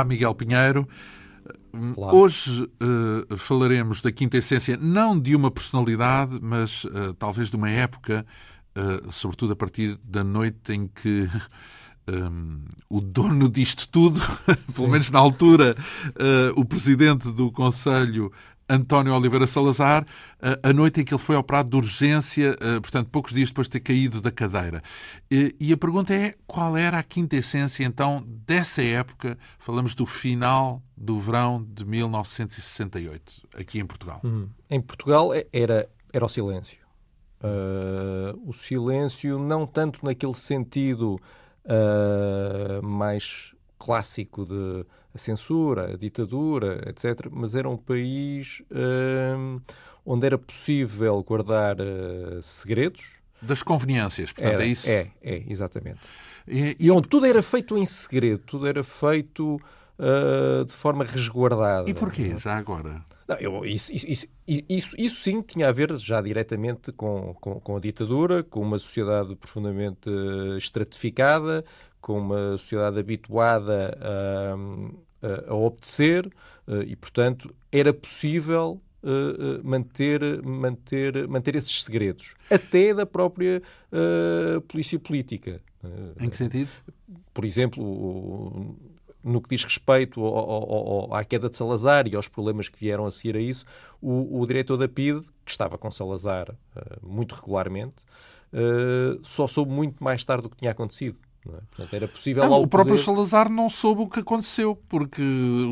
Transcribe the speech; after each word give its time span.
Olá, 0.00 0.04
Miguel 0.06 0.34
Pinheiro. 0.34 0.88
Olá. 1.94 2.14
Hoje 2.14 2.62
uh, 2.62 3.36
falaremos 3.36 4.00
da 4.00 4.10
quinta 4.10 4.38
essência, 4.38 4.78
não 4.78 5.20
de 5.20 5.36
uma 5.36 5.50
personalidade, 5.50 6.38
mas 6.40 6.84
uh, 6.84 7.12
talvez 7.18 7.50
de 7.50 7.56
uma 7.56 7.68
época, 7.68 8.24
uh, 8.74 9.12
sobretudo 9.12 9.52
a 9.52 9.56
partir 9.56 9.98
da 10.02 10.24
noite 10.24 10.72
em 10.72 10.86
que 10.88 11.28
um, 12.08 12.64
o 12.88 12.98
dono 12.98 13.46
disto 13.46 13.86
tudo, 13.90 14.18
pelo 14.74 14.88
menos 14.88 15.10
na 15.10 15.18
altura, 15.18 15.76
o 16.56 16.64
presidente 16.64 17.30
do 17.30 17.52
Conselho 17.52 18.32
António 18.70 19.14
Oliveira 19.14 19.46
Salazar, 19.46 20.06
a 20.62 20.72
noite 20.72 21.00
em 21.00 21.04
que 21.04 21.12
ele 21.12 21.20
foi 21.20 21.36
operado 21.36 21.70
de 21.70 21.76
urgência, 21.76 22.56
portanto, 22.80 23.08
poucos 23.10 23.32
dias 23.32 23.50
depois 23.50 23.66
de 23.66 23.72
ter 23.72 23.80
caído 23.80 24.20
da 24.20 24.30
cadeira. 24.30 24.82
E 25.30 25.72
a 25.72 25.76
pergunta 25.76 26.14
é 26.14 26.34
qual 26.46 26.76
era 26.76 26.98
a 26.98 27.02
quinta 27.02 27.36
essência, 27.36 27.84
então, 27.84 28.24
dessa 28.26 28.82
época? 28.82 29.36
Falamos 29.58 29.94
do 29.94 30.06
final 30.06 30.82
do 30.96 31.18
verão 31.18 31.66
de 31.66 31.84
1968, 31.84 33.48
aqui 33.54 33.78
em 33.78 33.86
Portugal. 33.86 34.20
Hum. 34.24 34.48
Em 34.68 34.80
Portugal 34.80 35.34
é, 35.34 35.46
era, 35.52 35.88
era 36.12 36.24
o 36.24 36.28
silêncio. 36.28 36.78
Uh, 37.42 38.38
o 38.46 38.52
silêncio, 38.52 39.38
não 39.38 39.66
tanto 39.66 40.04
naquele 40.04 40.34
sentido 40.34 41.18
uh, 41.64 42.86
mais 42.86 43.54
clássico 43.78 44.44
de 44.44 44.84
a 45.14 45.18
censura, 45.18 45.92
a 45.94 45.96
ditadura, 45.96 46.82
etc. 46.88 47.28
Mas 47.30 47.54
era 47.54 47.68
um 47.68 47.76
país 47.76 48.62
uh, 48.70 49.60
onde 50.04 50.26
era 50.26 50.38
possível 50.38 51.22
guardar 51.22 51.76
uh, 51.80 52.42
segredos. 52.42 53.02
Das 53.42 53.62
conveniências, 53.62 54.32
portanto, 54.32 54.52
era, 54.54 54.64
é 54.64 54.66
isso? 54.66 54.88
É, 54.88 55.10
é, 55.22 55.42
exatamente. 55.48 56.00
E, 56.46 56.76
e... 56.78 56.86
e, 56.86 56.90
onde 56.90 57.08
tudo 57.08 57.26
era 57.26 57.42
feito 57.42 57.76
em 57.76 57.86
segredo, 57.86 58.42
tudo 58.46 58.66
era 58.66 58.84
feito 58.84 59.56
uh, 59.98 60.64
de 60.64 60.72
forma 60.72 61.04
resguardada. 61.04 61.88
E 61.88 61.94
porquê, 61.94 62.38
já 62.38 62.56
agora? 62.56 63.02
Não, 63.26 63.36
eu, 63.36 63.64
isso, 63.64 63.94
isso, 63.94 64.26
isso, 64.46 64.96
isso, 64.98 65.22
sim 65.22 65.40
tinha 65.40 65.68
a 65.68 65.72
ver 65.72 65.96
já 65.96 66.20
diretamente 66.20 66.90
com, 66.90 67.32
com, 67.40 67.60
com 67.60 67.76
a 67.76 67.80
ditadura, 67.80 68.42
com 68.42 68.60
uma 68.60 68.78
sociedade 68.78 69.36
profundamente 69.36 70.10
estratificada, 70.58 71.64
com 72.00 72.18
uma 72.18 72.58
sociedade 72.58 72.98
habituada 72.98 73.98
a, 75.22 75.52
a 75.52 75.54
obedecer 75.54 76.26
uh, 76.66 76.82
e, 76.82 76.96
portanto, 76.96 77.54
era 77.70 77.92
possível 77.92 78.80
uh, 79.02 79.66
manter, 79.66 80.42
manter, 80.42 81.28
manter 81.28 81.54
esses 81.54 81.84
segredos, 81.84 82.34
até 82.50 82.94
da 82.94 83.06
própria 83.06 83.62
polícia 84.68 84.98
política. 84.98 85.60
em 86.20 86.28
que 86.28 86.36
sentido? 86.36 86.70
Por 87.32 87.44
exemplo, 87.44 88.76
no 89.22 89.40
que 89.40 89.50
diz 89.50 89.64
respeito 89.64 90.24
ao, 90.24 90.36
ao, 90.36 90.72
ao, 90.72 91.14
à 91.14 91.24
queda 91.24 91.48
de 91.48 91.56
Salazar 91.56 92.06
e 92.06 92.16
aos 92.16 92.28
problemas 92.28 92.68
que 92.68 92.78
vieram 92.78 93.06
a 93.06 93.10
seguir 93.10 93.36
a 93.36 93.40
isso, 93.40 93.64
o, 94.00 94.40
o 94.40 94.46
diretor 94.46 94.76
da 94.76 94.88
PIDE, 94.88 95.22
que 95.44 95.50
estava 95.50 95.76
com 95.76 95.90
Salazar 95.90 96.50
uh, 96.50 97.06
muito 97.06 97.34
regularmente, 97.34 97.96
uh, 98.52 99.20
só 99.22 99.46
soube 99.46 99.70
muito 99.70 100.02
mais 100.02 100.24
tarde 100.24 100.44
do 100.44 100.50
que 100.50 100.56
tinha 100.56 100.70
acontecido. 100.70 101.18
É? 101.48 101.52
Portanto, 101.52 101.94
era 101.94 102.06
possível 102.06 102.44
o 102.52 102.66
próprio 102.66 102.96
poder... 102.96 103.04
Salazar 103.04 103.48
não 103.48 103.70
soube 103.70 104.02
o 104.02 104.08
que 104.08 104.20
aconteceu, 104.20 104.76
porque 104.88 105.22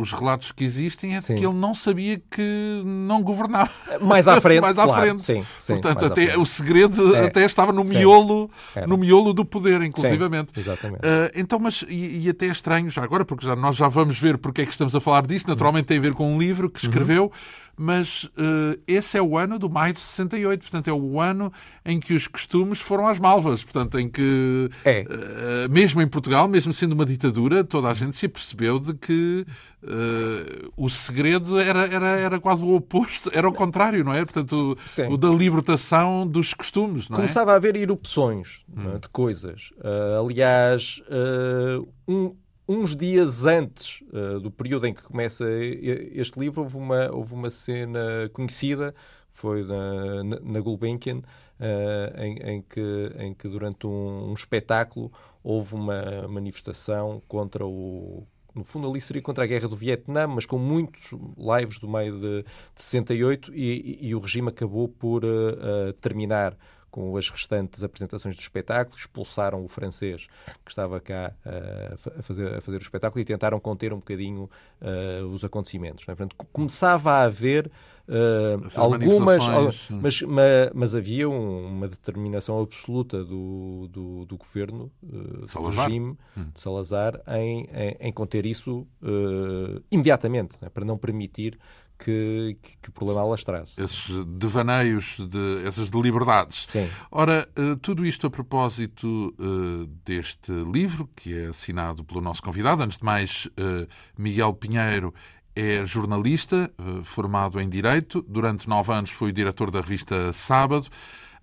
os 0.00 0.12
relatos 0.12 0.50
que 0.50 0.64
existem 0.64 1.14
é 1.14 1.20
de 1.20 1.26
que 1.26 1.32
ele 1.32 1.52
não 1.52 1.74
sabia 1.74 2.20
que 2.30 2.82
não 2.84 3.22
governava. 3.22 3.70
Mais 4.00 4.26
à 4.26 4.40
frente. 4.40 4.62
mais 4.62 4.78
à 4.78 4.84
claro. 4.84 5.02
frente. 5.02 5.22
Sim, 5.22 5.44
sim, 5.60 5.74
Portanto, 5.74 6.06
até, 6.06 6.38
o 6.38 6.46
segredo 6.46 7.14
é. 7.14 7.26
até 7.26 7.44
estava 7.44 7.70
no 7.70 7.84
miolo, 7.84 8.50
no 8.86 8.96
miolo 8.96 9.34
do 9.34 9.44
poder, 9.44 9.82
inclusivamente. 9.82 10.52
Sim, 10.54 10.60
exatamente. 10.60 11.00
Uh, 11.00 11.30
então, 11.34 11.58
mas, 11.58 11.84
e, 11.86 12.24
e, 12.24 12.30
até 12.30 12.46
é 12.46 12.50
estranho, 12.50 12.90
já 12.90 13.02
agora, 13.02 13.24
porque 13.24 13.44
já, 13.44 13.54
nós 13.54 13.76
já 13.76 13.88
vamos 13.88 14.18
ver 14.18 14.38
porque 14.38 14.62
é 14.62 14.64
que 14.64 14.72
estamos 14.72 14.94
a 14.94 15.00
falar 15.00 15.26
disso, 15.26 15.46
naturalmente 15.48 15.84
tem 15.84 15.98
a 15.98 16.00
ver 16.00 16.14
com 16.14 16.32
um 16.32 16.38
livro 16.38 16.70
que 16.70 16.82
escreveu. 16.82 17.24
Uhum 17.24 17.67
mas 17.78 18.24
uh, 18.24 18.78
esse 18.86 19.16
é 19.16 19.22
o 19.22 19.38
ano 19.38 19.56
do 19.56 19.70
maio 19.70 19.94
de 19.94 20.00
68, 20.00 20.60
portanto 20.62 20.88
é 20.88 20.92
o 20.92 21.20
ano 21.20 21.52
em 21.84 22.00
que 22.00 22.12
os 22.12 22.26
costumes 22.26 22.80
foram 22.80 23.06
às 23.06 23.20
malvas, 23.20 23.62
portanto 23.62 24.00
em 24.00 24.08
que, 24.08 24.68
é. 24.84 25.02
uh, 25.02 25.72
mesmo 25.72 26.02
em 26.02 26.06
Portugal, 26.08 26.48
mesmo 26.48 26.72
sendo 26.72 26.92
uma 26.92 27.06
ditadura, 27.06 27.62
toda 27.62 27.88
a 27.88 27.94
gente 27.94 28.16
se 28.16 28.26
apercebeu 28.26 28.80
de 28.80 28.94
que 28.94 29.46
uh, 29.84 30.72
o 30.76 30.90
segredo 30.90 31.58
era, 31.60 31.86
era, 31.86 32.08
era 32.18 32.40
quase 32.40 32.64
o 32.64 32.74
oposto, 32.74 33.30
era 33.32 33.48
o 33.48 33.52
contrário, 33.52 34.04
não 34.04 34.12
é? 34.12 34.24
Portanto, 34.24 34.76
o, 35.08 35.12
o 35.12 35.16
da 35.16 35.28
libertação 35.28 36.26
dos 36.26 36.52
costumes, 36.52 37.08
não 37.08 37.14
é? 37.14 37.18
Começava 37.18 37.52
a 37.52 37.54
haver 37.54 37.76
erupções 37.76 38.60
é, 38.76 38.80
hum. 38.80 38.98
de 38.98 39.08
coisas. 39.08 39.70
aliás, 40.18 41.00
um 42.08 42.34
uns 42.68 42.94
dias 42.94 43.46
antes 43.46 44.02
uh, 44.12 44.38
do 44.38 44.50
período 44.50 44.86
em 44.86 44.92
que 44.92 45.02
começa 45.02 45.44
este 45.50 46.38
livro, 46.38 46.62
houve 46.62 46.76
uma, 46.76 47.10
houve 47.10 47.32
uma 47.32 47.48
cena 47.48 48.28
conhecida, 48.32 48.94
foi 49.30 49.64
na, 49.64 50.24
na 50.24 50.60
Gulbenkian, 50.60 51.18
uh, 51.18 52.20
em, 52.20 52.36
em, 52.38 52.62
que, 52.62 53.12
em 53.18 53.32
que 53.32 53.48
durante 53.48 53.86
um, 53.86 54.30
um, 54.30 54.34
espetáculo 54.34 55.10
houve 55.42 55.74
uma 55.74 56.28
manifestação 56.28 57.22
contra 57.26 57.64
o. 57.66 58.26
No 58.54 58.64
fundo, 58.64 58.90
ali 58.90 59.00
seria 59.00 59.22
contra 59.22 59.44
a 59.44 59.46
guerra 59.46 59.68
do 59.68 59.76
Vietnã, 59.76 60.26
mas 60.26 60.44
com 60.44 60.58
muitos 60.58 61.12
lives 61.36 61.78
do 61.78 61.88
meio 61.88 62.18
de, 62.18 62.42
de 62.42 62.82
68, 62.82 63.54
e, 63.54 63.98
e, 64.02 64.08
e 64.08 64.14
o 64.14 64.18
regime 64.18 64.48
acabou 64.48 64.88
por 64.88 65.24
uh, 65.24 65.92
terminar 66.00 66.56
com 66.90 67.16
as 67.16 67.28
restantes 67.28 67.82
apresentações 67.82 68.34
do 68.34 68.40
espetáculo, 68.40 68.96
expulsaram 68.96 69.64
o 69.64 69.68
francês 69.68 70.26
que 70.64 70.70
estava 70.70 71.00
cá 71.00 71.32
uh, 71.44 72.18
a, 72.18 72.22
fazer, 72.22 72.54
a 72.54 72.60
fazer 72.60 72.78
o 72.78 72.82
espetáculo 72.82 73.20
e 73.20 73.24
tentaram 73.24 73.60
conter 73.60 73.92
um 73.92 73.98
bocadinho 73.98 74.50
uh, 74.80 75.26
os 75.26 75.44
acontecimentos. 75.44 76.04
É? 76.04 76.14
Portanto, 76.14 76.36
começava 76.52 77.12
a 77.12 77.22
haver 77.24 77.70
Uh, 78.08 78.66
algumas, 78.74 79.46
mas, 79.90 80.22
mas, 80.22 80.70
mas, 80.74 80.94
havia 80.94 81.28
um, 81.28 81.66
uma 81.66 81.86
determinação 81.86 82.58
absoluta 82.58 83.22
do, 83.22 83.86
do, 83.92 84.24
do 84.24 84.38
governo, 84.38 84.90
uh, 85.02 85.44
do 85.44 85.68
regime 85.68 86.16
hum. 86.34 86.46
de 86.54 86.58
Salazar, 86.58 87.20
em, 87.28 87.68
em, 87.70 87.96
em 88.00 88.10
conter 88.10 88.46
isso 88.46 88.86
uh, 89.02 89.84
imediatamente, 89.90 90.56
né, 90.58 90.70
para 90.70 90.86
não 90.86 90.96
permitir 90.96 91.58
que, 91.98 92.56
que, 92.62 92.76
que 92.82 92.90
problema 92.90 93.20
elas 93.22 93.42
traz. 93.42 93.76
Esses 93.78 94.24
devaneios, 94.26 95.18
de, 95.18 95.66
essas 95.66 95.90
de 95.90 96.00
liberdades. 96.00 96.66
Sim. 96.68 96.88
Ora, 97.10 97.48
uh, 97.58 97.76
tudo 97.76 98.06
isto 98.06 98.26
a 98.26 98.30
propósito 98.30 99.34
uh, 99.38 99.86
deste 100.04 100.52
livro, 100.52 101.08
que 101.16 101.36
é 101.36 101.46
assinado 101.46 102.04
pelo 102.04 102.20
nosso 102.20 102.42
convidado. 102.42 102.82
Antes 102.82 102.98
de 102.98 103.04
mais, 103.04 103.46
uh, 103.46 103.86
Miguel 104.16 104.54
Pinheiro 104.54 105.12
é 105.54 105.84
jornalista, 105.84 106.70
formado 107.02 107.60
em 107.60 107.68
Direito. 107.68 108.24
Durante 108.28 108.68
nove 108.68 108.92
anos 108.92 109.10
foi 109.10 109.32
diretor 109.32 109.72
da 109.72 109.80
revista 109.80 110.32
Sábado. 110.32 110.86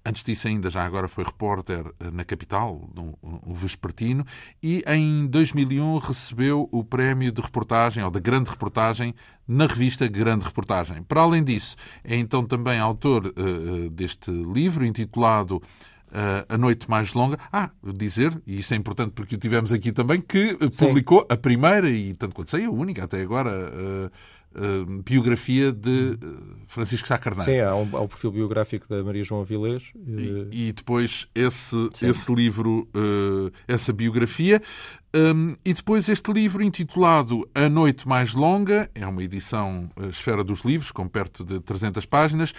Antes 0.07 0.23
disso, 0.23 0.47
ainda 0.47 0.69
já 0.69 0.85
agora 0.85 1.07
foi 1.07 1.23
repórter 1.23 1.83
eh, 1.99 2.11
na 2.11 2.23
capital, 2.23 2.87
no, 2.93 3.17
no 3.23 3.55
Vespertino, 3.55 4.23
e 4.61 4.83
em 4.87 5.25
2001 5.25 5.97
recebeu 5.97 6.69
o 6.71 6.83
prémio 6.83 7.31
de 7.31 7.41
reportagem, 7.41 8.03
ou 8.03 8.11
da 8.11 8.19
grande 8.19 8.51
reportagem, 8.51 9.15
na 9.47 9.65
revista 9.65 10.07
Grande 10.07 10.45
Reportagem. 10.45 11.01
Para 11.03 11.21
além 11.21 11.43
disso, 11.43 11.75
é 12.03 12.15
então 12.15 12.45
também 12.45 12.79
autor 12.79 13.27
uh, 13.27 13.89
deste 13.89 14.29
livro, 14.31 14.85
intitulado 14.85 15.61
Uh, 16.11 16.45
A 16.47 16.57
Noite 16.57 16.89
Mais 16.89 17.13
Longa. 17.13 17.37
Ah, 17.51 17.71
dizer, 17.83 18.41
e 18.47 18.59
isso 18.59 18.73
é 18.73 18.77
importante 18.77 19.11
porque 19.11 19.35
o 19.35 19.37
tivemos 19.37 19.73
aqui 19.73 19.91
também, 19.91 20.21
que 20.21 20.55
publicou 20.77 21.25
a 21.27 21.35
primeira 21.35 21.89
e, 21.89 22.15
tanto 22.15 22.33
quanto 22.33 22.51
sei, 22.51 22.63
a 22.65 22.69
única 22.69 23.03
até 23.03 23.21
agora, 23.21 23.49
uh, 23.49 24.11
uh, 24.55 25.03
biografia 25.03 25.71
de 25.71 26.17
uh, 26.23 26.55
Francisco 26.67 27.07
Sá 27.07 27.17
Carneiro. 27.17 27.51
Sim, 27.51 27.59
há 27.59 27.75
um, 27.75 27.97
há 27.97 28.01
um, 28.01 28.07
perfil 28.07 28.31
biográfico 28.31 28.87
da 28.87 29.03
Maria 29.03 29.23
João 29.23 29.41
Avilés. 29.41 29.83
E, 30.07 30.67
e 30.67 30.71
depois 30.71 31.27
esse, 31.35 31.75
esse 32.01 32.33
livro, 32.33 32.87
essa 33.67 33.93
biografia. 33.93 34.61
Um, 35.15 35.53
e 35.63 35.73
depois 35.73 36.09
este 36.09 36.31
livro 36.33 36.61
intitulado 36.61 37.47
A 37.55 37.69
Noite 37.69 38.05
Mais 38.05 38.33
Longa, 38.33 38.89
é 38.93 39.07
uma 39.07 39.23
edição 39.23 39.89
Esfera 40.09 40.43
dos 40.43 40.61
Livros, 40.61 40.91
com 40.91 41.07
perto 41.07 41.45
de 41.45 41.61
300 41.61 42.05
páginas, 42.05 42.53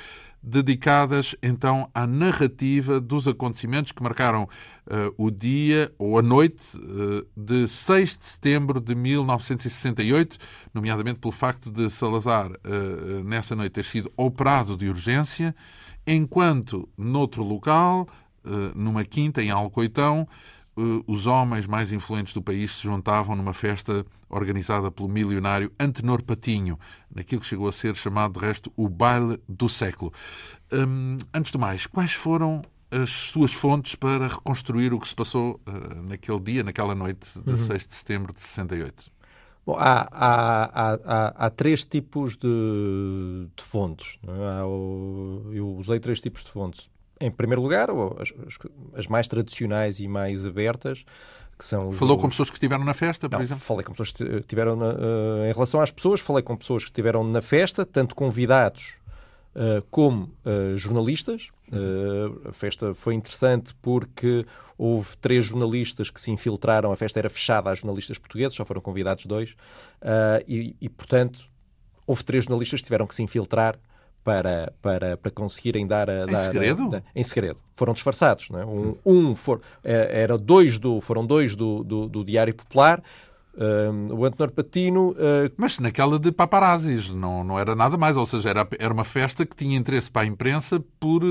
dedicadas 0.47 1.35
então 1.43 1.91
à 1.93 2.07
narrativa 2.07 3.01
dos 3.01 3.27
acontecimentos 3.27 3.91
que 3.91 4.01
marcaram 4.01 4.45
uh, 4.45 5.13
o 5.19 5.29
dia 5.29 5.93
ou 5.99 6.17
a 6.17 6.23
noite 6.23 6.79
uh, 6.79 7.27
de 7.37 7.67
6 7.67 8.17
de 8.17 8.25
setembro 8.25 8.81
de 8.81 8.95
1968, 8.95 10.39
nomeadamente 10.73 11.19
pelo 11.19 11.33
facto 11.33 11.69
de 11.69 11.91
Salazar, 11.91 12.53
uh, 12.53 13.25
nessa 13.25 13.57
noite, 13.57 13.73
ter 13.73 13.85
sido 13.85 14.13
operado 14.17 14.77
de 14.77 14.89
urgência, 14.89 15.53
enquanto 16.07 16.89
noutro 16.97 17.43
local, 17.43 18.07
numa 18.77 19.05
quinta 19.05 19.43
em 19.43 19.51
Alcoitão, 19.51 20.29
os 21.07 21.27
homens 21.27 21.67
mais 21.67 21.91
influentes 21.91 22.35
do 22.35 22.43
país 22.43 22.71
se 22.73 22.83
juntavam 22.83 23.35
numa 23.35 23.55
festa 23.55 24.05
organizada 24.29 24.91
pelo 24.91 25.09
milionário 25.09 25.73
Antenor 25.81 26.23
Patinho, 26.23 26.79
naquilo 27.15 27.41
que 27.41 27.47
chegou 27.47 27.67
a 27.67 27.73
ser 27.73 27.97
chamado, 27.97 28.39
de 28.39 28.47
resto, 28.47 28.71
o 28.77 28.89
baile 28.89 29.41
do 29.49 29.69
século. 29.69 30.13
Hum, 30.71 31.17
antes 31.33 31.51
de 31.51 31.59
mais, 31.59 31.87
quais 31.87 32.13
foram 32.13 32.63
as 32.91 33.11
suas 33.11 33.53
fontes 33.53 33.95
para 33.95 34.29
reconstruir 34.29 34.93
o 34.93 35.01
que 35.01 35.09
se 35.09 35.15
passou 35.15 35.61
uh, 35.67 36.03
naquele 36.03 36.41
dia, 36.41 36.63
naquela 36.63 36.95
noite 36.95 37.41
de 37.41 37.51
uhum. 37.51 37.57
6 37.57 37.87
de 37.87 37.95
setembro 37.95 38.33
de 38.33 38.41
68? 38.41 39.11
Bom, 39.65 39.77
há, 39.79 40.09
há, 40.13 40.95
há, 41.05 41.47
há, 41.47 41.51
três 41.51 41.85
tipos 41.85 42.37
de, 42.37 43.49
de 43.57 43.63
fontes. 43.65 44.17
É? 44.23 44.61
Eu 44.63 45.75
usei 45.77 45.99
três 45.99 46.21
tipos 46.21 46.45
de 46.45 46.51
fontes. 46.51 46.89
Em 47.21 47.31
primeiro 47.31 47.63
lugar, 47.63 47.89
as, 48.21 48.33
as 48.95 49.07
mais 49.07 49.27
tradicionais 49.27 50.01
e 50.01 50.07
mais 50.07 50.45
abertas, 50.45 51.05
que 51.59 51.65
são 51.65 51.91
Falou 51.91 52.19
com 52.19 52.29
pessoas 52.29 52.51
que 52.51 52.57
estiveram 52.57 52.85
na 52.85 52.95
festa, 52.95 53.29
por 53.29 53.37
Não, 53.37 53.43
exemplo? 53.43 53.65
Falei 53.65 53.85
com 53.85 53.93
pessoas 53.93 54.13
que 54.13 54.23
estiveram 54.23 54.77
na, 54.77 54.91
uh, 54.91 55.47
em 55.49 55.53
relação 55.53 55.81
às 55.81 55.91
pessoas, 55.91 56.21
falei 56.21 56.43
com 56.43 56.57
pessoas 56.57 56.85
que 56.85 56.91
estiveram 56.91 57.25
na 57.25 57.41
festa, 57.41 57.87
tanto 57.87 58.15
convidados 58.15 58.95
uh, 59.55 59.83
como 59.91 60.25
uh, 60.45 60.77
jornalistas. 60.77 61.49
a 62.47 62.53
festa 62.53 62.93
foi 62.95 63.15
interessante 63.15 63.75
porque 63.81 64.45
houve 64.77 65.17
três 65.17 65.47
jornalistas 65.47 66.11
que 66.11 66.21
se 66.21 66.31
infiltraram, 66.31 66.93
a 66.93 66.97
festa 66.97 67.19
era 67.19 67.31
fechada 67.31 67.71
a 67.71 67.75
jornalistas 67.75 68.19
portugueses, 68.19 68.55
só 68.55 68.65
foram 68.65 68.83
convidados 68.83 69.25
dois, 69.25 69.57
e, 70.47 70.77
e, 70.79 70.89
portanto, 70.91 71.49
houve 72.07 72.23
três 72.23 72.45
jornalistas 72.45 72.81
que 72.81 72.85
tiveram 72.85 73.07
que 73.07 73.15
se 73.15 73.23
infiltrar 73.23 73.79
para, 74.27 74.73
para, 74.83 75.17
para 75.17 75.31
conseguirem 75.31 75.87
dar 75.87 76.11
a. 76.11 76.25
Em 76.25 76.27
dar, 76.27 76.39
segredo? 76.39 76.93
A, 76.93 76.99
a, 76.99 77.03
em 77.15 77.23
segredo. 77.23 77.61
Foram 77.77 77.93
disfarçados. 77.93 78.51
Não 78.51 78.59
é? 78.59 78.67
Um, 78.67 78.97
um 79.07 79.35
for, 79.37 79.61
é, 79.85 80.23
era 80.23 80.37
dois 80.37 80.81
do, 80.81 81.01
foram 81.01 81.25
dois 81.25 81.55
do, 81.55 81.85
do, 81.85 82.09
do 82.09 82.25
Diário 82.25 82.53
Popular. 82.53 83.01
Um, 83.57 84.13
o 84.13 84.25
Antenor 84.25 84.51
Patino. 84.51 85.13
Uh... 85.13 85.53
Mas 85.57 85.79
naquela 85.79 86.19
de 86.19 86.33
paparazzis, 86.33 87.13
não, 87.13 87.45
não 87.45 87.57
era 87.57 87.77
nada 87.77 87.97
mais. 87.97 88.17
Ou 88.17 88.27
seja, 88.27 88.51
era, 88.51 88.69
era 88.81 88.93
uma 88.93 89.05
festa 89.05 89.47
que 89.47 89.55
tinha 89.55 89.79
interesse 89.79 90.11
para 90.11 90.23
a 90.23 90.27
imprensa 90.27 90.83
por, 90.99 91.23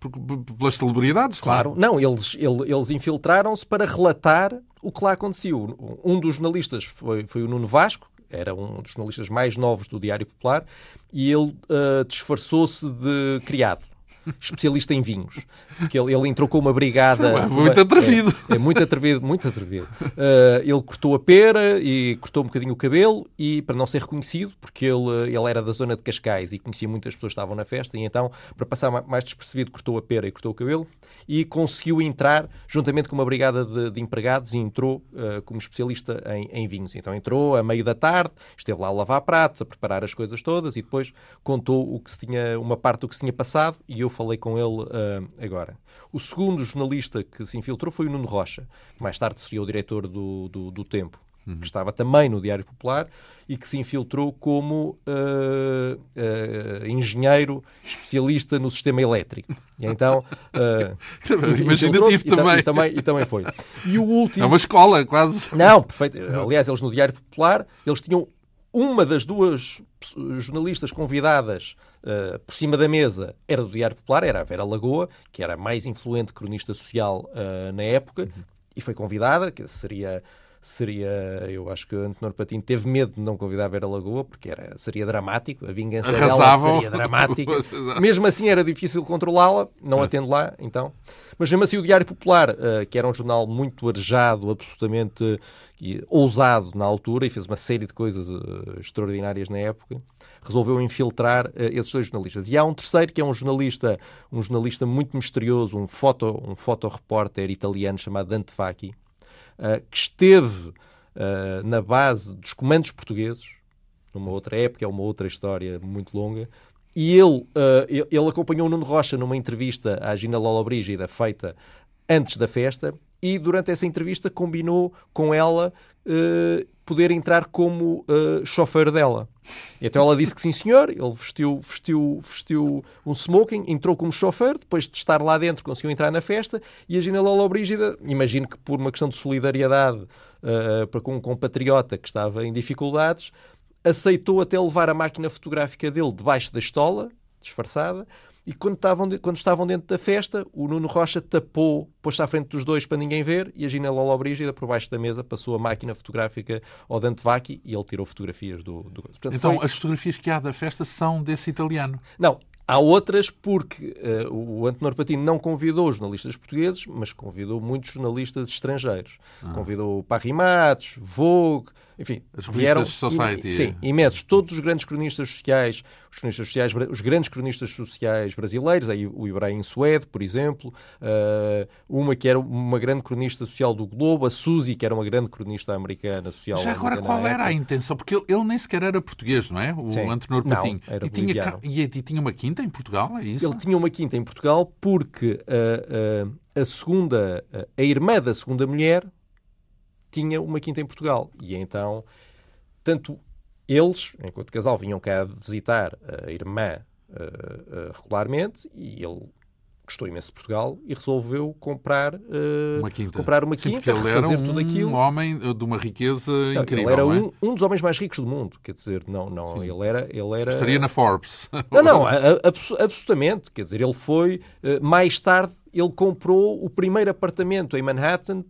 por 0.00 0.10
pelas 0.56 0.76
celebridades, 0.76 1.38
claro. 1.38 1.74
claro. 1.74 1.80
Não, 1.80 2.00
eles, 2.00 2.34
eles 2.38 2.90
infiltraram-se 2.90 3.66
para 3.66 3.84
relatar 3.84 4.58
o 4.80 4.90
que 4.90 5.04
lá 5.04 5.12
aconteceu. 5.12 6.00
Um 6.02 6.18
dos 6.18 6.36
jornalistas 6.36 6.84
foi, 6.84 7.26
foi 7.26 7.42
o 7.42 7.48
Nuno 7.48 7.66
Vasco, 7.66 8.10
era 8.32 8.54
um 8.54 8.80
dos 8.80 8.92
jornalistas 8.92 9.28
mais 9.28 9.56
novos 9.56 9.86
do 9.86 10.00
Diário 10.00 10.26
Popular, 10.26 10.64
e 11.12 11.30
ele 11.30 11.54
uh, 11.68 12.04
disfarçou-se 12.06 12.88
de 12.88 13.40
criado 13.44 13.91
especialista 14.40 14.94
em 14.94 15.02
vinhos. 15.02 15.40
Porque 15.78 15.98
ele, 15.98 16.14
ele 16.14 16.28
entrou 16.28 16.48
com 16.48 16.58
uma 16.58 16.72
brigada. 16.72 17.28
É 17.28 17.46
muito 17.46 17.74
uma, 17.74 17.82
atrevido. 17.82 18.32
É, 18.50 18.54
é, 18.54 18.58
muito 18.58 18.82
atrevido, 18.82 19.20
muito 19.20 19.48
atrevido. 19.48 19.88
Uh, 20.00 20.62
ele 20.62 20.82
cortou 20.82 21.14
a 21.14 21.18
pera 21.18 21.80
e 21.80 22.16
cortou 22.20 22.42
um 22.42 22.46
bocadinho 22.46 22.72
o 22.72 22.76
cabelo 22.76 23.26
e 23.38 23.62
para 23.62 23.76
não 23.76 23.86
ser 23.86 24.02
reconhecido, 24.02 24.52
porque 24.60 24.86
ele, 24.86 25.34
ele 25.34 25.50
era 25.50 25.62
da 25.62 25.72
zona 25.72 25.96
de 25.96 26.02
Cascais 26.02 26.52
e 26.52 26.58
conhecia 26.58 26.88
muitas 26.88 27.14
pessoas 27.14 27.32
que 27.32 27.40
estavam 27.40 27.54
na 27.54 27.64
festa, 27.64 27.96
e 27.96 28.00
então, 28.04 28.30
para 28.56 28.66
passar 28.66 28.90
mais 28.90 29.24
despercebido, 29.24 29.70
cortou 29.70 29.96
a 29.98 30.02
pera 30.02 30.26
e 30.26 30.32
cortou 30.32 30.52
o 30.52 30.54
cabelo 30.54 30.86
e 31.28 31.44
conseguiu 31.44 32.00
entrar 32.00 32.48
juntamente 32.66 33.08
com 33.08 33.14
uma 33.14 33.24
brigada 33.24 33.64
de, 33.64 33.90
de 33.90 34.00
empregados 34.00 34.52
e 34.54 34.58
entrou 34.58 35.02
uh, 35.12 35.42
como 35.42 35.58
especialista 35.58 36.22
em, 36.26 36.48
em, 36.52 36.68
vinhos. 36.68 36.94
Então 36.94 37.14
entrou 37.14 37.56
a 37.56 37.62
meio 37.62 37.84
da 37.84 37.94
tarde, 37.94 38.32
esteve 38.56 38.80
lá 38.80 38.88
a 38.88 38.92
lavar 38.92 39.20
pratos, 39.22 39.62
a 39.62 39.64
preparar 39.64 40.04
as 40.04 40.14
coisas 40.14 40.42
todas 40.42 40.76
e 40.76 40.82
depois 40.82 41.12
contou 41.42 41.94
o 41.94 42.00
que 42.00 42.10
se 42.10 42.18
tinha, 42.18 42.58
uma 42.58 42.76
parte 42.76 43.00
do 43.00 43.08
que 43.08 43.14
se 43.14 43.20
tinha 43.20 43.32
passado 43.32 43.76
e 43.88 44.00
eu 44.00 44.10
falei 44.12 44.38
com 44.38 44.56
ele 44.56 44.82
uh, 44.82 45.28
agora. 45.40 45.76
O 46.12 46.20
segundo 46.20 46.64
jornalista 46.64 47.24
que 47.24 47.44
se 47.46 47.56
infiltrou 47.56 47.90
foi 47.90 48.06
o 48.06 48.10
Nuno 48.10 48.26
Rocha, 48.26 48.68
que 48.96 49.02
mais 49.02 49.18
tarde 49.18 49.40
seria 49.40 49.62
o 49.62 49.66
diretor 49.66 50.06
do, 50.06 50.48
do, 50.48 50.70
do 50.70 50.84
Tempo. 50.84 51.18
Uhum. 51.44 51.56
que 51.56 51.66
estava 51.66 51.92
também 51.92 52.28
no 52.28 52.40
Diário 52.40 52.64
Popular 52.64 53.08
e 53.48 53.56
que 53.56 53.66
se 53.66 53.76
infiltrou 53.76 54.32
como 54.32 54.96
uh, 55.06 55.96
uh, 55.96 56.86
engenheiro 56.86 57.64
especialista 57.84 58.60
no 58.60 58.70
sistema 58.70 59.02
elétrico. 59.02 59.52
E 59.76 59.86
então, 59.86 60.24
uh, 60.54 61.60
imaginativo 61.60 62.24
também. 62.24 62.58
E, 62.58 62.62
também. 62.62 62.96
E 62.96 63.02
também 63.02 63.24
foi. 63.24 63.44
E 63.84 63.98
o 63.98 64.04
último... 64.04 64.44
É 64.44 64.46
uma 64.46 64.56
escola, 64.56 65.04
quase. 65.04 65.54
Não, 65.56 65.82
perfeito. 65.82 66.18
Aliás, 66.40 66.68
eles 66.68 66.80
no 66.80 66.92
Diário 66.92 67.14
Popular, 67.14 67.66
eles 67.84 68.00
tinham 68.00 68.28
uma 68.72 69.04
das 69.04 69.24
duas 69.24 69.82
jornalistas 70.38 70.92
convidadas 70.92 71.74
uh, 72.04 72.38
por 72.40 72.54
cima 72.54 72.76
da 72.76 72.88
mesa 72.88 73.34
era 73.46 73.62
do 73.62 73.70
Diário 73.70 73.96
Popular, 73.96 74.24
era 74.24 74.40
a 74.40 74.44
Vera 74.44 74.64
Lagoa, 74.64 75.08
que 75.30 75.42
era 75.42 75.54
a 75.54 75.56
mais 75.56 75.86
influente 75.86 76.32
cronista 76.32 76.74
social 76.74 77.28
uh, 77.30 77.72
na 77.72 77.82
época, 77.82 78.22
uhum. 78.22 78.42
e 78.76 78.80
foi 78.80 78.94
convidada, 78.94 79.50
que 79.50 79.66
seria 79.66 80.22
seria, 80.62 81.08
eu 81.48 81.68
acho 81.70 81.88
que 81.88 81.96
Antenor 81.96 82.32
Patino 82.32 82.62
teve 82.62 82.88
medo 82.88 83.14
de 83.16 83.20
não 83.20 83.36
convidar 83.36 83.64
a 83.64 83.68
Vera 83.68 83.88
Lagoa, 83.88 84.24
porque 84.24 84.48
era, 84.48 84.78
seria 84.78 85.04
dramático, 85.04 85.66
a 85.66 85.72
vingança 85.72 86.08
Arrasavam. 86.10 86.62
dela 86.64 86.74
seria 86.74 86.90
dramática. 86.90 87.52
Mesmo 88.00 88.26
assim 88.28 88.48
era 88.48 88.62
difícil 88.62 89.04
controlá-la, 89.04 89.66
não 89.84 90.00
é. 90.00 90.04
atendo 90.04 90.28
lá, 90.28 90.54
então. 90.60 90.92
Mas 91.36 91.50
mesmo 91.50 91.64
assim 91.64 91.78
o 91.78 91.82
Diário 91.82 92.06
Popular, 92.06 92.50
uh, 92.50 92.86
que 92.88 92.96
era 92.96 93.08
um 93.08 93.12
jornal 93.12 93.44
muito 93.44 93.88
arejado, 93.88 94.50
absolutamente 94.50 95.24
uh, 95.24 96.06
ousado 96.08 96.70
na 96.76 96.84
altura, 96.84 97.26
e 97.26 97.30
fez 97.30 97.44
uma 97.44 97.56
série 97.56 97.84
de 97.84 97.92
coisas 97.92 98.28
uh, 98.28 98.78
extraordinárias 98.80 99.48
na 99.48 99.58
época, 99.58 100.00
resolveu 100.42 100.80
infiltrar 100.80 101.46
uh, 101.46 101.52
esses 101.56 101.92
dois 101.92 102.06
jornalistas. 102.06 102.48
E 102.48 102.56
há 102.56 102.64
um 102.64 102.74
terceiro 102.74 103.12
que 103.12 103.20
é 103.20 103.24
um 103.24 103.32
jornalista, 103.32 103.98
um 104.30 104.42
jornalista 104.42 104.84
muito 104.84 105.16
misterioso, 105.16 105.78
um 105.78 105.86
foto, 105.86 106.42
um 106.46 106.54
fotorepórter 106.54 107.50
italiano 107.50 107.98
chamado 107.98 108.28
Dante 108.28 108.52
Vacchi, 108.56 108.88
uh, 109.58 109.82
que 109.90 109.96
esteve 109.96 110.68
uh, 110.68 111.64
na 111.64 111.80
base 111.80 112.34
dos 112.34 112.52
comandos 112.52 112.90
portugueses, 112.90 113.44
numa 114.12 114.30
outra 114.30 114.56
época, 114.56 114.84
é 114.84 114.88
uma 114.88 115.02
outra 115.02 115.26
história 115.26 115.78
muito 115.78 116.16
longa, 116.16 116.48
e 116.94 117.18
ele, 117.18 117.46
ele 117.88 118.28
acompanhou 118.28 118.66
o 118.66 118.70
Nuno 118.70 118.84
Rocha 118.84 119.16
numa 119.16 119.34
entrevista 119.34 119.98
à 120.02 120.14
Gina 120.14 120.36
Lollobrigida 120.36 121.08
feita 121.08 121.56
antes 122.06 122.36
da 122.36 122.46
festa 122.46 122.94
e 123.22 123.38
durante 123.38 123.70
essa 123.70 123.86
entrevista 123.86 124.28
combinou 124.28 124.92
com 125.12 125.32
ela 125.32 125.72
uh, 126.04 126.66
poder 126.84 127.12
entrar 127.12 127.46
como 127.46 128.04
uh, 128.08 128.44
chofer 128.44 128.90
dela. 128.90 129.28
Então 129.80 130.02
ela 130.02 130.16
disse 130.16 130.34
que 130.34 130.40
sim, 130.40 130.50
senhor. 130.50 130.90
Ele 130.90 131.12
vestiu, 131.14 131.60
vestiu, 131.60 132.20
vestiu 132.22 132.84
um 133.06 133.12
smoking, 133.14 133.64
entrou 133.68 133.96
como 133.96 134.12
chofer. 134.12 134.58
Depois 134.58 134.88
de 134.88 134.96
estar 134.96 135.22
lá 135.22 135.38
dentro, 135.38 135.64
conseguiu 135.64 135.90
entrar 135.90 136.10
na 136.10 136.20
festa. 136.20 136.60
E 136.88 136.98
a 136.98 137.00
Gina 137.00 137.20
Lola 137.20 137.48
Brígida, 137.48 137.96
imagino 138.02 138.48
que 138.48 138.58
por 138.58 138.80
uma 138.80 138.90
questão 138.90 139.08
de 139.08 139.16
solidariedade 139.16 139.98
uh, 140.02 140.86
para 140.88 141.00
com 141.00 141.16
um 141.16 141.20
compatriota 141.20 141.96
que 141.96 142.08
estava 142.08 142.44
em 142.44 142.52
dificuldades, 142.52 143.32
aceitou 143.84 144.40
até 144.40 144.58
levar 144.58 144.90
a 144.90 144.94
máquina 144.94 145.30
fotográfica 145.30 145.90
dele 145.90 146.12
debaixo 146.12 146.52
da 146.52 146.58
estola, 146.58 147.10
disfarçada, 147.40 148.06
e 148.44 148.52
quando 148.52 148.74
estavam, 148.74 149.08
quando 149.18 149.36
estavam 149.36 149.66
dentro 149.66 149.86
da 149.86 149.98
festa, 149.98 150.44
o 150.52 150.66
Nuno 150.66 150.88
Rocha 150.88 151.20
tapou, 151.20 151.88
pôs-se 152.00 152.20
à 152.22 152.26
frente 152.26 152.48
dos 152.48 152.64
dois 152.64 152.84
para 152.84 152.98
ninguém 152.98 153.22
ver, 153.22 153.52
e 153.54 153.64
a 153.64 153.68
Gina 153.68 153.90
Lola 153.90 154.16
Brígida, 154.18 154.52
por 154.52 154.66
baixo 154.66 154.90
da 154.90 154.98
mesa, 154.98 155.22
passou 155.22 155.54
a 155.54 155.58
máquina 155.58 155.94
fotográfica 155.94 156.60
ao 156.88 156.98
Dante 156.98 157.22
Vacchi 157.22 157.60
e 157.64 157.74
ele 157.74 157.84
tirou 157.84 158.04
fotografias 158.04 158.62
do... 158.62 158.82
do... 158.84 159.02
Portanto, 159.02 159.34
então, 159.36 159.56
foi... 159.56 159.64
as 159.64 159.72
fotografias 159.72 160.18
que 160.18 160.30
há 160.30 160.40
da 160.40 160.52
festa 160.52 160.84
são 160.84 161.22
desse 161.22 161.50
italiano? 161.50 162.00
Não, 162.18 162.40
Há 162.66 162.78
outras 162.78 163.28
porque 163.28 163.94
uh, 164.28 164.32
o 164.32 164.66
Antenor 164.66 164.94
Patino 164.94 165.22
não 165.22 165.38
convidou 165.38 165.92
jornalistas 165.92 166.36
portugueses, 166.36 166.86
mas 166.86 167.12
convidou 167.12 167.60
muitos 167.60 167.90
jornalistas 167.90 168.48
estrangeiros. 168.48 169.18
Ah. 169.42 169.52
Convidou 169.52 170.02
Parry 170.04 170.32
Matos, 170.32 170.94
Vogue, 170.96 171.70
enfim, 172.02 172.20
As 172.36 172.48
vieram 172.48 172.84
Society. 172.84 173.52
sim, 173.52 173.76
imensos. 173.80 174.22
Todos 174.22 174.52
os 174.52 174.58
grandes 174.58 174.84
cronistas 174.84 175.28
sociais, 175.28 175.84
os 176.10 176.18
cronistas 176.18 176.48
sociais, 176.48 176.74
os 176.90 177.00
grandes 177.00 177.28
cronistas 177.28 177.70
sociais 177.70 178.34
brasileiros, 178.34 178.88
aí 178.88 179.06
o 179.06 179.28
Ibrahim 179.28 179.62
Suede, 179.62 180.04
por 180.08 180.20
exemplo, 180.20 180.74
uh, 181.00 181.68
uma 181.88 182.16
que 182.16 182.28
era 182.28 182.40
uma 182.40 182.78
grande 182.80 183.04
cronista 183.04 183.46
social 183.46 183.72
do 183.72 183.86
Globo, 183.86 184.26
a 184.26 184.30
Suzy, 184.30 184.74
que 184.74 184.84
era 184.84 184.92
uma 184.92 185.04
grande 185.04 185.28
cronista 185.28 185.74
americana 185.74 186.32
social. 186.32 186.58
Já 186.58 186.72
agora 186.72 187.00
qual 187.00 187.24
era 187.24 187.44
a 187.44 187.52
intenção? 187.52 187.96
Porque 187.96 188.16
ele, 188.16 188.24
ele, 188.28 188.44
nem 188.44 188.58
sequer 188.58 188.82
era 188.82 189.00
português, 189.00 189.48
não 189.48 189.60
é? 189.60 189.72
O 189.72 189.88
sim. 189.92 190.00
Antenor 190.00 190.42
Patinho. 190.42 190.80
Não, 190.84 190.94
era 190.94 191.06
e, 191.06 191.10
tinha, 191.10 191.58
e, 191.62 191.80
e, 191.82 191.88
tinha 191.88 192.20
uma 192.20 192.32
quinta 192.32 192.64
em 192.64 192.68
Portugal, 192.68 193.16
é 193.16 193.24
isso? 193.24 193.46
Ele 193.46 193.56
tinha 193.58 193.78
uma 193.78 193.88
quinta 193.88 194.16
em 194.16 194.24
Portugal 194.24 194.72
porque 194.80 195.40
uh, 195.46 196.26
uh, 196.26 196.60
a 196.60 196.64
segunda, 196.64 197.44
a 197.78 197.82
irmã 197.82 198.20
da 198.20 198.34
segunda 198.34 198.66
mulher 198.66 199.06
tinha 200.12 200.40
uma 200.40 200.60
quinta 200.60 200.80
em 200.80 200.86
Portugal. 200.86 201.30
E 201.42 201.56
então, 201.56 202.04
tanto 202.84 203.18
eles, 203.66 204.14
enquanto 204.22 204.52
casal, 204.52 204.76
vinham 204.76 205.00
cá 205.00 205.24
visitar 205.24 205.98
a 206.24 206.30
irmã 206.30 206.78
uh, 207.10 207.14
uh, 207.14 207.92
regularmente 208.02 208.70
e 208.74 209.02
ele 209.02 209.22
gostou 209.84 210.06
imenso 210.06 210.28
de 210.28 210.34
Portugal 210.34 210.78
e 210.86 210.94
resolveu 210.94 211.56
comprar 211.58 212.14
uh, 212.14 212.78
uma 212.78 212.90
quinta, 212.90 213.18
comprar 213.18 213.42
uma 213.42 213.56
Sim, 213.56 213.72
quinta 213.72 213.90
ele 213.90 214.08
era 214.08 214.28
um 214.28 214.42
tudo 214.42 214.58
aquilo. 214.60 214.92
homem 214.92 215.36
de 215.36 215.64
uma 215.64 215.76
riqueza 215.76 216.30
não, 216.30 216.62
incrível. 216.62 216.84
Ele 216.84 216.92
era 216.92 217.02
é? 217.02 217.04
um, 217.04 217.32
um, 217.42 217.54
dos 217.54 217.62
homens 217.62 217.82
mais 217.82 217.98
ricos 217.98 218.18
do 218.18 218.26
mundo, 218.26 218.58
quer 218.62 218.74
dizer, 218.74 219.02
não, 219.08 219.28
não, 219.28 219.62
ele 219.62 219.86
era, 219.86 220.08
ele 220.10 220.40
era. 220.40 220.50
Estaria 220.50 220.78
na 220.78 220.88
Forbes. 220.88 221.50
Não, 221.70 221.82
não, 221.82 222.04
absolutamente. 222.78 223.50
Quer 223.50 223.64
dizer, 223.64 223.80
ele 223.80 223.92
foi 223.92 224.40
mais 224.80 225.18
tarde 225.18 225.52
ele 225.72 225.90
comprou 225.90 226.62
o 226.62 226.68
primeiro 226.68 227.10
apartamento 227.10 227.76
em 227.76 227.82
Manhattan 227.82 228.44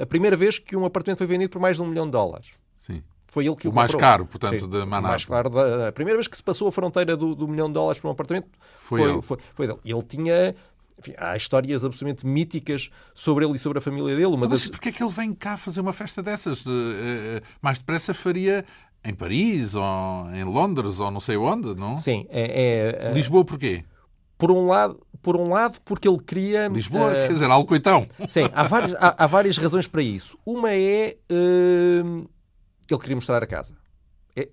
a 0.00 0.06
primeira 0.06 0.36
vez 0.36 0.58
que 0.58 0.76
um 0.76 0.84
apartamento 0.84 1.18
foi 1.18 1.26
vendido 1.26 1.50
por 1.50 1.60
mais 1.60 1.76
de 1.76 1.82
um 1.82 1.86
milhão 1.86 2.06
de 2.06 2.12
dólares. 2.12 2.48
Sim. 2.76 3.02
Foi 3.26 3.46
ele 3.46 3.56
que 3.56 3.66
o, 3.66 3.70
o 3.70 3.74
mais 3.74 3.90
comprou. 3.90 4.00
caro, 4.00 4.26
portanto, 4.26 4.60
Sim, 4.60 4.68
de 4.68 4.78
Manhattan. 4.78 5.08
mais 5.08 5.24
claro, 5.24 5.50
da, 5.50 5.88
a 5.88 5.92
primeira 5.92 6.16
vez 6.16 6.28
que 6.28 6.36
se 6.36 6.42
passou 6.42 6.68
a 6.68 6.72
fronteira 6.72 7.16
do, 7.16 7.34
do 7.34 7.48
milhão 7.48 7.66
de 7.66 7.74
dólares 7.74 8.00
para 8.00 8.08
um 8.08 8.12
apartamento 8.12 8.48
foi, 8.78 9.00
foi, 9.00 9.10
ele. 9.10 9.22
foi, 9.22 9.38
foi 9.54 9.66
dele. 9.66 9.78
Ele 9.84 10.02
tinha 10.02 10.54
enfim, 10.98 11.14
há 11.18 11.36
histórias 11.36 11.84
absolutamente 11.84 12.24
míticas 12.24 12.90
sobre 13.12 13.44
ele 13.44 13.56
e 13.56 13.58
sobre 13.58 13.78
a 13.78 13.80
família 13.80 14.14
dele. 14.14 14.26
Uma 14.26 14.36
então, 14.36 14.50
das... 14.50 14.60
Mas 14.60 14.70
porquê 14.70 14.90
é 14.90 14.92
que 14.92 15.02
ele 15.02 15.10
vem 15.10 15.34
cá 15.34 15.56
fazer 15.56 15.80
uma 15.80 15.92
festa 15.92 16.22
dessas? 16.22 16.64
mais 17.60 17.78
depressa 17.78 18.14
faria 18.14 18.64
em 19.04 19.12
Paris, 19.12 19.74
ou 19.74 19.84
em 20.32 20.44
Londres, 20.44 20.98
ou 20.98 21.10
não 21.10 21.20
sei 21.20 21.36
onde, 21.36 21.74
não? 21.74 21.96
Sim. 21.96 22.26
É, 22.30 23.10
é, 23.10 23.12
Lisboa 23.12 23.44
porquê? 23.44 23.84
Por 24.44 24.50
um 24.50 24.66
lado, 24.66 25.00
por 25.22 25.36
um 25.36 25.48
lado, 25.48 25.78
porque 25.86 26.06
ele 26.06 26.18
queria. 26.18 26.68
Lisboa, 26.68 27.08
uh, 27.08 27.14
quer 27.14 27.28
dizer, 27.28 27.50
Alcoitão. 27.50 28.06
Sim, 28.28 28.42
há 28.52 28.64
várias, 28.64 28.94
há, 28.96 29.24
há, 29.24 29.26
várias 29.26 29.56
razões 29.56 29.86
para 29.86 30.02
isso. 30.02 30.38
Uma 30.44 30.70
é 30.70 31.16
uh, 31.32 32.28
que 32.86 32.92
ele 32.92 33.00
queria 33.00 33.16
mostrar 33.16 33.42
a 33.42 33.46
casa. 33.46 33.74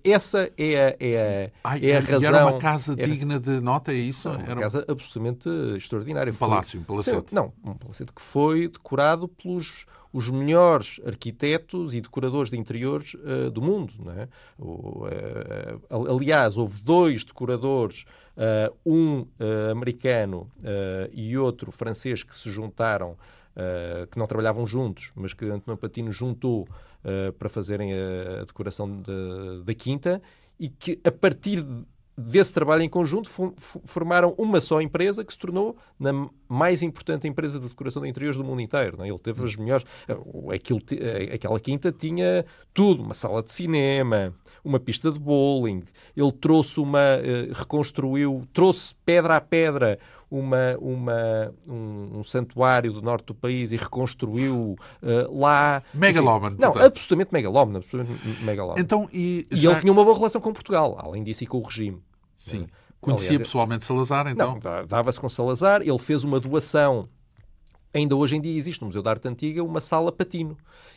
Essa 0.04 0.50
é 0.56 0.76
a, 0.76 0.96
é 1.00 1.50
a, 1.64 1.70
Ai, 1.70 1.90
é 1.90 1.96
a 1.96 2.00
razão. 2.00 2.28
era 2.28 2.46
uma 2.46 2.58
casa 2.58 2.92
era... 2.92 3.06
digna 3.06 3.40
de 3.40 3.60
nota, 3.60 3.92
é 3.92 3.96
isso? 3.96 4.28
Não, 4.28 4.40
era 4.40 4.54
uma 4.54 4.60
casa 4.60 4.84
absolutamente 4.86 5.48
extraordinária. 5.76 6.32
Um 6.32 6.36
palácio, 6.36 6.80
um 6.80 6.84
palacete. 6.84 7.34
Não, 7.34 7.52
um 7.64 7.74
palacete 7.74 8.12
que 8.12 8.22
foi 8.22 8.68
decorado 8.68 9.26
pelos 9.26 9.86
os 10.12 10.28
melhores 10.28 11.00
arquitetos 11.06 11.94
e 11.94 12.00
decoradores 12.00 12.50
de 12.50 12.58
interiores 12.58 13.14
uh, 13.14 13.50
do 13.50 13.62
mundo. 13.62 13.92
É? 14.10 14.28
O, 14.58 15.06
uh, 15.06 16.16
aliás, 16.16 16.56
houve 16.56 16.80
dois 16.82 17.24
decoradores, 17.24 18.04
uh, 18.36 18.76
um 18.84 19.26
americano 19.70 20.50
e 21.12 21.36
outro 21.36 21.70
francês, 21.72 22.22
que 22.22 22.34
se 22.34 22.50
juntaram, 22.50 23.16
que 24.10 24.18
não 24.18 24.26
trabalhavam 24.26 24.66
juntos, 24.66 25.12
mas 25.14 25.32
que 25.32 25.44
Antonio 25.44 25.76
Patino 25.76 26.10
juntou 26.10 26.66
para 27.38 27.48
fazerem 27.48 27.92
a, 27.92 28.42
a 28.42 28.44
decoração 28.44 29.00
de, 29.00 29.64
da 29.64 29.74
quinta 29.74 30.22
e 30.58 30.68
que 30.68 31.00
a 31.04 31.10
partir 31.10 31.64
desse 32.16 32.52
trabalho 32.52 32.82
em 32.82 32.88
conjunto 32.88 33.28
formaram 33.84 34.34
uma 34.36 34.60
só 34.60 34.80
empresa 34.80 35.24
que 35.24 35.32
se 35.32 35.38
tornou 35.38 35.76
na 35.98 36.28
mais 36.48 36.82
importante 36.82 37.26
empresa 37.26 37.58
de 37.58 37.66
decoração 37.66 38.02
de 38.02 38.08
interiores 38.08 38.36
do 38.36 38.44
mundo 38.44 38.60
inteiro. 38.60 39.02
É? 39.02 39.08
Ele 39.08 39.18
teve 39.18 39.42
as 39.42 39.56
melhores. 39.56 39.84
Aquilo, 40.52 40.80
eh, 40.92 41.34
aquela 41.34 41.58
quinta 41.58 41.90
tinha 41.90 42.44
tudo: 42.74 43.02
uma 43.02 43.14
sala 43.14 43.42
de 43.42 43.50
cinema, 43.50 44.34
uma 44.62 44.78
pista 44.78 45.10
de 45.10 45.18
bowling. 45.18 45.82
Ele 46.14 46.32
trouxe 46.32 46.78
uma. 46.80 47.00
Eh, 47.00 47.48
reconstruiu, 47.52 48.46
trouxe 48.52 48.94
pedra 49.06 49.36
a 49.36 49.40
pedra 49.40 49.98
uma, 50.32 50.78
uma, 50.80 51.54
um, 51.68 52.20
um, 52.20 52.24
santuário 52.24 52.90
do 52.90 53.02
norte 53.02 53.26
do 53.26 53.34
país 53.34 53.70
e 53.70 53.76
reconstruiu 53.76 54.76
uh, 55.02 55.38
lá. 55.38 55.82
Megalómano. 55.92 56.56
Não, 56.58 56.72
portanto. 56.72 56.86
absolutamente 56.86 57.32
megalómano. 57.34 57.78
Absolutamente 57.78 58.42
megalómano. 58.42 58.80
Então, 58.80 59.06
e, 59.12 59.46
já... 59.50 59.70
e 59.70 59.72
ele 59.72 59.80
tinha 59.80 59.92
uma 59.92 60.02
boa 60.02 60.16
relação 60.16 60.40
com 60.40 60.50
Portugal, 60.50 60.98
além 60.98 61.22
disso 61.22 61.44
e 61.44 61.46
com 61.46 61.58
o 61.58 61.62
regime. 61.62 62.02
Sim. 62.38 62.66
Conhecia 62.98 63.28
Aliás, 63.28 63.48
pessoalmente 63.48 63.84
Salazar, 63.84 64.26
então? 64.28 64.58
Não, 64.62 64.86
dava-se 64.86 65.20
com 65.20 65.28
Salazar. 65.28 65.82
Ele 65.82 65.98
fez 65.98 66.24
uma 66.24 66.40
doação. 66.40 67.08
Ainda 67.92 68.16
hoje 68.16 68.36
em 68.36 68.40
dia 68.40 68.56
existe 68.56 68.80
no 68.80 68.86
Museu 68.86 69.02
da 69.02 69.10
Arte 69.10 69.28
Antiga 69.28 69.62
uma 69.62 69.80
sala 69.80 70.10
patino, 70.10 70.56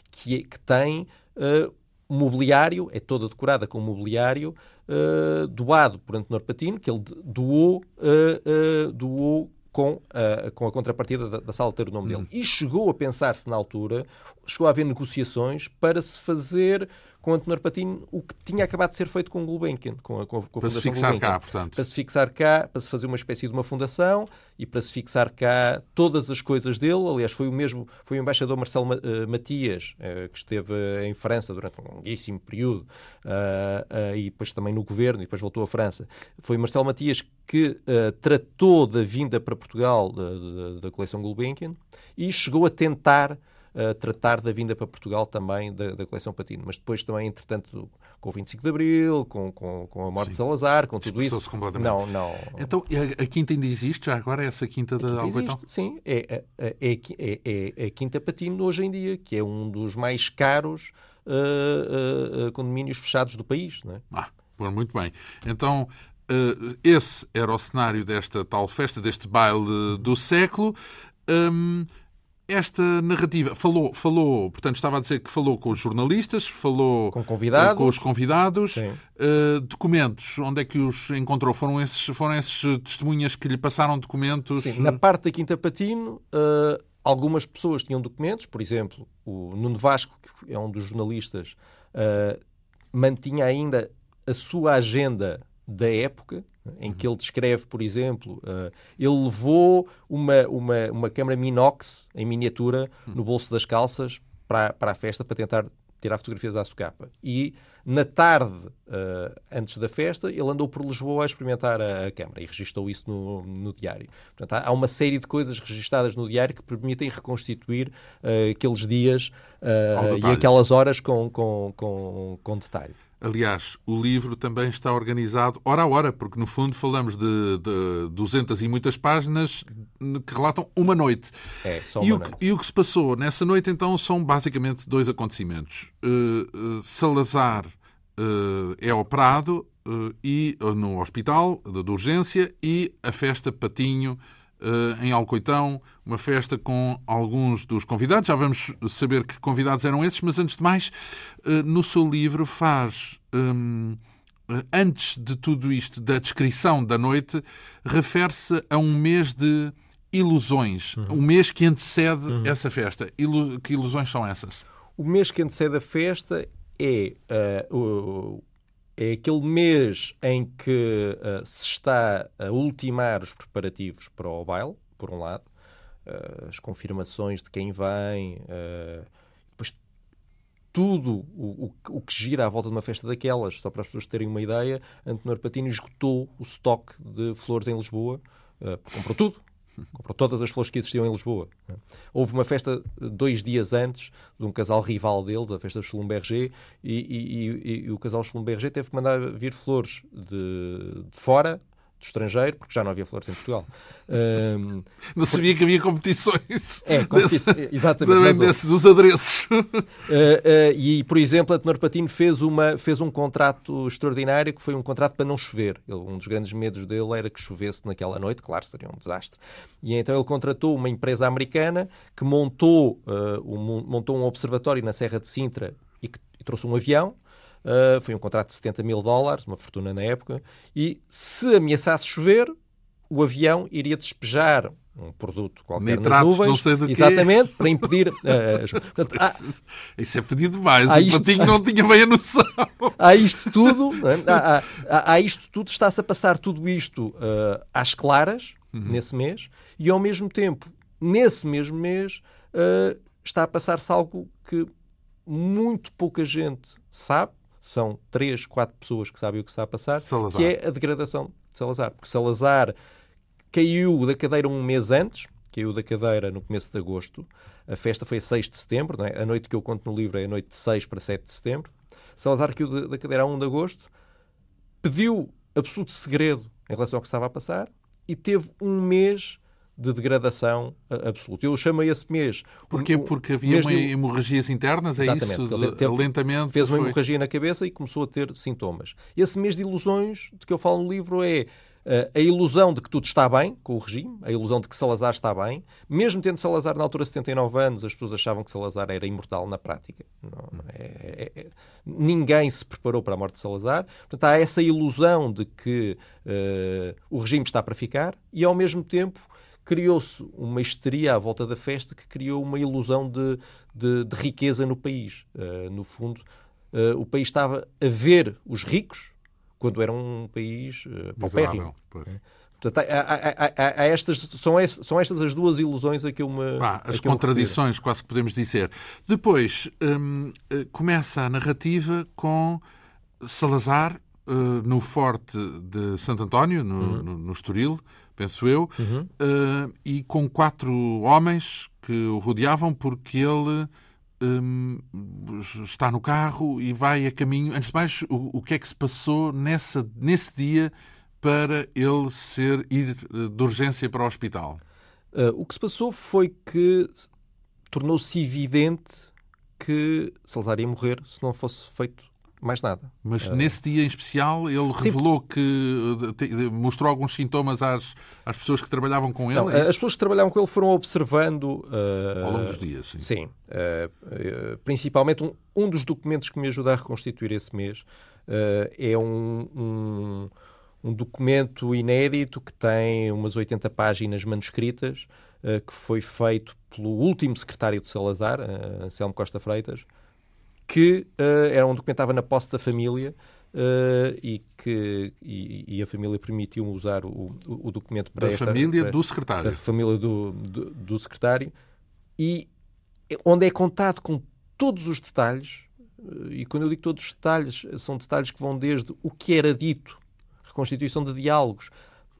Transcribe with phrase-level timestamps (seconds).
[0.09, 1.73] que, é, que tem uh,
[2.07, 4.55] mobiliário, é toda decorada com mobiliário
[4.87, 11.29] uh, doado por Antenor Patino, que ele doou, uh, doou com, a, com a contrapartida
[11.29, 12.21] da, da sala ter o nome dele.
[12.21, 12.27] Uhum.
[12.31, 14.05] E chegou a pensar-se na altura,
[14.47, 16.87] chegou a haver negociações para se fazer
[17.25, 20.27] com Antonio Patino o que tinha acabado de ser feito com o Gulbenkian, com a,
[20.27, 21.31] com a para Fundação se fixar Gulbenkian.
[21.31, 21.73] cá, portanto.
[21.73, 24.27] Para se fixar cá, para se fazer uma espécie de uma fundação
[24.59, 27.09] e para se fixar cá todas as coisas dele.
[27.09, 30.71] Aliás, foi o mesmo, foi o embaixador Marcelo uh, Matias, uh, que esteve
[31.03, 32.85] em França durante um longuíssimo período,
[33.25, 36.07] uh, e depois também no governo, e depois voltou à França.
[36.43, 37.79] Foi Marcelo Matias que
[38.21, 41.75] tratou da vinda para Portugal da, da, da coleção Gulbenkian
[42.15, 43.35] e chegou a tentar
[43.75, 46.63] uh, tratar da vinda para Portugal também da, da, coleção Patino.
[46.65, 47.89] Mas depois também, entretanto,
[48.19, 50.31] com o 25 de Abril, com, com, com a morte Sim.
[50.31, 51.39] de Salazar, com tudo isso.
[51.79, 52.33] Não, não.
[52.57, 55.59] Então, a, a, quinta ainda existe já agora, essa quinta da Alcoitão?
[55.67, 59.95] Sim, é, é, é, é, a Quinta Patino hoje em dia, que é um dos
[59.95, 60.91] mais caros
[61.25, 63.81] uh, uh, condomínios fechados do país.
[63.83, 64.01] Não é?
[64.11, 64.29] Ah,
[64.71, 65.11] muito bem.
[65.45, 65.87] Então,
[66.27, 70.75] Uh, esse era o cenário desta tal festa, deste baile do século.
[71.29, 71.85] Um,
[72.47, 77.23] esta narrativa falou, falou, portanto, estava a dizer que falou com os jornalistas, falou com,
[77.23, 77.77] convidados.
[77.77, 81.53] com os convidados, uh, documentos, onde é que os encontrou?
[81.53, 84.63] Foram esses, foram esses testemunhas que lhe passaram documentos?
[84.63, 89.77] Sim, na parte da Quinta Patino, uh, algumas pessoas tinham documentos, por exemplo, o Nuno
[89.77, 91.55] Vasco, que é um dos jornalistas,
[91.93, 92.39] uh,
[92.91, 93.91] mantinha ainda
[94.27, 96.43] a sua agenda da época,
[96.79, 102.25] em que ele descreve, por exemplo, uh, ele levou uma, uma, uma câmara Minox em
[102.25, 105.65] miniatura no bolso das calças para, para a festa para tentar
[106.01, 107.09] tirar fotografias à socapa.
[107.23, 107.53] E
[107.85, 112.41] na tarde, uh, antes da festa, ele andou por Lisboa a experimentar a, a câmara
[112.41, 114.07] e registou isso no, no diário.
[114.35, 117.91] Portanto, há, há, uma série de coisas registadas no diário que permitem reconstituir
[118.23, 119.31] uh, aqueles dias
[120.23, 122.93] e aquelas horas com, com, com, com detalhe.
[123.19, 128.09] Aliás, o livro também está organizado hora a hora, porque no fundo falamos de, de
[128.11, 129.63] 200 e muitas páginas
[130.25, 131.31] que relatam uma noite.
[131.63, 132.35] É, só uma e, o noite.
[132.37, 135.91] Que, e o que se passou nessa noite, então, são basicamente dois acontecimentos.
[136.03, 139.65] Uh, uh, Salazar uh, é operado
[140.23, 144.17] e, no hospital de urgência e a festa Patinho
[145.01, 148.27] em Alcoitão, uma festa com alguns dos convidados.
[148.27, 150.91] Já vamos saber que convidados eram esses, mas antes de mais,
[151.45, 153.19] eh, no seu livro faz.
[153.33, 153.97] Hum,
[154.71, 157.41] antes de tudo isto, da descrição da noite,
[157.83, 159.71] refere-se a um mês de
[160.11, 160.95] ilusões.
[160.95, 161.17] Uhum.
[161.17, 162.43] Um mês que antecede uhum.
[162.45, 163.11] essa festa.
[163.17, 164.65] Ilu que ilusões são essas?
[164.95, 166.47] O mês que antecede a festa
[166.79, 167.15] é,
[167.71, 168.43] uh, o,
[168.97, 174.75] é aquele mês em que uh, se está a ultimar os preparativos para o baile,
[174.97, 175.43] por um lado,
[176.05, 179.05] uh, as confirmações de quem vem, uh,
[179.49, 179.75] depois
[180.71, 183.87] tudo o, o, o, que gira à volta de uma festa daquelas, só para as
[183.87, 188.21] pessoas terem uma ideia, Antenor Patino esgotou o estoque de flores em Lisboa,
[188.93, 189.41] comprou tudo,
[189.93, 191.47] comprou todas as flores que existiam em Lisboa.
[192.13, 196.51] Houve uma festa dois dias antes de um casal rival deles, a festa Schlumberger,
[196.83, 201.61] e, e, e, e o casal Schlumberger teve que mandar vir flores de, de fora,
[202.05, 203.65] estrangeiro, porque já não havia flores em Portugal.
[204.07, 204.83] Um,
[205.15, 206.81] não sabia que havia competições.
[206.85, 208.15] É, competi desse, exatamente.
[208.15, 209.45] Também desse, dos adereços.
[209.49, 209.81] Uh, uh,
[210.75, 215.15] e, por exemplo, Antenor Patino fez, uma, fez um contrato extraordinário que foi um contrato
[215.15, 215.81] para não chover.
[215.87, 219.39] Ele, um dos grandes medos dele era que chovesse naquela noite, claro, seria um desastre.
[219.81, 224.93] E então ele contratou uma empresa americana que montou, uh, um, montou um observatório na
[224.93, 227.15] Serra de Sintra e, que, e trouxe um avião
[227.65, 230.41] Uh, foi um contrato de 70 mil dólares, uma fortuna na época,
[230.75, 232.47] e se ameaçasse chover,
[233.09, 237.55] o avião iria despejar um produto qualquer Nitratos, nas nuvens, não sei do exatamente, quê.
[237.57, 238.07] para impedir.
[238.09, 239.33] Uh, portanto, há,
[239.97, 240.89] Isso é pedido demais.
[240.89, 242.45] O isto, Patinho não tinha bem a noção.
[242.97, 244.31] Há isto tudo, é?
[244.31, 248.81] há, há, há, isto tudo, está-se a passar tudo isto uh, às claras uhum.
[248.81, 250.69] nesse mês e ao mesmo tempo,
[251.01, 252.21] nesse mesmo mês,
[252.53, 254.65] uh, está a passar-se algo que
[255.25, 257.31] muito pouca gente sabe
[257.67, 260.39] são três, quatro pessoas que sabem o que está a passar, Salazar.
[260.39, 261.91] que é a degradação de Salazar.
[261.91, 262.75] Porque Salazar
[263.51, 267.27] caiu da cadeira um mês antes, caiu da cadeira no começo de agosto.
[267.67, 269.19] A festa foi a 6 de setembro, é?
[269.19, 271.31] a noite que eu conto no livro é a noite de 6 para 7 de
[271.31, 271.71] setembro.
[272.15, 273.89] Salazar caiu da cadeira a 1 de agosto,
[274.81, 277.67] pediu absoluto segredo em relação ao que estava a passar
[278.07, 279.39] e teve um mês
[279.77, 281.45] de degradação absoluta.
[281.45, 282.43] Eu chamo esse mês.
[282.69, 282.97] Porquê?
[282.97, 283.91] Porque havia uma de...
[283.91, 285.53] hemorragias internas, é Exatamente, isso?
[285.53, 286.51] Ele teve, lentamente.
[286.51, 286.87] Fez uma foi...
[286.87, 288.95] hemorragia na cabeça e começou a ter sintomas.
[289.15, 291.45] Esse mês de ilusões de que eu falo no livro é
[291.85, 294.75] Uh, a ilusão de que tudo está bem com o regime, a ilusão de que
[294.75, 298.89] Salazar está bem, mesmo tendo Salazar na altura 79 anos, as pessoas achavam que Salazar
[298.89, 300.03] era imortal na prática.
[300.23, 301.45] Não, não é, é, é,
[301.85, 303.85] ninguém se preparou para a morte de Salazar.
[304.09, 308.83] Portanto, há essa ilusão de que uh, o regime está para ficar e, ao mesmo
[308.83, 309.19] tempo,
[309.65, 313.39] criou-se uma histeria à volta da festa que criou uma ilusão de,
[313.73, 315.25] de, de riqueza no país.
[315.33, 316.21] Uh, no fundo,
[316.71, 319.11] uh, o país estava a ver os ricos
[319.57, 321.73] quando era um país uh, paupérrimo.
[322.61, 326.21] Portanto, há, há, há, há, estas, são, es, são estas as duas ilusões a que
[326.21, 326.57] eu me.
[326.57, 328.71] Pá, as contradições, quase que podemos dizer.
[329.05, 330.31] Depois hum,
[330.71, 332.59] começa a narrativa com
[333.27, 334.33] Salazar uh,
[334.67, 337.03] no Forte de Santo António, no, uhum.
[337.03, 337.79] no, no Estoril,
[338.15, 339.01] penso eu, uhum.
[339.01, 343.67] uh, e com quatro homens que o rodeavam porque ele
[344.21, 344.79] um,
[345.63, 347.53] está no carro e vai a caminho.
[347.53, 350.71] Antes de mais, o, o que é que se passou nessa, nesse dia
[351.19, 354.59] para ele ser ir eh, de urgência para o hospital?
[355.11, 356.87] Uh, o que se passou foi que
[357.71, 358.93] tornou-se evidente
[359.57, 362.03] que Salazar ia morrer se não fosse feito
[362.41, 362.91] mais nada.
[363.03, 363.35] Mas uh...
[363.35, 364.83] nesse dia em especial ele Sim.
[364.83, 365.39] revelou que
[366.51, 367.95] mostrou alguns sintomas às,
[368.25, 369.39] às pessoas que trabalhavam com ele?
[369.39, 371.65] Não, é as pessoas que trabalhavam com ele foram observando...
[371.65, 372.25] Uh...
[372.25, 372.99] Ao longo dos dias, sim.
[372.99, 373.25] Sim.
[373.25, 377.83] Uh, principalmente um, um dos documentos que me ajuda a reconstituir esse mês
[378.77, 380.29] é um, um,
[380.83, 385.05] um, documento inédito que tem umas 80 páginas manuscritas
[385.43, 388.39] que foi feito pelo último secretário de Salazar,
[388.81, 389.85] Anselmo Costa Freitas,
[390.67, 393.15] que uh, era um documento que estava na posse da família
[393.53, 398.33] uh, e que e, e, a família permitiu usar o, o, o documento para da
[398.33, 399.51] esta, família para, do secretário.
[399.51, 401.51] Da família do, do, do, secretário
[402.17, 402.47] e
[403.23, 404.21] onde é contado com
[404.57, 405.61] todos os detalhes
[405.99, 409.35] uh, e quando eu digo todos os detalhes são detalhes que vão desde o que
[409.35, 409.97] era dito,
[410.43, 411.69] reconstituição de diálogos,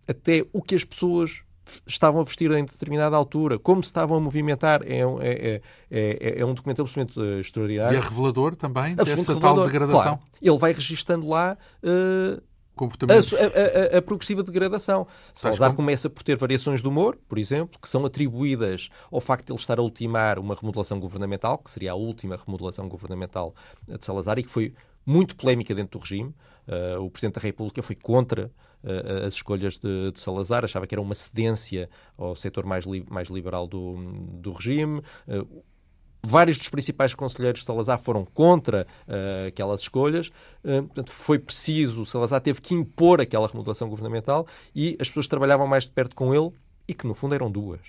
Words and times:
até 0.08 0.46
o 0.54 0.62
que 0.62 0.76
as 0.76 0.84
pessoas 0.84 1.45
estavam 1.86 2.22
a 2.22 2.24
vestir 2.24 2.52
em 2.52 2.64
determinada 2.64 3.16
altura, 3.16 3.58
como 3.58 3.82
se 3.84 3.88
estavam 3.88 4.18
a 4.18 4.20
movimentar, 4.20 4.82
é, 4.84 5.02
é, 5.22 5.62
é, 5.92 6.40
é 6.40 6.46
um 6.46 6.54
documento 6.54 6.82
absolutamente 6.82 7.20
extraordinário. 7.40 7.96
E 7.96 7.98
é 7.98 8.02
revelador 8.02 8.56
também 8.56 8.96
dessa 8.96 9.16
revelador. 9.16 9.42
tal 9.42 9.66
degradação? 9.66 10.02
Claro. 10.02 10.20
Ele 10.42 10.58
vai 10.58 10.74
registando 10.74 11.28
lá 11.28 11.58
uh, 11.84 12.42
a, 12.78 13.96
a, 13.96 13.98
a, 13.98 14.02
progressiva 14.02 14.44
degradação. 14.44 15.08
Salazar 15.34 15.70
como? 15.70 15.78
começa 15.78 16.10
por 16.10 16.24
ter 16.24 16.38
variações 16.38 16.82
de 16.82 16.88
humor, 16.88 17.18
por 17.28 17.38
exemplo, 17.38 17.80
que 17.80 17.88
são 17.88 18.06
atribuídas 18.06 18.90
ao 19.12 19.22
facto 19.22 19.48
de 19.48 19.54
ele 19.54 19.60
estar 19.60 19.80
a 19.80 19.82
ultimar 19.82 20.38
uma 20.38 20.56
remodelação 20.56 21.00
governamental, 21.00 21.58
que 21.58 21.72
seria 21.72 21.94
a 21.94 21.96
última 21.96 22.36
remodelação 22.36 22.88
governamental 22.88 23.56
de 23.88 24.04
Salazar, 24.06 24.38
e 24.40 24.44
que 24.44 24.50
foi 24.50 24.74
muito 25.06 25.36
polémica 25.36 25.74
dentro 25.74 26.00
do 26.00 26.02
regime. 26.02 26.36
Uh, 26.68 27.00
o 27.02 27.10
Presidente 27.10 27.36
da 27.36 27.42
República 27.42 27.82
foi 27.82 27.96
contra 27.96 28.52
uh, 28.86 29.26
as 29.26 29.34
escolhas 29.34 29.78
de, 29.78 30.12
de, 30.12 30.20
Salazar, 30.20 30.64
achava 30.64 30.88
que 30.88 30.96
era 30.96 31.02
uma 31.02 31.16
cedência 31.16 31.90
ao 32.18 32.36
setor 32.36 32.66
mais, 32.66 32.86
li 32.86 33.06
mais 33.10 33.30
liberal 33.30 33.68
do, 33.68 33.96
do 34.40 34.52
regime. 34.52 35.02
Uh, 35.28 35.64
vários 36.26 36.58
dos 36.58 36.70
principais 36.70 37.14
conselheiros 37.14 37.62
de 37.62 37.66
Salazar 37.66 38.00
foram 38.00 38.26
contra 38.26 38.88
uh, 39.08 39.48
aquelas 39.48 39.82
escolhas. 39.82 40.30
Uh, 40.64 40.84
portanto, 40.84 41.12
foi 41.12 41.40
preciso, 41.40 42.06
Salazar 42.06 42.42
teve 42.42 42.62
que 42.62 42.74
impor 42.74 43.22
aquela 43.22 43.48
remodelação 43.48 43.90
governamental 43.90 44.48
e 44.74 44.98
as 45.00 45.08
pessoas 45.08 45.28
trabalhavam 45.28 45.68
mais 45.68 45.86
de 45.86 45.92
perto 45.92 46.16
com 46.16 46.34
ele 46.34 46.52
e 46.88 46.94
que, 46.94 47.08
no 47.08 47.14
fundo, 47.14 47.36
eram 47.36 47.50
duas. 47.50 47.82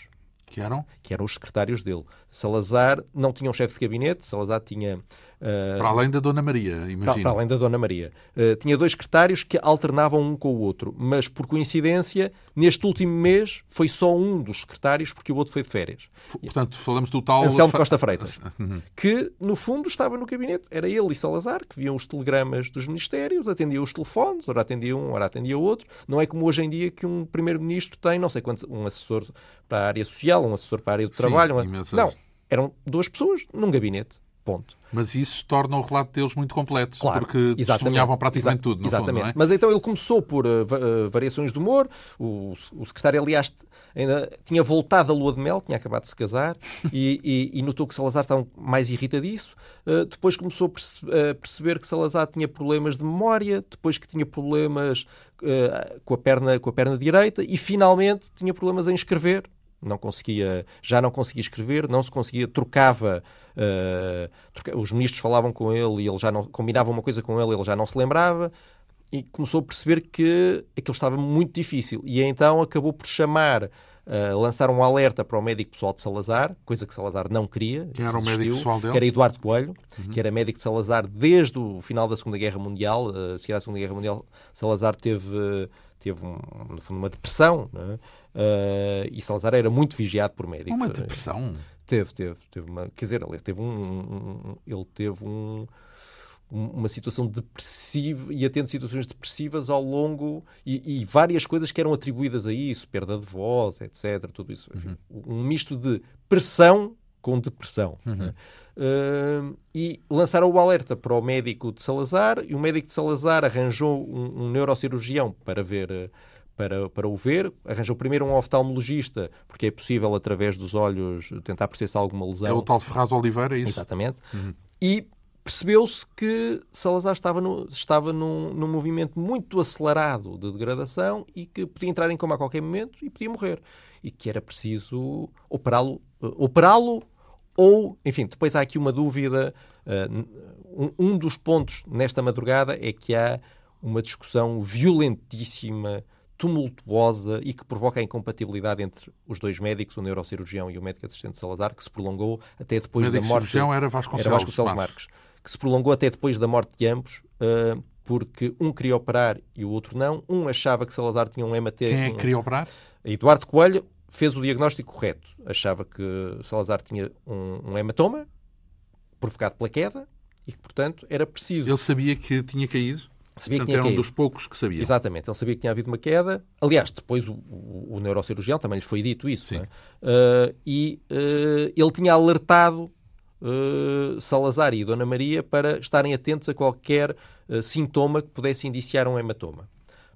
Que 0.46 0.60
eram? 0.60 0.86
Que 1.02 1.12
eram 1.12 1.24
os 1.24 1.34
secretários 1.34 1.82
dele. 1.82 2.04
Salazar 2.30 3.02
não 3.12 3.32
tinha 3.32 3.50
um 3.50 3.52
chefe 3.52 3.74
de 3.74 3.80
gabinete, 3.80 4.24
Salazar 4.24 4.60
tinha 4.60 5.00
Uh, 5.46 5.78
para 5.78 5.88
além 5.90 6.10
da 6.10 6.18
Dona 6.18 6.42
Maria, 6.42 6.74
imagino. 6.74 7.04
Para, 7.04 7.22
para 7.22 7.30
além 7.30 7.46
da 7.46 7.56
Dona 7.56 7.78
Maria. 7.78 8.10
Uh, 8.36 8.56
tinha 8.56 8.76
dois 8.76 8.90
secretários 8.90 9.44
que 9.44 9.56
alternavam 9.62 10.20
um 10.20 10.36
com 10.36 10.52
o 10.52 10.58
outro, 10.58 10.92
mas 10.98 11.28
por 11.28 11.46
coincidência, 11.46 12.32
neste 12.54 12.84
último 12.84 13.12
mês, 13.12 13.62
foi 13.68 13.86
só 13.86 14.16
um 14.16 14.42
dos 14.42 14.62
secretários, 14.62 15.12
porque 15.12 15.30
o 15.30 15.36
outro 15.36 15.52
foi 15.52 15.62
de 15.62 15.68
férias. 15.68 16.08
Portanto, 16.40 16.76
falamos 16.76 17.10
do 17.10 17.22
tal. 17.22 17.44
Anselmo 17.44 17.72
Costa 17.72 17.96
Freitas, 17.96 18.40
uhum. 18.58 18.82
que 18.96 19.32
no 19.40 19.54
fundo 19.54 19.88
estava 19.88 20.16
no 20.16 20.26
gabinete. 20.26 20.66
Era 20.68 20.88
ele 20.88 21.12
e 21.12 21.14
Salazar, 21.14 21.60
que 21.64 21.78
viam 21.78 21.94
os 21.94 22.06
telegramas 22.06 22.68
dos 22.68 22.88
ministérios, 22.88 23.46
atendiam 23.46 23.84
os 23.84 23.92
telefones, 23.92 24.48
ora 24.48 24.62
atendia 24.62 24.96
um, 24.96 25.12
ora 25.12 25.26
atendia 25.26 25.56
outro. 25.56 25.86
Não 26.08 26.20
é 26.20 26.26
como 26.26 26.44
hoje 26.44 26.64
em 26.64 26.68
dia 26.68 26.90
que 26.90 27.06
um 27.06 27.24
primeiro-ministro 27.24 27.96
tem, 27.98 28.18
não 28.18 28.28
sei 28.28 28.42
quantos, 28.42 28.64
um 28.64 28.84
assessor 28.84 29.24
para 29.68 29.78
a 29.78 29.86
área 29.86 30.04
social, 30.04 30.44
um 30.44 30.54
assessor 30.54 30.80
para 30.80 30.92
a 30.92 30.96
área 30.96 31.08
do 31.08 31.14
trabalho. 31.14 31.54
Uma... 31.54 31.84
Não, 31.92 32.12
eram 32.50 32.72
duas 32.84 33.06
pessoas 33.06 33.42
num 33.52 33.70
gabinete 33.70 34.18
Ponto. 34.46 34.76
Mas 34.92 35.16
isso 35.16 35.44
torna 35.44 35.76
o 35.76 35.80
relato 35.80 36.12
deles 36.12 36.36
muito 36.36 36.54
completo, 36.54 36.96
claro, 37.00 37.18
porque 37.18 37.36
exatamente, 37.36 37.66
testemunhavam 37.66 38.16
praticamente 38.16 38.62
tudo, 38.62 38.80
no 38.80 38.86
exatamente. 38.86 39.24
fundo, 39.24 39.30
é? 39.30 39.32
Mas 39.34 39.50
então 39.50 39.72
ele 39.72 39.80
começou 39.80 40.22
por 40.22 40.46
uh, 40.46 41.10
variações 41.10 41.52
de 41.52 41.58
humor, 41.58 41.88
o, 42.16 42.54
o, 42.72 42.86
secretário, 42.86 43.20
aliás, 43.20 43.52
ainda 43.92 44.30
tinha 44.44 44.62
voltado 44.62 45.10
a 45.10 45.14
lua 45.14 45.32
de 45.32 45.40
mel, 45.40 45.60
tinha 45.60 45.76
acabado 45.76 46.02
de 46.02 46.10
se 46.10 46.14
casar, 46.14 46.56
e, 46.92 47.20
e, 47.24 47.58
e, 47.58 47.62
notou 47.62 47.88
que 47.88 47.94
Salazar 47.96 48.22
estava 48.22 48.46
mais 48.56 48.88
irritadiço. 48.88 49.56
Uh, 49.84 50.04
depois 50.04 50.36
começou 50.36 50.68
a, 50.68 50.70
perce 50.70 51.04
a 51.04 51.34
perceber 51.34 51.80
que 51.80 51.86
Salazar 51.88 52.28
tinha 52.28 52.46
problemas 52.46 52.96
de 52.96 53.02
memória, 53.02 53.64
depois 53.68 53.98
que 53.98 54.06
tinha 54.06 54.24
problemas 54.24 55.08
uh, 55.42 56.00
com, 56.04 56.14
a 56.14 56.18
perna, 56.18 56.60
com 56.60 56.70
a 56.70 56.72
perna 56.72 56.96
direita, 56.96 57.42
e 57.42 57.56
finalmente 57.56 58.30
tinha 58.36 58.54
problemas 58.54 58.86
em 58.86 58.94
escrever, 58.94 59.42
não 59.82 59.98
conseguia, 59.98 60.66
já 60.82 61.00
não 61.00 61.10
conseguia 61.10 61.40
escrever, 61.40 61.88
não 61.88 62.02
se 62.02 62.10
conseguia, 62.10 62.48
trocava, 62.48 63.22
uh, 63.56 64.30
troca, 64.52 64.76
os 64.76 64.92
ministros 64.92 65.20
falavam 65.20 65.52
com 65.52 65.72
ele 65.72 66.02
e 66.02 66.08
ele 66.08 66.18
já 66.18 66.32
não 66.32 66.44
combinava 66.44 66.90
uma 66.90 67.02
coisa 67.02 67.22
com 67.22 67.40
ele, 67.40 67.54
ele 67.54 67.64
já 67.64 67.76
não 67.76 67.86
se 67.86 67.96
lembrava 67.96 68.52
e 69.12 69.22
começou 69.22 69.60
a 69.60 69.62
perceber 69.62 70.00
que 70.00 70.64
aquilo 70.76 70.94
estava 70.94 71.16
muito 71.16 71.52
difícil 71.52 72.02
e 72.04 72.22
então 72.22 72.60
acabou 72.60 72.92
por 72.92 73.06
chamar 73.06 73.64
uh, 74.06 74.38
lançar 74.38 74.70
um 74.70 74.82
alerta 74.82 75.24
para 75.24 75.38
o 75.38 75.42
médico 75.42 75.72
pessoal 75.72 75.92
de 75.92 76.00
Salazar, 76.00 76.56
coisa 76.64 76.86
que 76.86 76.94
Salazar 76.94 77.30
não 77.30 77.46
queria. 77.46 77.88
Quem 77.92 78.06
era 78.06 78.16
o 78.16 78.22
médico 78.22 78.56
pessoal 78.56 78.80
dele? 78.80 78.92
Que 78.92 78.96
era 78.98 79.06
Eduardo 79.06 79.38
Coelho, 79.38 79.74
uhum. 79.98 80.08
que 80.10 80.20
era 80.20 80.30
médico 80.30 80.58
de 80.58 80.62
Salazar 80.62 81.06
desde 81.06 81.58
o 81.58 81.80
final 81.80 82.08
da 82.08 82.16
Segunda 82.16 82.38
Guerra 82.38 82.58
Mundial. 82.58 83.06
Uh, 83.08 83.38
seguir 83.38 83.54
à 83.54 83.60
Segunda 83.60 83.78
Guerra 83.78 83.94
Mundial, 83.94 84.24
Salazar 84.52 84.94
teve, 84.94 85.36
uh, 85.36 85.68
teve 86.06 86.24
um, 86.24 86.38
no 86.70 86.80
fundo, 86.80 86.98
uma 86.98 87.10
depressão. 87.10 87.68
Uh, 87.74 89.08
e 89.10 89.20
Salazar 89.20 89.54
era 89.54 89.68
muito 89.68 89.96
vigiado 89.96 90.34
por 90.34 90.46
médicos. 90.46 90.72
Uma 90.72 90.88
depressão? 90.88 91.54
Teve, 91.84 92.14
teve. 92.14 92.36
teve 92.50 92.70
uma, 92.70 92.88
quer 92.94 93.06
dizer, 93.06 93.22
ele 93.22 93.40
teve 93.40 93.60
um, 93.60 93.66
um 93.66 94.56
ele 94.64 94.84
teve 94.94 95.24
um, 95.24 95.66
uma 96.48 96.88
situação 96.88 97.26
depressiva 97.26 98.32
e 98.32 98.44
atende 98.44 98.70
situações 98.70 99.04
depressivas 99.04 99.68
ao 99.68 99.82
longo 99.82 100.44
e, 100.64 101.00
e, 101.00 101.04
várias 101.04 101.44
coisas 101.44 101.72
que 101.72 101.80
eram 101.80 101.92
atribuídas 101.92 102.46
a 102.46 102.52
isso, 102.52 102.86
perda 102.86 103.18
de 103.18 103.26
voz, 103.26 103.80
etc. 103.80 104.30
Tudo 104.32 104.52
isso. 104.52 104.70
Enfim, 104.74 104.96
uhum. 105.10 105.22
Um 105.26 105.42
misto 105.42 105.76
de 105.76 106.00
pressão 106.28 106.94
com 107.26 107.40
depressão. 107.40 107.98
Uhum. 108.06 108.28
Uh, 108.76 109.58
e 109.74 110.00
lançaram 110.08 110.48
o 110.48 110.60
alerta 110.60 110.94
para 110.94 111.12
o 111.12 111.20
médico 111.20 111.72
de 111.72 111.82
Salazar 111.82 112.38
e 112.46 112.54
o 112.54 112.58
médico 112.58 112.86
de 112.86 112.92
Salazar 112.92 113.44
arranjou 113.44 114.08
um, 114.08 114.44
um 114.44 114.50
neurocirurgião 114.50 115.34
para 115.44 115.60
ver 115.60 116.08
para, 116.56 116.88
para 116.88 117.08
o 117.08 117.16
ver. 117.16 117.52
Arranjou 117.64 117.96
primeiro 117.96 118.24
um 118.24 118.32
oftalmologista, 118.32 119.28
porque 119.48 119.66
é 119.66 119.70
possível, 119.72 120.14
através 120.14 120.56
dos 120.56 120.72
olhos, 120.72 121.30
tentar 121.42 121.66
perceber 121.66 121.88
se 121.88 121.98
há 121.98 122.00
alguma 122.00 122.24
lesão. 122.24 122.46
É 122.46 122.52
o 122.52 122.62
tal 122.62 122.78
Ferraz 122.78 123.10
Oliveira, 123.10 123.56
é 123.56 123.58
isso? 123.58 123.70
Exatamente. 123.70 124.18
Uhum. 124.32 124.54
E 124.80 125.08
percebeu-se 125.42 126.06
que 126.14 126.62
Salazar 126.72 127.12
estava, 127.12 127.40
no, 127.40 127.66
estava 127.68 128.12
num, 128.12 128.54
num 128.54 128.68
movimento 128.68 129.18
muito 129.18 129.58
acelerado 129.58 130.38
de 130.38 130.52
degradação 130.52 131.26
e 131.34 131.44
que 131.44 131.66
podia 131.66 131.88
entrar 131.88 132.08
em 132.08 132.16
coma 132.16 132.36
a 132.36 132.38
qualquer 132.38 132.62
momento 132.62 133.04
e 133.04 133.10
podia 133.10 133.28
morrer. 133.28 133.60
E 134.00 134.12
que 134.12 134.30
era 134.30 134.40
preciso 134.40 135.28
operá-lo, 135.50 136.00
uh, 136.22 136.32
operá-lo 136.36 137.02
ou, 137.56 137.98
enfim, 138.04 138.26
depois 138.26 138.54
há 138.54 138.60
aqui 138.60 138.78
uma 138.78 138.92
dúvida. 138.92 139.54
Uh, 139.86 140.92
um, 140.98 141.12
um 141.12 141.18
dos 141.18 141.36
pontos 141.36 141.82
nesta 141.86 142.20
madrugada 142.20 142.78
é 142.80 142.92
que 142.92 143.14
há 143.14 143.40
uma 143.82 144.02
discussão 144.02 144.60
violentíssima 144.60 146.04
tumultuosa 146.36 147.40
e 147.42 147.54
que 147.54 147.64
provoca 147.64 147.98
a 147.98 148.02
incompatibilidade 148.02 148.82
entre 148.82 149.10
os 149.26 149.38
dois 149.38 149.58
médicos, 149.58 149.96
o 149.96 150.02
neurocirurgião 150.02 150.70
e 150.70 150.76
o 150.76 150.82
médico 150.82 151.06
assistente 151.06 151.38
Salazar, 151.38 151.74
que 151.74 151.82
se 151.82 151.90
prolongou 151.90 152.40
até 152.60 152.78
depois 152.78 153.10
da 153.10 153.20
morte. 153.20 153.56
O 153.56 153.72
era 153.72 153.88
Vasconcelos, 153.88 154.26
era 154.26 154.36
Vasconcelos 154.36 154.74
Marques. 154.74 155.06
Que 155.42 155.50
se 155.50 155.56
prolongou 155.56 155.92
até 155.92 156.10
depois 156.10 156.38
da 156.38 156.46
morte 156.46 156.72
de 156.76 156.86
ambos, 156.86 157.22
uh, 157.40 157.82
porque 158.04 158.54
um 158.60 158.72
queria 158.72 158.96
operar 158.96 159.40
e 159.56 159.64
o 159.64 159.70
outro 159.70 159.96
não. 159.96 160.22
Um 160.28 160.48
achava 160.48 160.84
que 160.84 160.92
Salazar 160.92 161.28
tinha 161.28 161.46
um 161.46 161.54
hematoma. 161.54 161.88
Quem 161.88 162.04
é 162.04 162.10
que 162.10 162.16
queria 162.16 162.38
operar? 162.38 162.68
Eduardo 163.04 163.46
Coelho 163.46 163.84
fez 164.08 164.36
o 164.36 164.42
diagnóstico 164.42 164.92
correto. 164.92 165.28
Achava 165.44 165.84
que 165.84 166.02
Salazar 166.42 166.82
tinha 166.82 167.10
um, 167.26 167.72
um 167.72 167.78
hematoma 167.78 168.26
provocado 169.20 169.54
pela 169.56 169.68
queda 169.68 170.08
e 170.46 170.52
que, 170.52 170.58
portanto, 170.58 171.06
era 171.10 171.26
preciso. 171.26 171.68
Ele 171.68 171.76
sabia 171.76 172.14
que 172.14 172.42
tinha 172.42 172.68
caído? 172.68 173.02
Sabia 173.38 173.58
Portanto, 173.58 173.58
que 173.58 173.64
tinha 173.66 173.76
era 173.76 173.82
caído. 173.82 173.92
um 173.92 173.96
dos 173.96 174.10
poucos 174.10 174.46
que 174.46 174.56
sabia. 174.56 174.80
Exatamente, 174.80 175.28
ele 175.28 175.36
sabia 175.36 175.54
que 175.54 175.60
tinha 175.60 175.70
havido 175.70 175.88
uma 175.88 175.98
queda. 175.98 176.42
Aliás, 176.60 176.90
depois 176.90 177.28
o, 177.28 177.34
o, 177.34 177.96
o 177.96 178.00
neurocirurgião 178.00 178.58
também 178.58 178.78
lhe 178.78 178.84
foi 178.84 179.02
dito 179.02 179.28
isso. 179.28 179.54
É? 179.54 179.58
Uh, 179.60 180.56
e 180.64 181.00
uh, 181.10 181.72
ele 181.76 181.90
tinha 181.90 182.14
alertado 182.14 182.90
uh, 183.42 184.18
Salazar 184.22 184.72
e 184.72 184.84
Dona 184.84 185.04
Maria 185.04 185.42
para 185.42 185.78
estarem 185.78 186.14
atentos 186.14 186.48
a 186.48 186.54
qualquer 186.54 187.14
sintoma 187.62 188.22
que 188.22 188.28
pudesse 188.28 188.66
indiciar 188.66 189.06
um 189.06 189.18
hematoma. 189.18 189.68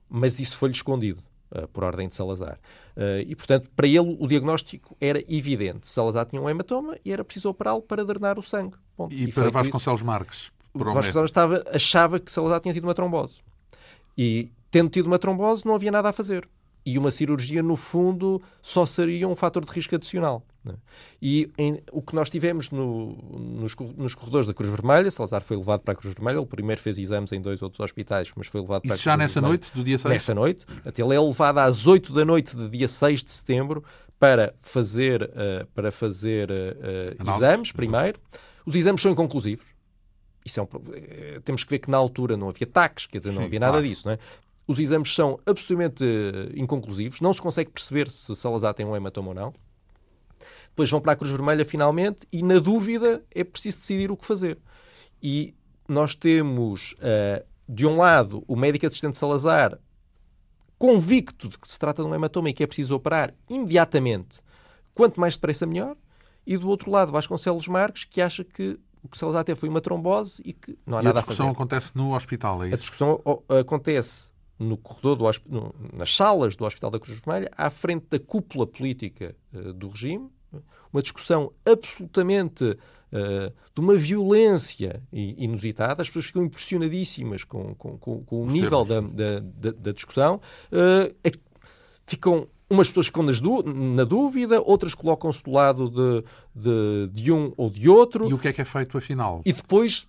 Mas 0.08 0.40
isso 0.40 0.56
foi-lhe 0.56 0.74
escondido. 0.74 1.22
Por 1.72 1.84
ordem 1.84 2.08
de 2.08 2.14
Salazar. 2.14 2.58
e, 3.26 3.34
portanto, 3.34 3.68
para 3.74 3.86
ele 3.86 4.16
o 4.18 4.26
diagnóstico 4.26 4.96
era 5.00 5.22
evidente. 5.28 5.88
Salazar 5.88 6.26
tinha 6.26 6.40
um 6.40 6.48
hematoma 6.48 6.96
e 7.04 7.12
era 7.12 7.24
preciso 7.24 7.48
operá-lo 7.48 7.82
para 7.82 8.04
drenar 8.04 8.38
o 8.38 8.42
sangue. 8.42 8.76
Bom, 8.96 9.08
e, 9.10 9.24
e 9.24 9.32
para 9.32 9.50
Vasconcelos 9.50 10.02
Marques? 10.02 10.52
Vasconcelos 10.74 11.30
estava, 11.30 11.64
achava 11.72 12.20
que 12.20 12.30
Salazar 12.30 12.60
tinha 12.60 12.74
tido 12.74 12.84
uma 12.84 12.94
trombose. 12.94 13.42
E, 14.16 14.50
tendo 14.70 14.90
tido 14.90 15.06
uma 15.06 15.18
trombose, 15.18 15.64
não 15.66 15.74
havia 15.74 15.90
nada 15.90 16.08
a 16.08 16.12
fazer. 16.12 16.48
E 16.84 16.96
uma 16.98 17.10
cirurgia, 17.10 17.62
no 17.62 17.76
fundo, 17.76 18.40
só 18.62 18.86
seria 18.86 19.28
um 19.28 19.36
fator 19.36 19.64
de 19.64 19.70
risco 19.70 19.94
adicional. 19.94 20.42
Né? 20.64 20.74
E 21.20 21.50
em, 21.56 21.82
o 21.90 22.02
que 22.02 22.14
nós 22.14 22.28
tivemos 22.28 22.70
no, 22.70 23.16
nos, 23.32 23.74
nos, 23.96 24.14
corredores 24.14 24.46
da 24.46 24.52
Cruz 24.52 24.70
Vermelha, 24.70 25.10
Salazar 25.10 25.42
foi 25.42 25.56
levado 25.56 25.80
para 25.80 25.92
a 25.92 25.96
Cruz 25.96 26.14
Vermelha, 26.14 26.36
ele 26.38 26.46
primeiro 26.46 26.80
fez 26.80 26.98
exames 26.98 27.32
em 27.32 27.40
dois 27.40 27.62
outros 27.62 27.80
hospitais, 27.80 28.30
mas 28.36 28.46
foi 28.46 28.60
levado 28.60 28.82
para 28.82 28.94
Isso 28.94 28.94
a 28.94 28.96
Cruz 28.96 29.04
já 29.04 29.16
nessa 29.16 29.40
Vermelha. 29.40 29.48
noite 29.48 29.74
do 29.74 29.84
dia 29.84 29.98
6? 29.98 30.12
Nessa 30.12 30.34
noite. 30.34 30.66
Até 30.84 31.02
ele 31.02 31.14
é 31.14 31.20
levado 31.20 31.58
às 31.58 31.86
8 31.86 32.12
da 32.12 32.24
noite 32.24 32.54
de 32.54 32.68
dia 32.68 32.88
6 32.88 33.24
de 33.24 33.30
setembro 33.30 33.82
para 34.18 34.54
fazer, 34.60 35.22
uh, 35.22 35.66
para 35.74 35.90
fazer 35.90 36.50
uh, 36.50 37.28
exames 37.30 37.72
primeiro. 37.72 38.20
Os 38.66 38.74
exames 38.74 39.00
são 39.00 39.12
inconclusivos 39.12 39.64
isso 40.44 40.60
é 40.60 40.62
um, 40.62 40.68
temos 41.44 41.64
que 41.64 41.70
ver 41.70 41.78
que 41.78 41.90
na 41.90 41.98
altura 41.98 42.36
não 42.36 42.48
havia 42.48 42.66
taques, 42.66 43.06
quer 43.06 43.18
dizer, 43.18 43.30
não 43.30 43.42
Sim, 43.42 43.46
havia 43.46 43.60
nada 43.60 43.72
claro. 43.72 43.86
disso, 43.86 44.06
não 44.06 44.14
é? 44.14 44.18
Os 44.66 44.78
exames 44.78 45.12
são 45.14 45.38
absolutamente 45.44 46.04
inconclusivos, 46.54 47.20
não 47.20 47.32
se 47.32 47.42
consegue 47.42 47.70
perceber 47.70 48.08
se 48.08 48.34
Salazar 48.36 48.72
tem 48.72 48.86
um 48.86 48.94
hematoma 48.94 49.28
ou 49.28 49.34
não. 49.34 49.52
Depois 50.70 50.90
vão 50.90 51.00
para 51.00 51.12
a 51.12 51.16
Cruz 51.16 51.30
Vermelha 51.30 51.64
finalmente 51.64 52.20
e, 52.32 52.42
na 52.42 52.58
dúvida, 52.58 53.22
é 53.30 53.44
preciso 53.44 53.78
decidir 53.78 54.10
o 54.10 54.16
que 54.16 54.24
fazer. 54.24 54.58
E 55.22 55.54
nós 55.86 56.14
temos, 56.14 56.94
uh, 56.94 57.44
de 57.68 57.86
um 57.86 57.96
lado, 57.96 58.44
o 58.46 58.56
médico 58.56 58.86
assistente 58.86 59.16
Salazar 59.16 59.78
convicto 60.78 61.48
de 61.48 61.58
que 61.58 61.70
se 61.70 61.78
trata 61.78 62.02
de 62.02 62.08
um 62.08 62.14
hematoma 62.14 62.48
e 62.48 62.54
que 62.54 62.62
é 62.62 62.66
preciso 62.66 62.94
operar 62.94 63.34
imediatamente, 63.50 64.38
quanto 64.94 65.20
mais 65.20 65.34
depressa 65.34 65.66
melhor, 65.66 65.94
e 66.46 66.56
do 66.56 66.70
outro 66.70 66.90
lado, 66.90 67.12
Vasconcelos 67.12 67.68
Marques, 67.68 68.04
que 68.04 68.22
acha 68.22 68.42
que 68.42 68.80
o 69.02 69.08
que 69.08 69.18
Salazar 69.18 69.44
teve 69.44 69.60
foi 69.60 69.68
uma 69.68 69.80
trombose 69.80 70.40
e 70.44 70.54
que 70.54 70.78
não 70.86 70.96
há 70.96 71.02
e 71.02 71.04
nada 71.04 71.18
a 71.18 71.22
discussão 71.22 71.46
a 71.46 71.48
fazer. 71.48 71.56
acontece 71.56 71.92
no 71.94 72.14
hospital, 72.14 72.62
é 72.62 72.68
isso? 72.68 72.74
A 72.74 72.78
discussão 72.78 73.22
acontece 73.48 74.30
no 74.58 74.76
corredor 74.76 75.16
do 75.16 75.24
no, 75.48 75.74
nas 75.92 76.14
salas 76.14 76.54
do 76.54 76.64
Hospital 76.64 76.90
da 76.90 77.00
Cruz 77.00 77.18
Vermelha, 77.18 77.50
à 77.56 77.70
frente 77.70 78.06
da 78.10 78.18
cúpula 78.18 78.66
política 78.66 79.34
uh, 79.52 79.72
do 79.72 79.88
regime, 79.88 80.30
uma 80.92 81.02
discussão 81.02 81.52
absolutamente 81.64 82.64
uh, 82.64 83.52
de 83.74 83.80
uma 83.80 83.94
violência 83.96 85.02
inusitada. 85.12 86.02
As 86.02 86.08
pessoas 86.08 86.26
ficam 86.26 86.44
impressionadíssimas 86.44 87.44
com, 87.44 87.74
com, 87.74 87.98
com, 87.98 88.24
com 88.24 88.36
o 88.42 88.46
Os 88.46 88.52
nível 88.52 88.84
da, 88.84 89.00
da, 89.00 89.70
da, 89.70 89.92
discussão. 89.92 90.40
Uh, 90.72 91.14
ficam 92.06 92.48
umas 92.68 92.88
pessoas 92.88 93.06
ficam 93.06 93.24
na 93.24 94.04
dúvida, 94.04 94.60
outras 94.60 94.94
colocam-se 94.94 95.42
do 95.42 95.50
lado 95.50 95.90
de, 95.90 96.24
de, 96.54 97.08
de, 97.12 97.32
um 97.32 97.52
ou 97.56 97.68
de 97.68 97.88
outro. 97.88 98.28
E 98.28 98.32
o 98.32 98.38
que 98.38 98.48
é 98.48 98.52
que 98.52 98.62
é 98.62 98.64
feito 98.64 98.96
afinal? 98.96 99.42
E 99.44 99.52
depois 99.52 100.06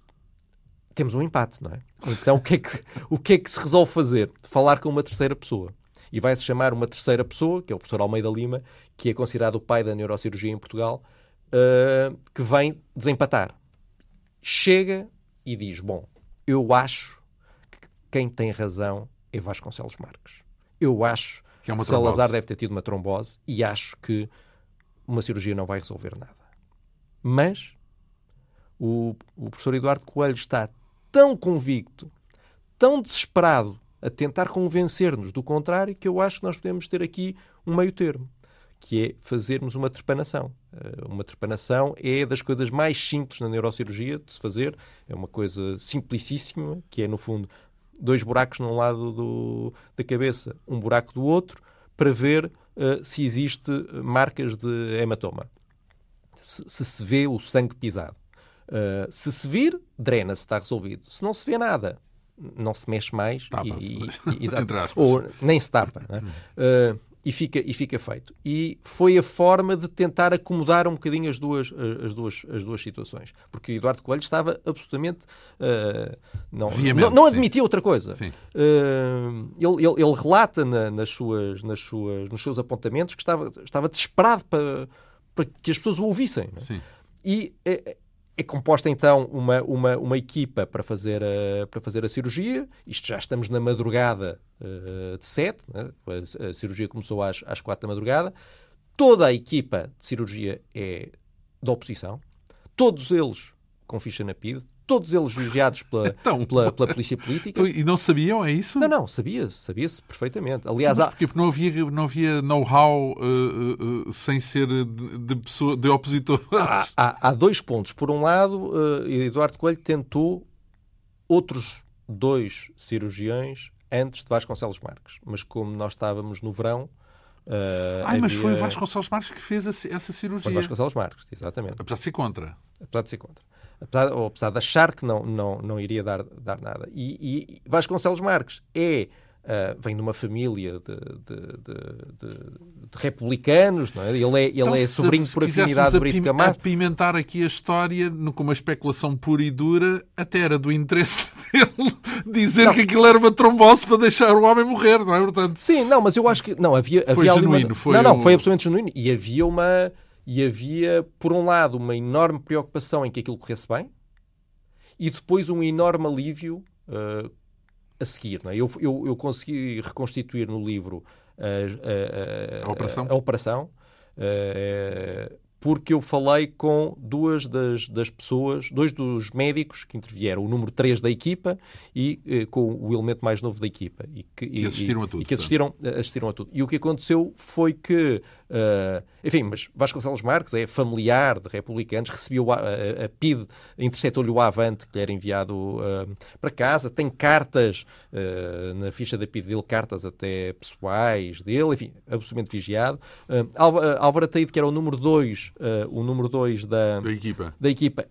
temos 0.93 1.15
um 1.15 1.21
empate, 1.21 1.63
não 1.63 1.71
é? 1.71 1.79
Então 2.07 2.35
o 2.35 2.41
que 2.41 2.55
é 2.55 2.57
que, 2.59 2.79
o 3.09 3.17
que, 3.17 3.33
é 3.33 3.37
que 3.39 3.49
se 3.49 3.59
resolve 3.59 3.91
fazer? 3.91 4.31
Falar 4.43 4.79
com 4.79 4.89
uma 4.89 5.01
terceira 5.01 5.35
pessoa. 5.35 5.73
E 6.11 6.19
vai-se 6.19 6.43
chamar 6.43 6.73
uma 6.73 6.87
terceira 6.87 7.23
pessoa, 7.23 7.61
que 7.61 7.71
é 7.71 7.75
o 7.75 7.79
professor 7.79 8.01
Almeida 8.01 8.29
Lima, 8.29 8.61
que 8.97 9.09
é 9.09 9.13
considerado 9.13 9.55
o 9.55 9.61
pai 9.61 9.83
da 9.83 9.95
neurocirurgia 9.95 10.51
em 10.51 10.57
Portugal, 10.57 11.01
uh, 11.47 12.17
que 12.33 12.41
vem 12.41 12.81
desempatar. 12.95 13.55
Chega 14.41 15.07
e 15.45 15.55
diz: 15.55 15.79
Bom, 15.79 16.07
eu 16.45 16.73
acho 16.73 17.21
que 17.69 17.87
quem 18.11 18.29
tem 18.29 18.51
razão 18.51 19.07
é 19.31 19.39
Vasconcelos 19.39 19.95
Marques. 19.97 20.43
Eu 20.79 21.03
acho 21.03 21.43
que 21.61 21.71
é 21.71 21.77
Salazar 21.79 22.31
deve 22.31 22.47
ter 22.47 22.55
tido 22.55 22.71
uma 22.71 22.81
trombose 22.81 23.37
e 23.47 23.63
acho 23.63 23.95
que 23.97 24.27
uma 25.07 25.21
cirurgia 25.21 25.55
não 25.55 25.65
vai 25.65 25.79
resolver 25.79 26.15
nada. 26.17 26.35
Mas 27.21 27.77
o, 28.79 29.15
o 29.35 29.49
professor 29.49 29.75
Eduardo 29.75 30.05
Coelho 30.05 30.33
está 30.33 30.69
tão 31.11 31.37
convicto, 31.37 32.11
tão 32.79 33.01
desesperado 33.01 33.79
a 34.01 34.09
tentar 34.09 34.49
convencer-nos 34.49 35.31
do 35.31 35.43
contrário, 35.43 35.95
que 35.95 36.07
eu 36.07 36.19
acho 36.19 36.39
que 36.39 36.45
nós 36.45 36.57
podemos 36.57 36.87
ter 36.87 37.03
aqui 37.03 37.35
um 37.65 37.75
meio 37.75 37.91
termo. 37.91 38.29
que 38.81 39.03
é 39.05 39.15
fazermos 39.21 39.75
uma 39.75 39.89
trepanação. 39.89 40.51
Uma 41.07 41.23
trepanação 41.23 41.93
é 41.97 42.25
das 42.25 42.41
coisas 42.41 42.69
mais 42.69 42.97
simples 42.97 43.39
na 43.39 43.47
neurocirurgia 43.47 44.17
de 44.17 44.33
se 44.33 44.39
fazer. 44.39 44.75
É 45.07 45.15
uma 45.15 45.27
coisa 45.27 45.77
simplicíssima, 45.77 46.81
que 46.89 47.03
é, 47.03 47.07
no 47.07 47.17
fundo, 47.17 47.47
dois 47.99 48.23
buracos 48.23 48.59
num 48.59 48.75
lado 48.75 49.11
do, 49.11 49.73
da 49.95 50.03
cabeça, 50.03 50.55
um 50.67 50.79
buraco 50.79 51.13
do 51.13 51.23
outro, 51.23 51.61
para 51.95 52.11
ver 52.11 52.45
uh, 52.47 53.05
se 53.05 53.23
existe 53.23 53.71
marcas 54.03 54.57
de 54.57 54.97
hematoma. 54.99 55.47
Se, 56.41 56.63
se, 56.67 56.83
se 56.83 57.03
vê 57.03 57.27
o 57.27 57.39
sangue 57.39 57.75
pisado. 57.75 58.15
Uh, 58.67 59.11
se 59.11 59.31
se 59.31 59.47
vir, 59.47 59.79
drena-se, 59.99 60.41
está 60.41 60.57
resolvido. 60.57 61.05
Se 61.07 61.21
não 61.21 61.35
se 61.35 61.45
vê 61.45 61.55
nada, 61.57 61.99
não 62.55 62.73
se 62.73 62.89
mexe 62.89 63.15
mais. 63.15 63.47
E, 63.79 63.85
e, 63.85 64.45
e, 64.45 64.49
ou 64.95 65.23
nem 65.41 65.59
se 65.59 65.69
tapa. 65.69 66.01
Né? 66.09 66.21
Uh, 66.57 66.99
e 67.23 67.31
fica, 67.31 67.59
e 67.59 67.73
fica 67.73 67.99
feito. 67.99 68.33
E 68.43 68.79
foi 68.81 69.17
a 69.17 69.21
forma 69.21 69.77
de 69.77 69.87
tentar 69.87 70.33
acomodar 70.33 70.87
um 70.87 70.93
bocadinho 70.93 71.29
as 71.29 71.37
duas, 71.37 71.71
as 72.03 72.13
duas, 72.15 72.43
as 72.51 72.63
duas 72.63 72.81
situações. 72.81 73.31
Porque 73.51 73.73
Eduardo 73.73 74.01
Coelho 74.01 74.21
estava 74.21 74.59
absolutamente. 74.65 75.19
Uh, 75.59 76.17
não, 76.51 76.69
não, 76.95 77.11
não, 77.11 77.25
admitia 77.27 77.61
outra 77.61 77.79
coisa. 77.79 78.13
Uh, 78.55 79.51
ele, 79.59 79.85
ele, 79.85 80.03
ele, 80.03 80.13
relata 80.13 80.65
na, 80.65 80.89
nas 80.89 81.09
suas, 81.09 81.61
nas 81.61 81.79
suas, 81.79 82.27
nos 82.27 82.41
seus 82.41 82.57
apontamentos 82.57 83.13
que 83.13 83.21
estava, 83.21 83.51
estava 83.63 83.87
desesperado 83.87 84.43
para, 84.45 84.89
para 85.35 85.45
que 85.61 85.69
as 85.69 85.77
pessoas 85.77 85.99
o 85.99 86.05
ouvissem. 86.05 86.49
Sim. 86.57 86.81
E 87.23 87.53
é, 88.37 88.43
composta 88.43 88.89
então 88.89 89.25
uma, 89.25 89.61
uma, 89.61 89.97
uma 89.97 90.17
equipa 90.17 90.65
para 90.65 90.81
fazer, 90.81 91.21
a, 91.23 91.67
para 91.67 91.81
fazer 91.81 92.05
a 92.05 92.09
cirurgia. 92.09 92.67
Isto 92.85 93.07
já 93.07 93.17
estamos 93.17 93.49
na 93.49 93.59
madrugada 93.59 94.39
uh, 94.59 95.17
de 95.17 95.25
7, 95.25 95.63
né? 95.73 95.91
a, 96.07 96.47
a, 96.47 96.53
cirurgia 96.53 96.87
começou 96.87 97.21
às, 97.21 97.43
às 97.45 97.61
4 97.61 97.87
da 97.87 97.93
madrugada. 97.93 98.33
Toda 98.95 99.27
a 99.27 99.33
equipa 99.33 99.91
de 99.99 100.05
cirurgia 100.05 100.61
é 100.73 101.09
da 101.61 101.71
oposição, 101.71 102.19
todos 102.75 103.11
eles 103.11 103.53
com 103.85 103.99
ficha 103.99 104.23
na 104.23 104.33
PID, 104.33 104.63
todos 104.85 105.13
eles 105.13 105.33
vigiados 105.33 105.83
pela, 105.83 106.09
então, 106.19 106.45
pela, 106.45 106.71
pela, 106.71 106.87
polícia 106.87 107.17
política. 107.17 107.49
Então, 107.49 107.67
e 107.67 107.83
não 107.83 107.97
sabiam, 107.97 108.43
é 108.43 108.51
isso? 108.51 108.79
Não, 108.79 108.87
não, 108.87 109.07
sabia-se, 109.07 109.53
sabia-se 109.53 110.01
perfeitamente. 110.01 110.67
Aliás, 110.67 110.97
Mas 110.97 111.07
porquê? 111.07 111.27
Porque 111.27 111.39
não 111.39 111.47
havia, 111.47 111.85
não 111.85 112.03
havia 112.03 112.41
know-how 112.41 113.13
uh, 113.13 114.07
uh, 114.09 114.13
sem 114.13 114.39
ser 114.39 114.67
de, 114.67 115.17
de, 115.17 115.35
pessoa, 115.35 115.77
de 115.77 115.87
opositor. 115.89 116.43
Há, 116.53 116.87
há, 116.95 117.29
há, 117.29 117.33
dois 117.33 117.61
pontos. 117.61 117.93
Por 117.93 118.11
um 118.11 118.21
lado, 118.21 118.71
uh, 118.73 119.07
Eduardo 119.07 119.57
Coelho 119.57 119.77
tentou 119.77 120.45
outros 121.27 121.81
dois 122.07 122.71
cirurgiões 122.75 123.71
antes 123.91 124.23
de 124.23 124.29
Vasconcelos 124.29 124.79
Marques. 124.79 125.19
Mas 125.25 125.43
como 125.43 125.71
nós 125.71 125.93
estávamos 125.93 126.41
no 126.41 126.51
verão, 126.51 126.89
Uh, 127.43 128.05
Ai, 128.05 128.19
mas 128.19 128.33
foi 128.33 128.53
o 128.53 128.55
Vasconcelos 128.55 129.09
Marques 129.09 129.31
que 129.31 129.41
fez 129.41 129.65
essa 129.65 130.13
cirurgia. 130.13 130.43
Foi 130.43 130.53
Vasconcelos 130.53 130.93
Marques, 130.93 131.25
exatamente. 131.31 131.73
Apesar 131.79 131.95
de 131.95 132.03
ser 132.03 132.11
contra. 132.11 132.55
Apesar 132.79 133.01
de 133.01 133.09
ser 133.09 133.17
contra 133.17 133.43
apesar, 133.81 134.13
ou 134.13 134.27
apesar 134.27 134.51
de 134.51 134.57
achar 134.57 134.95
que 134.95 135.05
não, 135.05 135.25
não, 135.25 135.59
não 135.59 135.79
iria 135.79 136.03
dar, 136.03 136.23
dar 136.23 136.61
nada. 136.61 136.87
E, 136.93 137.17
e 137.21 137.69
Vasconcelos 137.69 138.19
Marques 138.19 138.61
é 138.73 139.07
Uh, 139.41 139.75
vem 139.81 139.95
de 139.95 140.01
uma 140.03 140.13
família 140.13 140.73
de, 140.73 140.95
de, 141.25 141.41
de, 141.57 142.23
de 142.23 142.97
republicanos, 142.97 143.91
não 143.91 144.03
é? 144.03 144.09
Ele 144.11 144.23
é, 144.23 144.43
ele 144.43 144.61
então, 144.61 144.75
é 144.75 144.85
sobrinho 144.85 145.27
por 145.27 145.43
afinidade 145.43 145.93
de 145.93 145.99
Brito 145.99 146.21
Camacho. 146.21 146.51
apimentar 146.51 147.15
aqui 147.15 147.43
a 147.43 147.47
história 147.47 148.11
com 148.35 148.43
uma 148.43 148.53
especulação 148.53 149.17
pura 149.17 149.41
e 149.41 149.49
dura, 149.49 150.05
até 150.15 150.41
era 150.41 150.59
do 150.59 150.71
interesse 150.71 151.33
dele 151.51 151.91
dizer 152.23 152.65
não. 152.65 152.73
que 152.75 152.81
aquilo 152.81 153.03
era 153.03 153.17
uma 153.17 153.31
trombose 153.31 153.83
para 153.83 153.97
deixar 153.97 154.31
o 154.31 154.43
homem 154.43 154.63
morrer, 154.63 154.99
não 154.99 155.15
é? 155.15 155.19
Portanto, 155.19 155.57
Sim, 155.57 155.85
não, 155.85 156.01
mas 156.01 156.15
eu 156.15 156.27
acho 156.27 156.43
que 156.43 156.53
não, 156.61 156.75
havia, 156.75 157.03
foi 157.15 157.27
havia 157.27 157.41
genuíno. 157.41 157.69
Uma... 157.69 157.75
Foi 157.75 157.95
não, 157.95 158.03
não, 158.03 158.21
foi 158.21 158.35
absolutamente 158.35 158.65
genuíno. 158.65 158.89
E 158.93 159.09
havia 159.09 159.43
uma 159.43 159.91
e 160.25 160.43
havia, 160.43 161.03
por 161.19 161.33
um 161.33 161.45
lado, 161.45 161.77
uma 161.77 161.95
enorme 161.95 162.39
preocupação 162.39 163.05
em 163.05 163.11
que 163.11 163.19
aquilo 163.19 163.37
corresse 163.37 163.67
bem 163.67 163.91
e 164.99 165.09
depois 165.09 165.49
um 165.49 165.63
enorme 165.63 166.05
alívio 166.07 166.63
uh, 166.87 167.31
a 167.99 168.05
seguir. 168.05 168.41
É? 168.45 168.55
Eu, 168.55 168.69
eu, 168.79 169.03
eu, 169.07 169.15
consegui 169.15 169.81
reconstituir 169.81 170.47
no 170.47 170.63
livro 170.63 171.03
a, 171.37 171.45
a, 171.45 172.63
a, 172.63 172.67
a 172.67 172.71
operação, 172.71 173.07
operação 173.07 173.69
uh, 174.17 175.39
porque 175.61 175.93
eu 175.93 176.01
falei 176.01 176.47
com 176.47 176.97
duas 176.97 177.45
das, 177.45 177.87
das, 177.87 178.09
pessoas, 178.09 178.71
dois 178.71 178.91
dos 178.91 179.29
médicos 179.29 179.83
que 179.85 179.95
intervieram, 179.95 180.43
o 180.43 180.49
número 180.49 180.71
3 180.71 180.99
da 180.99 181.09
equipa 181.09 181.57
e 181.95 182.19
eh, 182.25 182.45
com 182.47 182.73
o 182.81 182.91
elemento 182.91 183.23
mais 183.23 183.43
novo 183.43 183.61
da 183.61 183.67
equipa. 183.67 184.03
E 184.13 184.25
que, 184.35 184.49
e, 184.51 184.65
assistiram 184.65 185.03
a 185.03 185.07
tudo. 185.07 185.21
E 185.21 185.25
que 185.25 185.35
assistiram, 185.35 185.75
assistiram 185.97 186.29
a 186.29 186.33
tudo. 186.33 186.49
E 186.51 186.63
o 186.63 186.67
que 186.67 186.77
aconteceu 186.77 187.31
foi 187.37 187.73
que 187.73 188.23
Uh, 188.51 189.01
enfim, 189.23 189.43
mas 189.43 189.69
Vasconcelos 189.73 190.21
Marques 190.21 190.53
é 190.53 190.67
familiar 190.67 191.39
de 191.39 191.47
republicanos, 191.47 192.09
recebeu 192.09 192.51
a, 192.51 192.57
a, 192.57 193.05
a 193.05 193.09
PID, 193.09 193.47
interceptou-lhe 193.77 194.29
o 194.29 194.41
avante 194.41 194.85
que 194.85 194.97
lhe 194.97 195.01
era 195.01 195.11
enviado 195.13 195.55
uh, 195.55 196.17
para 196.39 196.49
casa, 196.49 196.89
tem 196.89 197.09
cartas 197.09 197.85
uh, 198.11 198.73
na 198.73 198.91
ficha 198.91 199.17
da 199.17 199.25
PID 199.25 199.47
dele, 199.47 199.63
cartas 199.63 200.03
até 200.03 200.51
pessoais 200.51 201.39
dele, 201.41 201.73
enfim, 201.73 201.93
absolutamente 202.05 202.51
vigiado. 202.51 202.99
Uh, 203.29 203.49
Álvaro 203.99 204.25
Ataíde, 204.25 204.51
que 204.51 204.59
era 204.59 204.67
o 204.67 204.71
número 204.71 204.97
2, 204.97 205.50
o 205.89 206.03
número 206.03 206.27
2 206.27 206.65
da, 206.65 206.99
da 206.99 207.11
equipa, 207.11 207.53
da 207.59 207.69
equipa. 207.69 208.05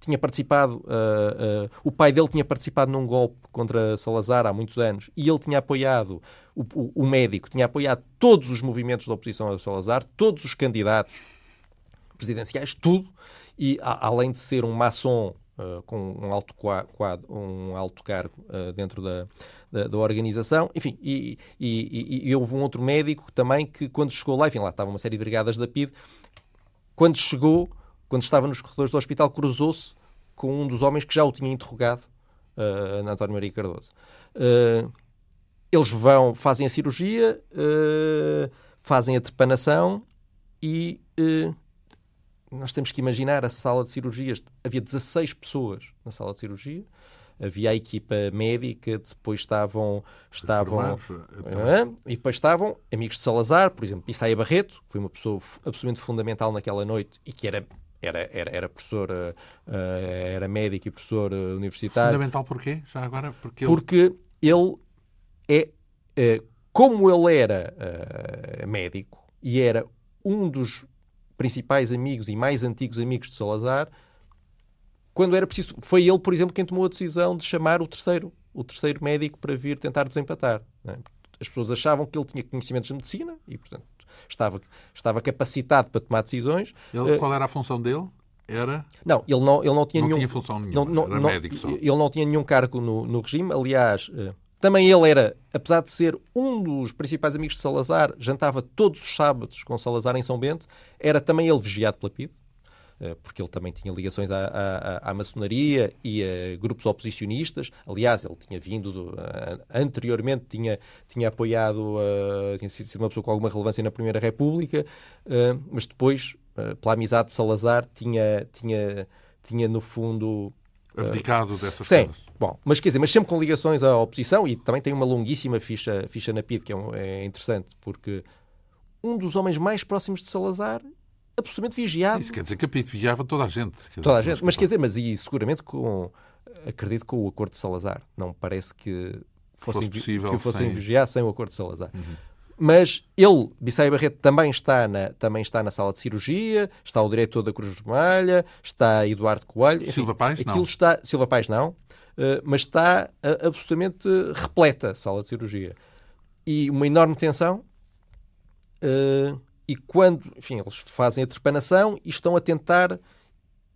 Tinha 0.00 0.16
participado, 0.16 0.76
uh, 0.76 1.66
uh, 1.66 1.70
o 1.82 1.90
pai 1.90 2.12
dele 2.12 2.28
tinha 2.28 2.44
participado 2.44 2.90
num 2.90 3.04
golpe 3.04 3.36
contra 3.50 3.96
Salazar 3.96 4.46
há 4.46 4.52
muitos 4.52 4.78
anos 4.78 5.10
e 5.16 5.28
ele 5.28 5.38
tinha 5.40 5.58
apoiado, 5.58 6.22
o, 6.54 6.62
o, 6.74 6.92
o 7.02 7.06
médico 7.06 7.50
tinha 7.50 7.64
apoiado 7.64 8.02
todos 8.18 8.48
os 8.48 8.62
movimentos 8.62 9.06
de 9.06 9.12
oposição 9.12 9.50
a 9.50 9.58
Salazar, 9.58 10.04
todos 10.16 10.44
os 10.44 10.54
candidatos 10.54 11.12
presidenciais, 12.16 12.74
tudo, 12.74 13.10
e 13.58 13.78
a, 13.82 14.06
além 14.06 14.30
de 14.30 14.38
ser 14.38 14.64
um 14.64 14.72
maçom 14.72 15.34
uh, 15.58 15.82
com 15.82 16.12
um 16.12 16.32
alto, 16.32 16.54
quadro, 16.54 17.26
um 17.28 17.76
alto 17.76 18.04
cargo 18.04 18.34
dentro 18.76 19.02
da, 19.02 19.26
da, 19.70 19.88
da, 19.88 19.98
organização, 19.98 20.70
enfim, 20.76 20.96
e, 21.02 21.36
e, 21.58 22.22
e, 22.24 22.30
e, 22.30 22.36
houve 22.36 22.54
um 22.54 22.62
outro 22.62 22.80
médico 22.80 23.32
também 23.32 23.66
que 23.66 23.88
quando 23.88 24.12
chegou 24.12 24.36
lá, 24.36 24.46
enfim, 24.46 24.60
lá 24.60 24.70
estava 24.70 24.88
uma 24.88 24.98
série 24.98 25.16
de 25.16 25.18
brigadas 25.18 25.58
da 25.58 25.66
PID, 25.66 25.92
quando 26.98 27.16
chegou 27.16 27.70
quando 28.08 28.22
estava 28.22 28.48
nos 28.48 28.60
corredores 28.60 28.90
do 28.90 28.98
hospital, 28.98 29.30
cruzou-se 29.30 29.94
com 30.34 30.62
um 30.62 30.66
dos 30.66 30.82
homens 30.82 31.04
que 31.04 31.14
já 31.14 31.22
o 31.22 31.30
tinha 31.30 31.52
interrogado, 31.52 32.02
uh, 32.56 33.06
António 33.08 33.34
Maria 33.34 33.52
Cardoso. 33.52 33.90
Uh, 34.34 34.92
eles 35.70 35.90
vão, 35.90 36.34
fazem 36.34 36.66
a 36.66 36.70
cirurgia, 36.70 37.40
uh, 37.52 38.50
fazem 38.82 39.16
a 39.16 39.20
trepanação 39.20 40.02
e 40.60 41.00
nós 42.50 42.72
temos 42.72 42.90
que 42.90 43.00
imaginar 43.00 43.44
a 43.44 43.48
sala 43.48 43.84
de 43.84 43.90
cirurgias. 43.90 44.42
Havia 44.64 44.80
16 44.80 45.34
pessoas 45.34 45.92
na 46.04 46.10
sala 46.10 46.32
de 46.32 46.40
cirurgia. 46.40 46.84
Havia 47.40 47.70
a 47.70 47.74
equipa 47.74 48.14
médica, 48.32 48.98
depois 48.98 49.40
estavam. 49.40 50.04
estavam 50.32 50.94
uh, 50.94 51.96
e 52.06 52.16
depois 52.16 52.36
estavam 52.36 52.76
amigos 52.92 53.16
de 53.16 53.22
Salazar, 53.22 53.70
por 53.70 53.84
exemplo, 53.84 54.04
Issaia 54.08 54.34
Barreto, 54.34 54.82
que 54.86 54.92
foi 54.92 55.00
uma 55.00 55.08
pessoa 55.10 55.40
absolutamente 55.64 56.00
fundamental 56.00 56.52
naquela 56.52 56.84
noite 56.84 57.20
e 57.24 57.32
que 57.32 57.46
era 57.46 57.66
era, 58.00 58.30
era, 58.32 58.56
era 58.56 58.68
professor, 58.68 59.10
uh, 59.10 59.34
era 59.70 60.46
médico 60.46 60.86
e 60.86 60.90
professor 60.90 61.32
uh, 61.32 61.56
universitário. 61.56 62.12
Fundamental 62.12 62.44
porquê? 62.44 62.82
Já 62.86 63.02
agora? 63.02 63.32
Porque 63.42 63.64
ele, 63.64 63.72
Porque 63.72 64.14
ele 64.40 64.76
é, 65.48 65.68
como 66.72 67.10
ele 67.10 67.36
era 67.36 67.74
médico 68.66 69.24
e 69.42 69.60
era 69.60 69.84
um 70.24 70.48
dos 70.48 70.84
principais 71.36 71.92
amigos 71.92 72.28
e 72.28 72.36
mais 72.36 72.64
antigos 72.64 72.98
amigos 72.98 73.30
de 73.30 73.36
Salazar, 73.36 73.88
quando 75.18 75.34
era 75.34 75.44
preciso, 75.48 75.74
foi 75.82 76.06
ele, 76.06 76.18
por 76.20 76.32
exemplo, 76.32 76.54
quem 76.54 76.64
tomou 76.64 76.84
a 76.84 76.88
decisão 76.88 77.36
de 77.36 77.44
chamar 77.44 77.82
o 77.82 77.88
terceiro, 77.88 78.32
o 78.54 78.62
terceiro 78.62 79.02
médico 79.02 79.36
para 79.36 79.56
vir 79.56 79.76
tentar 79.76 80.06
desempatar. 80.06 80.62
É? 80.86 80.96
As 81.40 81.48
pessoas 81.48 81.72
achavam 81.72 82.06
que 82.06 82.16
ele 82.16 82.24
tinha 82.24 82.44
conhecimentos 82.44 82.86
de 82.86 82.94
medicina 82.94 83.36
e, 83.48 83.58
portanto, 83.58 83.82
estava, 84.28 84.60
estava 84.94 85.20
capacitado 85.20 85.90
para 85.90 86.00
tomar 86.00 86.22
decisões. 86.22 86.72
Ele, 86.94 87.16
uh, 87.16 87.18
qual 87.18 87.34
era 87.34 87.46
a 87.46 87.48
função 87.48 87.82
dele? 87.82 88.06
Era? 88.46 88.86
Não, 89.04 89.24
ele 89.26 89.40
não, 89.40 89.64
ele 89.64 89.74
não 89.74 89.86
tinha 89.86 90.02
não 90.02 90.06
nenhum. 90.06 90.18
tinha 90.18 90.28
função 90.28 90.60
nenhuma, 90.60 90.84
não, 90.84 91.08
não, 91.08 91.16
era 91.16 91.20
médico 91.20 91.56
só. 91.56 91.68
Ele 91.68 91.96
não 91.96 92.08
tinha 92.08 92.24
nenhum 92.24 92.44
cargo 92.44 92.80
no, 92.80 93.04
no 93.04 93.20
regime. 93.20 93.52
Aliás, 93.52 94.08
uh, 94.10 94.32
também 94.60 94.88
ele 94.88 95.10
era, 95.10 95.36
apesar 95.52 95.82
de 95.82 95.90
ser 95.90 96.16
um 96.32 96.62
dos 96.62 96.92
principais 96.92 97.34
amigos 97.34 97.56
de 97.56 97.62
Salazar, 97.62 98.14
jantava 98.18 98.62
todos 98.62 99.02
os 99.02 99.16
sábados 99.16 99.64
com 99.64 99.76
Salazar 99.76 100.14
em 100.14 100.22
São 100.22 100.38
Bento, 100.38 100.64
era 101.00 101.20
também 101.20 101.48
ele 101.48 101.58
vigiado 101.58 101.98
pela 101.98 102.08
PIDE. 102.08 102.32
Eh, 103.00 103.14
porque 103.22 103.40
ele 103.40 103.48
também 103.48 103.72
tinha 103.72 103.94
ligações 103.94 104.28
à, 104.28 104.46
à, 104.46 105.10
à, 105.10 105.14
maçonaria 105.14 105.92
e 106.02 106.22
a 106.22 106.56
grupos 106.56 106.84
oposicionistas. 106.84 107.70
Aliás, 107.86 108.24
ele 108.24 108.34
tinha 108.34 108.58
vindo, 108.58 108.90
do, 108.90 109.10
uh, 109.10 109.62
anteriormente, 109.72 110.46
tinha, 110.48 110.80
tinha 111.06 111.28
apoiado, 111.28 111.96
uh, 111.96 112.58
tinha 112.58 112.68
sido 112.68 112.92
uma 112.96 113.08
pessoa 113.08 113.22
com 113.22 113.30
alguma 113.30 113.48
relevância 113.48 113.84
na 113.84 113.90
Primeira 113.90 114.18
República, 114.18 114.84
mas 115.70 115.86
depois, 115.86 116.36
pela 116.80 116.94
amizade 116.94 117.28
de 117.28 117.34
Salazar, 117.34 117.86
tinha, 117.94 118.48
tinha, 118.52 119.06
tinha 119.42 119.68
no 119.68 119.80
fundo. 119.80 120.52
Abdicado 120.96 121.56
dessas 121.58 121.86
sim, 121.86 122.06
coisas. 122.06 122.26
Bom, 122.40 122.58
mas 122.64 122.80
quer 122.80 122.88
dizer, 122.88 122.98
mas 122.98 123.10
sempre 123.10 123.28
com 123.28 123.38
ligações 123.38 123.84
à 123.84 123.96
oposição 123.96 124.48
e 124.48 124.56
também 124.56 124.82
tem 124.82 124.92
uma 124.92 125.04
longuíssima 125.04 125.60
ficha, 125.60 126.06
ficha 126.08 126.32
na 126.32 126.42
PID, 126.42 126.64
que 126.64 126.72
é, 126.72 126.76
um, 126.76 126.92
é 126.92 127.24
interessante, 127.24 127.68
porque 127.80 128.24
um 129.04 129.16
dos 129.16 129.36
homens 129.36 129.56
mais 129.56 129.84
próximos 129.84 130.20
de 130.20 130.28
Salazar 130.28 130.82
absolutamente 131.38 131.76
vigiado. 131.76 132.20
Isso 132.20 132.32
quer 132.32 132.42
dizer 132.42 132.56
que 132.56 132.66
Capito 132.66 132.90
vigiava 132.90 133.24
toda 133.24 133.44
a 133.44 133.48
gente. 133.48 133.78
Toda 134.02 134.18
a 134.18 134.22
gente, 134.22 134.44
mas 134.44 134.56
quer 134.56 134.64
dizer, 134.64 134.78
mas 134.78 134.96
e 134.96 135.16
seguramente 135.16 135.62
com, 135.62 136.10
acredito 136.66 137.06
com 137.06 137.24
o 137.24 137.28
acordo 137.28 137.52
de 137.52 137.58
Salazar. 137.58 138.02
Não 138.16 138.32
parece 138.32 138.74
que 138.74 139.20
fossem, 139.54 139.82
fosse 139.82 139.90
possível 139.90 140.32
que 140.32 140.38
fossem 140.38 140.66
sem... 140.66 140.74
vigiar 140.74 141.06
sem 141.06 141.22
o 141.22 141.28
acordo 141.28 141.50
de 141.50 141.56
Salazar. 141.56 141.90
Uhum. 141.94 142.16
Mas 142.60 143.04
ele, 143.16 143.50
Bissai 143.60 143.88
Barreto, 143.88 144.18
também 144.20 144.50
está, 144.50 144.88
na, 144.88 145.10
também 145.10 145.42
está 145.42 145.62
na 145.62 145.70
sala 145.70 145.92
de 145.92 145.98
cirurgia, 145.98 146.68
está 146.82 147.00
o 147.00 147.08
diretor 147.08 147.42
da 147.42 147.52
Cruz 147.52 147.72
Vermelha, 147.72 148.44
está 148.60 149.06
Eduardo 149.06 149.46
Coelho. 149.46 149.82
Enfim, 149.82 149.92
Silva 149.92 150.14
Paz, 150.14 150.40
aquilo 150.40 150.56
não. 150.56 150.62
Está, 150.64 150.98
Silva 151.04 151.26
Paz, 151.26 151.48
não. 151.48 151.68
Uh, 151.68 152.42
mas 152.42 152.62
está 152.62 153.10
uh, 153.22 153.46
absolutamente 153.46 154.08
repleta 154.34 154.90
a 154.90 154.94
sala 154.96 155.22
de 155.22 155.28
cirurgia. 155.28 155.76
E 156.44 156.68
uma 156.68 156.84
enorme 156.84 157.14
tensão. 157.14 157.64
Uh, 158.82 159.40
e 159.68 159.76
quando, 159.76 160.32
enfim, 160.34 160.58
eles 160.58 160.78
fazem 160.86 161.22
a 161.22 161.26
trepanação 161.26 162.00
e 162.02 162.08
estão 162.08 162.34
a 162.34 162.40
tentar, 162.40 162.98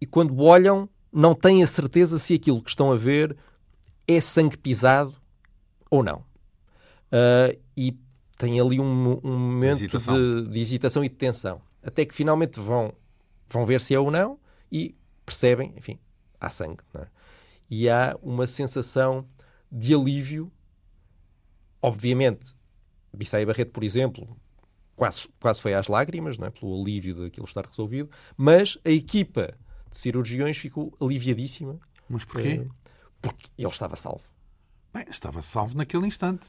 e 0.00 0.06
quando 0.06 0.42
olham, 0.42 0.88
não 1.12 1.34
têm 1.34 1.62
a 1.62 1.66
certeza 1.66 2.18
se 2.18 2.32
aquilo 2.34 2.62
que 2.62 2.70
estão 2.70 2.90
a 2.90 2.96
ver 2.96 3.36
é 4.08 4.18
sangue 4.18 4.56
pisado 4.56 5.14
ou 5.90 6.02
não. 6.02 6.24
e 7.76 7.94
tem 8.38 8.58
ali 8.58 8.80
um, 8.80 9.20
um 9.22 9.38
momento 9.38 9.76
hesitação. 9.76 10.16
De, 10.16 10.48
de, 10.48 10.60
hesitação 10.60 11.04
e 11.04 11.08
de 11.08 11.14
tensão. 11.14 11.60
Até 11.82 12.04
que 12.04 12.14
finalmente 12.14 12.58
vão, 12.58 12.92
vão 13.48 13.66
ver 13.66 13.80
se 13.80 13.94
é 13.94 14.00
ou 14.00 14.10
não 14.10 14.40
e 14.70 14.96
percebem, 15.24 15.74
enfim, 15.76 15.98
há 16.40 16.48
sangue. 16.50 16.82
É? 16.94 17.06
E 17.70 17.88
há 17.88 18.16
uma 18.22 18.46
sensação 18.46 19.26
de 19.70 19.94
alívio. 19.94 20.50
Obviamente, 21.80 22.56
Bissai 23.12 23.44
Barreto, 23.44 23.70
por 23.70 23.84
exemplo, 23.84 24.36
quase, 24.96 25.28
quase 25.40 25.60
foi 25.60 25.74
às 25.74 25.88
lágrimas, 25.88 26.38
não 26.38 26.46
é? 26.46 26.50
pelo 26.50 26.80
alívio 26.80 27.14
daquilo 27.14 27.46
estar 27.46 27.66
resolvido, 27.66 28.10
mas 28.36 28.78
a 28.84 28.90
equipa 28.90 29.54
de 29.90 29.96
cirurgiões 29.96 30.56
ficou 30.56 30.92
aliviadíssima. 31.00 31.78
Mas 32.08 32.24
porquê? 32.24 32.66
Porque 33.20 33.48
ele 33.56 33.68
estava 33.68 33.96
salvo. 33.96 34.22
Bem, 34.92 35.06
estava 35.08 35.40
salvo 35.42 35.76
naquele 35.76 36.06
instante. 36.06 36.46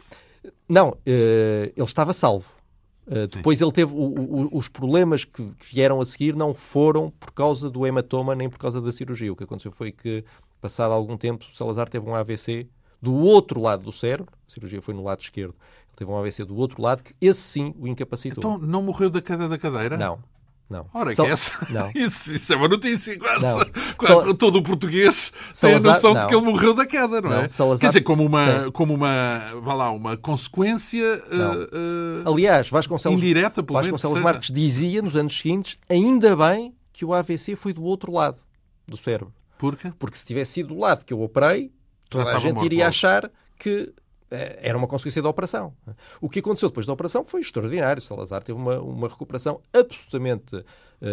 Não, 0.67 0.89
uh, 0.89 0.93
ele 1.06 1.86
estava 1.86 2.12
salvo. 2.12 2.49
Uh, 3.06 3.27
depois 3.27 3.62
ele 3.62 3.71
teve 3.71 3.93
os 3.93 4.69
problemas 4.69 5.25
que 5.25 5.51
vieram 5.62 5.99
a 5.99 6.06
seguir 6.06 6.36
não 6.36 6.53
foram 6.53 7.10
por 7.12 7.32
causa 7.32 7.69
do 7.69 7.86
hematoma 7.86 8.34
nem 8.34 8.49
por 8.49 8.58
causa 8.58 8.82
da 8.82 8.91
cirurgia. 8.91 9.32
O 9.32 9.36
que 9.36 9.43
aconteceu 9.43 9.71
foi 9.71 9.91
que, 9.91 10.23
passado 10.62 10.93
algum 10.93 11.17
tempo, 11.17 11.45
Salazar 11.53 11.89
teve 11.89 12.08
um 12.08 12.15
AVC 12.15 12.67
do 13.01 13.13
outro 13.15 13.60
lado 13.62 13.84
do 13.84 13.91
cérebro. 13.91 14.32
A 14.47 14.51
cirurgia 14.51 14.82
foi 14.82 14.93
no 14.93 15.03
lado 15.03 15.19
esquerdo. 15.19 15.56
Teve 15.95 16.10
um 16.10 16.17
AVC 16.17 16.43
do 16.43 16.56
outro 16.56 16.82
lado 16.82 17.03
que 17.03 17.13
esse 17.21 17.41
sim 17.41 17.73
o 17.77 17.88
incapacitou. 17.88 18.56
Então 18.56 18.67
não 18.67 18.82
morreu 18.82 19.10
da 19.10 19.21
queda 19.21 19.47
da 19.47 19.58
cadeira? 19.58 19.97
Não. 19.97 20.19
Não. 20.69 20.88
Ora, 20.93 21.13
Sal... 21.13 21.25
que 21.25 21.32
essa... 21.32 21.67
não. 21.71 21.91
Isso, 21.93 22.34
isso, 22.34 22.51
é 22.51 22.56
uma 22.56 22.67
notícia 22.67 23.17
quase. 23.19 24.36
Todo 24.39 24.58
o 24.58 24.63
português 24.63 25.32
Salazar... 25.53 25.82
tem 25.82 25.89
a 25.89 25.93
noção 25.93 26.13
não. 26.13 26.21
de 26.21 26.27
que 26.27 26.36
ele 26.36 26.45
morreu 26.45 26.73
da 26.73 26.86
queda, 26.86 27.21
não, 27.21 27.29
não. 27.29 27.41
é? 27.41 27.47
Salazar... 27.47 27.82
Quer 27.82 27.88
dizer, 27.89 28.01
como 28.01 28.25
uma, 28.25 28.63
Sim. 28.63 28.71
como 28.71 28.93
uma, 28.93 29.39
vá 29.62 29.73
lá, 29.73 29.91
uma 29.91 30.17
consequência 30.17 31.21
uh, 31.27 32.25
uh, 32.25 32.32
Aliás, 32.34 32.69
Vasconcelos, 32.69 33.19
indireta, 33.19 33.62
pelo 33.62 33.77
Vasconcelos 33.77 34.15
menos, 34.15 34.32
Marques 34.32 34.51
dizia 34.51 35.01
nos 35.01 35.15
anos 35.15 35.38
seguintes, 35.38 35.77
ainda 35.88 36.36
bem 36.36 36.73
que 36.91 37.06
o 37.06 37.13
AVC 37.13 37.56
foi 37.56 37.73
do 37.73 37.84
outro 37.84 38.12
lado 38.12 38.39
do 38.88 38.97
cérebro. 38.97 39.34
Por 39.58 39.75
quê? 39.75 39.93
Porque 39.99 40.17
se 40.17 40.25
tivesse 40.25 40.53
sido 40.53 40.69
do 40.69 40.79
lado 40.79 41.06
que 41.06 41.13
eu 41.13 41.21
operei, 41.21 41.71
toda 42.10 42.36
a 42.36 42.39
gente 42.39 42.63
iria 42.65 42.88
achar 42.88 43.29
que 43.60 43.93
era 44.62 44.78
uma 44.78 44.88
consequência 44.88 45.22
da 45.22 45.30
operação. 45.30 45.74
O 46.19 46.30
que 46.30 46.39
aconteceu 46.39 46.69
depois 46.69 46.86
da 46.86 46.93
operação 46.93 47.24
foi 47.26 47.41
extraordinário. 47.41 48.02
Salazar 48.02 48.43
teve 48.43 48.58
uma, 48.58 48.80
uma 48.80 49.08
recuperação 49.08 49.62
absolutamente 49.72 50.56
uh, 50.56 50.65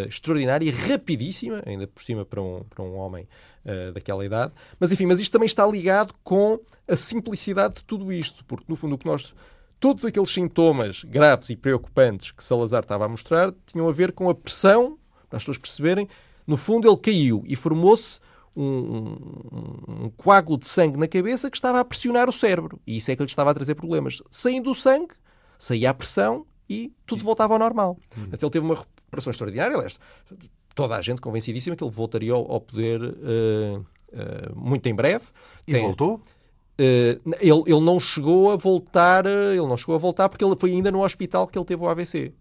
extraordinária 0.09 0.67
e 0.67 0.71
rapidíssima, 0.71 1.63
ainda 1.67 1.87
por 1.87 2.03
cima 2.03 2.25
para 2.25 2.41
um, 2.41 2.65
para 2.69 2.83
um 2.83 2.97
homem 2.97 3.29
uh, 3.65 3.93
daquela 3.93 4.25
idade. 4.25 4.53
Mas 4.79 4.91
enfim, 4.91 5.07
mas 5.07 5.21
isto 5.21 5.33
também 5.33 5.47
está 5.47 5.67
ligado 5.67 6.15
com 6.25 6.59
a 6.89 6.97
simplicidade 6.97 7.75
de 7.75 7.85
tudo 7.85 8.13
isto, 8.13 8.45
porque 8.45 8.65
no 8.69 8.77
fundo 8.77 8.95
o 8.95 8.99
que 8.99 9.07
nós 9.07 9.35
todos 9.79 10.05
aqueles 10.05 10.33
sintomas 10.33 11.05
graves 11.05 11.51
e 11.51 11.57
preocupantes 11.57 12.31
que 12.31 12.45
Salazar 12.45 12.83
estava 12.83 13.07
a 13.07 13.09
mostrar 13.09 13.53
tinham 13.67 13.89
a 13.89 13.93
ver 13.93 14.13
com 14.13 14.29
a 14.29 14.35
pressão, 14.35 14.99
para 15.29 15.39
as 15.39 15.43
pessoas 15.43 15.59
perceberem, 15.59 16.09
no 16.47 16.57
fundo 16.57 16.89
ele 16.89 16.97
caiu 16.97 17.43
e 17.47 17.57
formou-se 17.57 18.21
um, 18.61 19.17
um, 19.53 20.05
um, 20.05 20.11
coágulo 20.17 20.59
de 20.59 20.69
sangue 20.69 20.97
na 20.97 21.09
cabeça 21.09 21.51
que 21.51 21.57
estava 21.57 21.81
a 21.81 21.85
pressionar 21.85 22.29
o 22.29 22.33
cérebro. 22.33 22.81
E 22.87 22.99
isso 22.99 23.11
é 23.11 23.17
que 23.17 23.23
lhe 23.23 23.29
estava 23.29 23.51
a 23.51 23.55
trazer 23.55 23.75
problemas. 23.75 24.23
Saindo 24.31 24.71
o 24.71 24.75
sangue, 24.75 25.15
saía 25.59 25.91
a 25.91 25.95
pressão 25.95 26.45
e 26.69 26.93
tudo 27.07 27.25
voltava 27.25 27.55
ao 27.55 27.59
normal. 27.59 27.97
Uhum. 28.17 28.29
Até 28.33 28.45
ele 28.45 28.53
teve 28.53 28.65
uma 28.65 28.75
recuperação 28.75 29.31
extraordinária. 29.31 29.75
Aliás, 29.75 29.99
toda 30.75 30.97
a 30.97 31.01
gente 31.01 31.21
convencidíssima 31.21 31.75
que 31.75 31.83
ele 31.83 31.91
voltaria 31.91 32.33
ao, 32.33 32.51
ao 32.51 32.61
poder 32.61 33.03
uh, 33.03 33.79
uh, 33.79 34.55
muito 34.55 34.87
em 34.87 34.95
breve. 34.95 35.25
E 35.67 35.73
Tem, 35.73 35.83
voltou? 35.83 36.17
Uh, 36.17 37.35
ele, 37.41 37.63
ele 37.67 37.81
não 37.81 37.99
chegou 37.99 38.51
a 38.51 38.57
voltar, 38.57 39.27
ele 39.27 39.67
não 39.67 39.77
chegou 39.77 39.95
a 39.95 39.99
voltar 39.99 40.29
porque 40.29 40.45
ele 40.45 40.57
foi 40.57 40.71
ainda 40.73 40.91
no 40.91 41.03
hospital 41.03 41.47
que 41.47 41.59
ele 41.59 41.65
teve 41.65 41.83
o 41.83 41.89
AVC. 41.89 42.33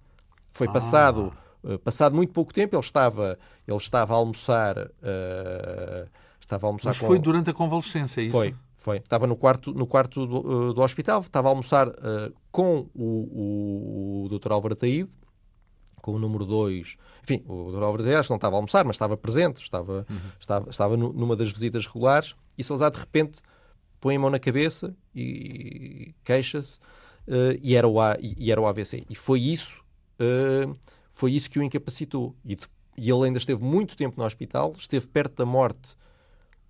Foi 0.52 0.68
ah. 0.68 0.72
passado 0.72 1.34
passado 1.84 2.16
muito 2.16 2.32
pouco 2.32 2.54
tempo, 2.54 2.76
ele 2.76 2.84
estava, 2.84 3.38
ele 3.68 3.78
estava 3.78 4.14
a 4.14 4.18
almoçar. 4.18 4.78
Uh, 4.78 6.10
estava 6.40 6.66
a 6.66 6.70
almoçar 6.70 6.90
Mas 6.90 7.00
com... 7.00 7.06
foi 7.06 7.20
durante 7.20 7.50
a 7.50 7.54
convalescência, 7.54 8.22
é 8.22 8.24
isso? 8.24 8.32
Foi, 8.32 8.56
foi. 8.76 8.98
Estava 8.98 9.28
no 9.28 9.36
quarto, 9.36 9.74
no 9.74 9.86
quarto 9.86 10.26
do, 10.26 10.70
uh, 10.70 10.74
do 10.74 10.82
hospital, 10.82 11.22
estava 11.22 11.50
a 11.50 11.52
almoçar 11.52 11.92
com 12.52 12.88
o, 12.96 13.04
o, 13.04 14.26
o 14.26 14.40
Dr. 14.40 14.52
Álvaro 14.52 14.74
Ataíde, 14.74 15.10
com 16.02 16.14
o 16.14 16.20
número 16.20 16.46
2. 16.46 16.98
Enfim, 17.24 17.44
o 17.48 17.72
Dr. 17.72 17.84
Álvaro 17.84 18.04
Ataíde 18.04 18.30
não 18.30 18.38
estava 18.38 18.56
a 18.56 18.58
almoçar, 18.58 18.86
mas 18.86 18.96
estava 18.96 19.18
presente, 19.18 19.62
estava, 19.62 20.06
uhum. 20.10 20.20
estava, 20.40 20.70
estava 20.70 20.98
numa 20.98 21.36
das 21.36 21.52
visitas 21.52 21.86
regulares, 21.86 22.36
e 22.58 22.64
Salazar, 22.64 22.92
de 22.92 23.00
repente, 23.00 23.40
põe 24.00 24.16
a 24.16 24.20
mão 24.20 24.30
na 24.30 24.40
cabeça 24.40 24.96
e 25.14 26.16
queixa-se, 26.24 26.80
e, 27.62 27.76
era 27.76 27.88
o, 27.88 27.96
e 28.20 28.52
era 28.52 28.60
o 28.60 28.66
AVC. 28.66 29.04
E 29.10 29.16
foi 29.16 29.42
isso 29.42 29.84
foi 31.20 31.34
isso 31.34 31.50
que 31.50 31.60
o 31.60 31.64
incapacitou. 31.64 32.34
E, 32.46 32.58
e, 32.98 33.12
ele 33.12 33.26
ainda 33.26 33.38
esteve 33.38 33.62
muito 33.62 33.98
tempo 33.98 34.18
no 34.18 34.26
hospital, 34.26 34.74
esteve 34.78 35.06
perto 35.06 35.36
da 35.36 35.46
morte 35.46 35.90